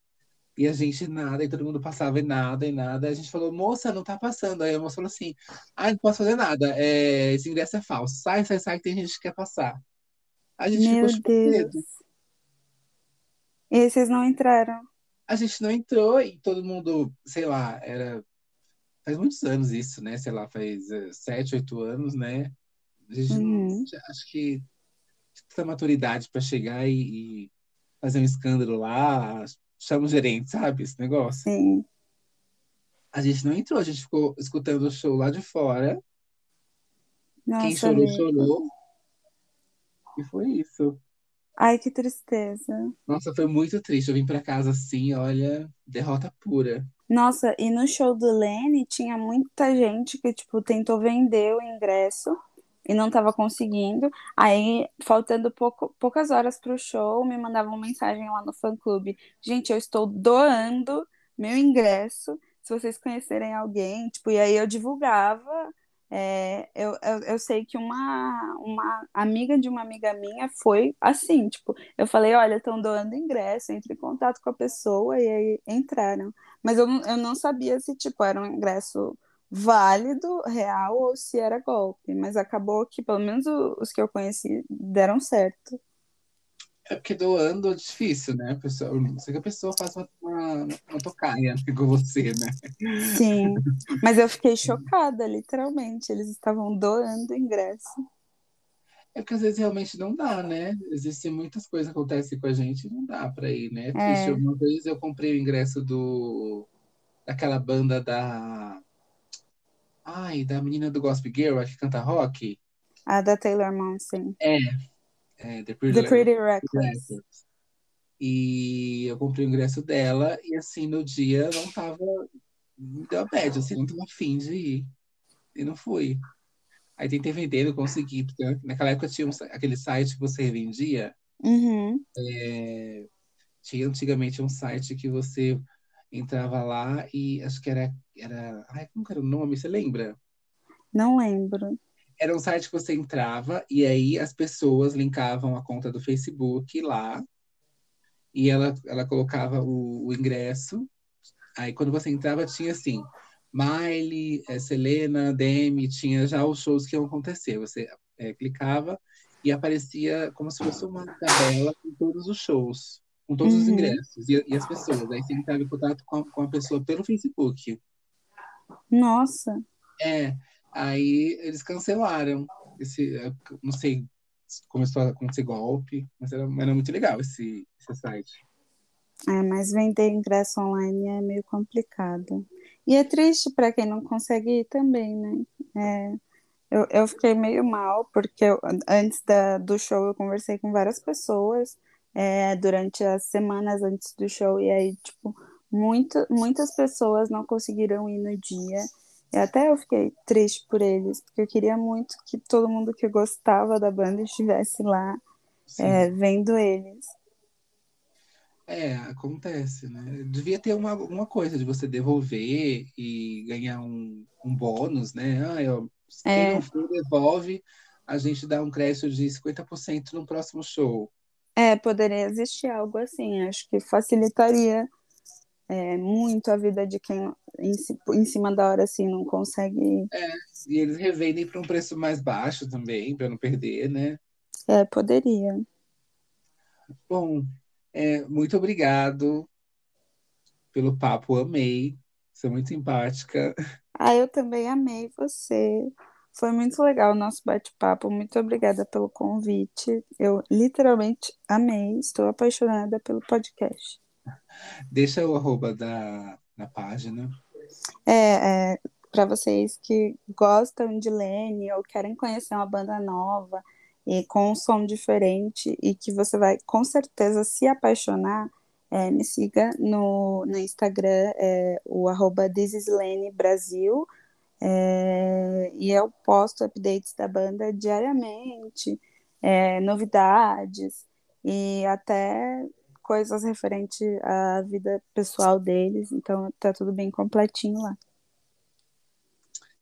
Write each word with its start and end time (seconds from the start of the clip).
E 0.58 0.68
a 0.68 0.74
gente 0.74 1.08
nada, 1.08 1.44
e 1.44 1.50
todo 1.50 1.66
mundo 1.66 1.82
passava 1.82 2.18
e 2.20 2.22
nada, 2.22 2.66
e 2.66 2.72
nada. 2.72 3.10
A 3.10 3.14
gente 3.14 3.30
falou, 3.30 3.52
moça, 3.52 3.92
não 3.92 4.04
tá 4.04 4.18
passando. 4.18 4.62
Aí 4.62 4.74
a 4.74 4.80
moça 4.80 4.96
falou 4.96 5.08
assim: 5.08 5.36
ah, 5.76 5.92
não 5.92 5.98
posso 5.98 6.20
fazer 6.20 6.36
nada, 6.36 6.74
é, 6.78 7.34
esse 7.34 7.50
ingresso 7.50 7.76
é 7.78 7.82
falso. 7.82 8.16
Sai, 8.22 8.46
sai, 8.46 8.60
sai, 8.60 8.78
que 8.78 8.84
tem 8.84 8.96
gente 8.96 9.16
que 9.16 9.22
quer 9.22 9.34
passar. 9.34 9.82
A 10.58 10.70
gente 10.70 10.88
Meu 10.88 11.10
ficou 11.10 11.24
com 11.24 11.52
medo. 11.52 11.70
Deus. 11.72 11.86
E 13.70 13.90
vocês 13.90 14.08
não 14.08 14.24
entraram? 14.24 14.82
A 15.28 15.36
gente 15.36 15.62
não 15.62 15.72
entrou 15.72 16.22
e 16.22 16.38
todo 16.40 16.64
mundo, 16.64 17.12
sei 17.26 17.46
lá, 17.46 17.80
era. 17.84 18.24
Faz 19.04 19.18
muitos 19.18 19.44
anos 19.44 19.72
isso, 19.72 20.02
né? 20.02 20.18
Sei 20.18 20.32
lá, 20.32 20.48
faz 20.48 20.90
eh, 20.90 21.10
sete, 21.12 21.56
oito 21.56 21.82
anos, 21.82 22.16
né? 22.16 22.52
A 23.10 23.14
gente 23.14 23.34
não. 23.34 23.68
Uhum. 23.68 23.86
Acho 24.10 24.32
que 24.32 24.64
tanta 25.50 25.66
maturidade 25.66 26.30
para 26.32 26.42
chegar 26.42 26.88
e, 26.88 26.94
e 27.46 27.52
fazer 28.00 28.20
um 28.20 28.24
escândalo 28.24 28.78
lá, 28.78 29.44
chama 29.86 30.06
o 30.06 30.10
gerente, 30.10 30.50
sabe? 30.50 30.84
Esse 30.84 31.00
negócio. 31.00 31.44
Sim. 31.44 31.86
A 33.12 33.22
gente 33.22 33.46
não 33.46 33.54
entrou, 33.54 33.80
a 33.80 33.84
gente 33.84 34.02
ficou 34.02 34.36
escutando 34.38 34.84
o 34.84 34.92
show 34.92 35.16
lá 35.16 35.30
de 35.30 35.42
fora. 35.42 36.02
Quem 37.46 37.54
Nossa, 37.54 37.78
chorou, 37.78 38.06
Lê. 38.06 38.16
chorou. 38.16 38.68
E 40.18 40.24
foi 40.26 40.48
isso. 40.52 41.00
Ai, 41.58 41.80
que 41.80 41.90
tristeza. 41.90 42.74
Nossa, 43.08 43.34
foi 43.34 43.48
muito 43.48 43.82
triste. 43.82 44.10
Eu 44.10 44.16
vim 44.16 44.26
para 44.26 44.42
casa 44.42 44.72
assim, 44.72 45.14
olha, 45.14 45.70
derrota 45.88 46.34
pura. 46.42 46.86
Nossa, 47.08 47.56
e 47.58 47.70
no 47.70 47.88
show 47.88 48.16
do 48.18 48.38
Lenny 48.38 48.86
tinha 48.86 49.18
muita 49.18 49.74
gente 49.76 50.18
que, 50.18 50.34
tipo, 50.34 50.62
tentou 50.62 51.00
vender 51.00 51.56
o 51.56 51.62
ingresso 51.62 52.36
e 52.88 52.94
não 52.94 53.10
tava 53.10 53.34
conseguindo. 53.34 54.10
Aí, 54.36 54.88
faltando 55.04 55.52
pouco, 55.52 55.96
poucas 56.00 56.32
horas 56.32 56.60
pro 56.60 56.78
show, 56.78 57.26
me 57.26 57.38
mandavam 57.38 57.78
mensagem 57.78 58.30
lá 58.30 58.44
no 58.46 58.54
fã-clube. 58.54 59.18
Gente, 59.42 59.72
eu 59.72 59.78
estou 59.78 60.06
doando 60.08 61.08
meu 61.38 61.58
ingresso. 61.58 62.40
Se 62.62 62.74
vocês 62.74 62.98
conhecerem 62.98 63.54
alguém, 63.54 64.10
tipo, 64.10 64.32
e 64.32 64.40
aí 64.40 64.56
eu 64.56 64.68
divulgava. 64.68 65.74
É, 66.10 66.70
eu, 66.76 66.92
eu, 67.04 67.20
eu 67.24 67.40
sei 67.40 67.66
que 67.66 67.78
uma, 67.78 68.56
uma 68.60 69.08
amiga 69.14 69.58
de 69.58 69.68
uma 69.68 69.82
amiga 69.82 70.14
minha 70.14 70.48
foi 70.62 70.96
assim, 71.02 71.50
tipo, 71.50 71.76
eu 71.98 72.06
falei, 72.08 72.36
olha, 72.36 72.56
estão 72.58 72.80
doando 72.80 73.16
ingresso, 73.16 73.72
entre 73.72 73.94
em 73.94 73.98
contato 73.98 74.40
com 74.42 74.50
a 74.52 74.54
pessoa, 74.54 75.20
e 75.20 75.28
aí 75.28 75.62
entraram. 75.68 76.32
Mas 76.64 76.78
eu, 76.78 76.88
eu 76.88 77.18
não 77.18 77.36
sabia 77.36 77.80
se, 77.80 77.96
tipo, 77.96 78.24
era 78.24 78.40
um 78.42 78.46
ingresso 78.46 79.18
válido, 79.56 80.42
real, 80.42 80.98
ou 80.98 81.16
se 81.16 81.40
era 81.40 81.60
golpe. 81.60 82.14
Mas 82.14 82.36
acabou 82.36 82.86
que, 82.86 83.02
pelo 83.02 83.20
menos 83.20 83.46
os 83.80 83.92
que 83.92 84.02
eu 84.02 84.08
conheci, 84.10 84.66
deram 84.70 85.18
certo. 85.20 85.80
É 86.88 86.96
porque 86.96 87.16
doando 87.16 87.72
é 87.72 87.74
difícil, 87.74 88.36
né? 88.36 88.52
A 88.52 88.56
pessoa, 88.60 88.94
não 88.94 89.18
ser 89.18 89.32
que 89.32 89.38
a 89.38 89.42
pessoa 89.42 89.74
faça 89.80 90.08
uma, 90.22 90.30
uma, 90.30 90.68
uma 90.90 91.00
tocaia 91.02 91.56
com 91.76 91.88
você, 91.88 92.34
né? 92.34 92.48
Sim, 93.18 93.56
mas 94.04 94.20
eu 94.20 94.28
fiquei 94.28 94.58
chocada, 94.58 95.26
literalmente. 95.26 96.12
Eles 96.12 96.30
estavam 96.30 96.78
doando 96.78 97.34
ingresso. 97.34 98.06
É 99.16 99.22
porque 99.22 99.34
às 99.36 99.42
vezes 99.42 99.58
realmente 99.58 99.98
não 99.98 100.14
dá, 100.14 100.44
né? 100.44 100.78
Existem 100.92 101.32
muitas 101.32 101.66
coisas 101.66 101.88
que 101.88 101.98
acontecem 101.98 102.38
com 102.38 102.48
a 102.48 102.54
gente 102.54 102.86
e 102.86 102.90
não 102.90 103.06
dá 103.06 103.30
pra 103.30 103.50
ir, 103.50 103.72
né? 103.72 103.88
É 103.88 103.94
triste. 103.94 104.30
É. 104.30 104.34
Uma 104.34 104.56
vez 104.56 104.86
eu 104.86 105.00
comprei 105.00 105.32
o 105.32 105.42
ingresso 105.42 105.82
do 105.82 106.68
daquela 107.26 107.58
banda 107.58 108.00
da 108.00 108.80
Ai, 110.06 110.46
da 110.46 110.62
menina 110.62 110.92
do 110.92 111.02
Gospel 111.02 111.34
Girl, 111.36 111.58
a 111.58 111.66
que 111.66 111.76
canta 111.76 112.00
rock. 112.00 112.60
A 113.06 113.22
da 113.22 113.36
Taylor 113.36 113.74
Momsen. 113.74 114.36
É, 114.40 115.64
The 115.64 115.74
Pretty, 115.74 116.02
The 116.02 116.08
Pretty 116.08 116.34
Reckless. 116.34 117.10
Reckless. 117.10 117.46
E 118.20 119.06
eu 119.08 119.18
comprei 119.18 119.46
o 119.46 119.50
ingresso 119.50 119.82
dela 119.82 120.38
e 120.44 120.56
assim, 120.56 120.88
no 120.88 121.04
dia 121.04 121.50
não 121.54 121.72
tava. 121.72 122.06
Me 122.78 123.06
deu 123.08 123.22
a 123.22 123.26
bad, 123.26 123.58
assim, 123.58 123.76
não 123.76 123.86
tava 123.86 124.04
afim 124.04 124.38
de 124.38 124.54
ir. 124.54 124.86
E 125.56 125.64
não 125.64 125.76
fui. 125.76 126.20
Aí 126.96 127.10
tentei 127.10 127.32
vender, 127.32 127.66
não 127.66 127.74
consegui, 127.74 128.24
porque 128.24 128.44
naquela 128.64 128.92
época 128.92 129.08
tinha 129.08 129.28
um 129.28 129.32
aquele 129.52 129.76
site 129.76 130.14
que 130.14 130.20
você 130.20 130.44
revendia. 130.44 131.14
Uhum. 131.44 132.00
É, 132.18 133.06
tinha 133.62 133.88
antigamente 133.88 134.42
um 134.42 134.48
site 134.48 134.96
que 134.96 135.10
você 135.10 135.60
entrava 136.18 136.64
lá 136.64 137.08
e 137.14 137.42
acho 137.44 137.62
que 137.62 137.70
era. 137.70 137.94
era 138.18 138.66
ai, 138.70 138.88
como 138.94 139.06
que 139.06 139.12
era 139.12 139.22
o 139.22 139.26
nome? 139.26 139.58
Você 139.58 139.68
lembra? 139.68 140.16
Não 140.94 141.18
lembro. 141.18 141.78
Era 142.20 142.36
um 142.36 142.40
site 142.40 142.70
que 142.70 142.80
você 142.80 142.94
entrava 142.94 143.66
e 143.70 143.86
aí 143.86 144.18
as 144.18 144.34
pessoas 144.34 144.94
linkavam 144.94 145.56
a 145.56 145.64
conta 145.64 145.92
do 145.92 146.00
Facebook 146.00 146.82
lá 146.82 147.22
e 148.34 148.50
ela, 148.50 148.74
ela 148.86 149.06
colocava 149.06 149.62
o, 149.62 150.08
o 150.08 150.14
ingresso. 150.14 150.88
Aí 151.58 151.74
quando 151.74 151.92
você 151.92 152.10
entrava 152.10 152.46
tinha 152.46 152.72
assim, 152.72 153.04
Miley, 153.54 154.44
eh, 154.48 154.60
Selena, 154.60 155.34
Demi, 155.34 155.88
tinha 155.88 156.28
já 156.28 156.46
os 156.46 156.60
shows 156.60 156.86
que 156.86 156.96
iam 156.96 157.06
acontecer. 157.06 157.58
Você 157.60 157.88
eh, 158.18 158.34
clicava 158.34 159.00
e 159.44 159.52
aparecia 159.52 160.32
como 160.34 160.50
se 160.50 160.64
fosse 160.64 160.84
uma 160.86 161.06
tabela 161.06 161.74
com 161.82 161.94
todos 161.94 162.28
os 162.28 162.38
shows, 162.38 163.02
com 163.28 163.36
todos 163.36 163.54
os 163.56 163.68
Uhum. 163.68 163.74
ingressos 163.74 164.30
e, 164.30 164.44
e 164.48 164.56
as 164.56 164.68
pessoas. 164.68 165.10
Aí 165.12 165.22
você 165.24 165.34
entrava 165.34 165.62
em 165.64 165.68
contato 165.68 166.04
com 166.06 166.18
a, 166.18 166.32
com 166.32 166.42
a 166.44 166.50
pessoa 166.50 166.84
pelo 166.84 167.04
Facebook. 167.04 167.80
Nossa. 168.90 169.62
É, 170.02 170.36
aí 170.74 171.38
eles 171.42 171.64
cancelaram 171.64 172.46
esse, 172.80 173.16
eh, 173.16 173.32
não 173.64 173.72
sei, 173.72 174.06
começou 174.70 175.02
a 175.02 175.10
acontecer 175.10 175.44
golpe, 175.44 176.08
mas 176.20 176.32
era, 176.32 176.44
era 176.44 176.74
muito 176.74 176.92
legal 176.92 177.20
esse, 177.20 177.68
esse 177.80 177.96
site. 178.00 178.34
É, 179.28 179.42
mas 179.44 179.72
vender 179.72 180.10
ingresso 180.10 180.60
online 180.60 181.08
é 181.08 181.22
meio 181.22 181.44
complicado. 181.44 182.46
E 182.86 182.96
é 182.96 183.04
triste 183.04 183.50
para 183.52 183.72
quem 183.72 183.86
não 183.86 184.04
consegue 184.04 184.60
ir 184.62 184.66
também, 184.66 185.16
né? 185.16 185.46
É, 185.78 186.16
eu, 186.72 186.88
eu 186.92 187.08
fiquei 187.08 187.34
meio 187.34 187.64
mal, 187.64 188.06
porque 188.14 188.46
eu- 188.46 188.60
antes 188.88 189.22
da, 189.26 189.58
do 189.58 189.80
show 189.80 190.06
eu 190.08 190.16
conversei 190.16 190.58
com 190.60 190.72
várias 190.72 191.00
pessoas 191.00 191.78
é, 192.16 192.56
durante 192.56 193.04
as 193.04 193.26
semanas 193.26 193.84
antes 193.84 194.16
do 194.18 194.30
show, 194.30 194.60
e 194.60 194.72
aí, 194.72 194.96
tipo, 195.04 195.36
muita, 195.72 196.26
muitas 196.32 196.76
pessoas 196.76 197.30
não 197.30 197.46
conseguiram 197.46 198.10
ir 198.10 198.20
no 198.20 198.38
dia. 198.38 198.84
E 199.34 199.38
até 199.38 199.70
eu 199.70 199.78
fiquei 199.78 200.14
triste 200.26 200.66
por 200.70 200.82
eles, 200.82 201.22
porque 201.22 201.42
eu 201.42 201.48
queria 201.48 201.78
muito 201.78 202.16
que 202.26 202.38
todo 202.40 202.70
mundo 202.70 202.94
que 202.94 203.08
gostava 203.10 203.80
da 203.80 203.92
banda 203.92 204.22
estivesse 204.22 204.82
lá, 204.82 205.18
é, 205.80 206.10
vendo 206.12 206.58
eles. 206.58 207.06
É, 208.68 208.96
acontece, 208.96 209.88
né? 209.90 210.24
Devia 210.24 210.58
ter 210.58 210.74
uma, 210.74 210.94
uma 210.96 211.26
coisa 211.28 211.58
de 211.58 211.64
você 211.66 211.88
devolver 211.88 212.88
e 212.98 213.44
ganhar 213.48 213.80
um, 213.82 214.26
um 214.44 214.56
bônus, 214.56 215.14
né? 215.14 215.44
Ah, 215.46 215.76
ó, 215.78 215.88
quem 216.32 216.48
É. 216.48 216.54
não 216.54 216.62
for, 216.62 216.88
devolve, 216.90 217.64
a 218.08 218.18
gente 218.18 218.48
dá 218.48 218.64
um 218.64 218.72
crédito 218.72 219.10
de 219.10 219.30
50% 219.30 220.14
no 220.14 220.26
próximo 220.26 220.64
show. 220.64 221.12
É, 221.56 221.76
poderia 221.76 222.26
existir 222.26 222.68
algo 222.68 222.98
assim. 222.98 223.42
Acho 223.48 223.70
que 223.70 223.80
facilitaria 223.80 224.88
é, 225.70 225.98
muito 225.98 226.50
a 226.50 226.58
vida 226.58 226.86
de 226.86 227.00
quem 227.00 227.32
em, 227.60 227.72
em 228.14 228.26
cima 228.26 228.54
da 228.54 228.70
hora 228.70 228.84
assim 228.84 229.08
não 229.08 229.24
consegue. 229.24 230.08
E 230.68 230.80
eles 230.80 230.98
revendem 230.98 231.46
para 231.46 231.60
um 231.60 231.66
preço 231.66 231.98
mais 231.98 232.22
baixo 232.22 232.70
também, 232.70 233.16
para 233.16 233.30
não 233.30 233.38
perder, 233.38 233.90
né? 233.90 234.20
É, 234.68 234.84
poderia. 234.86 235.62
Bom, 237.10 237.44
é, 237.94 238.26
muito 238.26 238.58
obrigado. 238.58 239.48
pelo 240.74 240.98
papo, 240.98 241.38
amei. 241.38 241.98
Você 242.34 242.48
é 242.48 242.50
muito 242.50 242.68
simpática. 242.68 243.56
Ah, 243.98 244.14
eu 244.14 244.28
também 244.28 244.68
amei 244.68 245.10
você. 245.16 245.90
Foi 246.38 246.52
muito 246.52 246.82
legal 246.84 247.14
o 247.14 247.16
nosso 247.16 247.42
bate-papo. 247.46 248.10
Muito 248.12 248.38
obrigada 248.38 248.86
pelo 248.86 249.10
convite. 249.10 250.04
Eu 250.20 250.44
literalmente 250.52 251.34
amei. 251.48 251.98
Estou 251.98 252.28
apaixonada 252.28 253.00
pelo 253.00 253.22
podcast. 253.22 254.02
Deixa 254.92 255.26
o 255.26 255.36
arroba 255.36 255.74
da, 255.74 256.38
da 256.58 256.68
página. 256.68 257.30
É, 258.06 258.74
é 258.74 258.80
para 259.12 259.26
vocês 259.26 259.80
que 259.82 260.20
gostam 260.38 261.00
de 261.00 261.10
Lene 261.10 261.72
ou 261.72 261.82
querem 261.82 262.14
conhecer 262.14 262.54
uma 262.54 262.66
banda 262.66 263.00
nova 263.00 263.64
e 264.06 264.26
com 264.26 264.52
um 264.52 264.56
som 264.56 264.86
diferente 264.86 265.78
e 265.82 265.96
que 265.96 266.12
você 266.12 266.38
vai 266.38 266.58
com 266.66 266.84
certeza 266.84 267.46
se 267.46 267.66
apaixonar, 267.66 268.50
é, 268.92 269.10
me 269.10 269.24
siga 269.24 269.72
no, 269.80 270.46
no 270.46 270.58
Instagram, 270.58 271.32
é, 271.38 271.82
o 271.86 272.10
arroba 272.10 272.50
Brasil, 273.34 274.06
é, 274.68 275.72
e 275.76 275.92
eu 275.92 276.12
posto 276.24 276.64
updates 276.64 277.14
da 277.14 277.28
banda 277.28 277.72
diariamente, 277.72 279.00
é, 279.40 279.80
novidades 279.80 281.06
e 281.44 281.86
até 281.86 282.66
coisas 283.04 283.44
referentes 283.44 284.02
à 284.24 284.64
vida 284.64 285.04
pessoal 285.14 285.60
deles, 285.60 286.12
então 286.12 286.52
tá 286.60 286.74
tudo 286.74 286.92
bem 286.92 287.12
completinho 287.12 287.80
lá. 287.80 287.96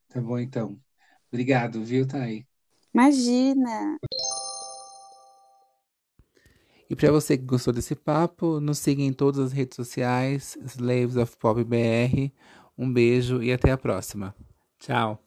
Tá 0.09 0.19
bom, 0.19 0.37
então. 0.37 0.77
Obrigado, 1.31 1.81
viu, 1.81 2.05
Thay? 2.05 2.45
Imagina! 2.93 3.97
E 6.89 6.95
para 6.95 7.09
você 7.09 7.37
que 7.37 7.45
gostou 7.45 7.73
desse 7.73 7.95
papo, 7.95 8.59
nos 8.59 8.79
siga 8.79 9.01
em 9.01 9.13
todas 9.13 9.39
as 9.39 9.53
redes 9.53 9.77
sociais, 9.77 10.57
Slaves 10.61 11.15
of 11.15 11.37
Pop 11.37 11.63
BR. 11.63 12.33
Um 12.77 12.91
beijo 12.91 13.41
e 13.41 13.53
até 13.53 13.71
a 13.71 13.77
próxima. 13.77 14.35
Chao. 14.83 15.22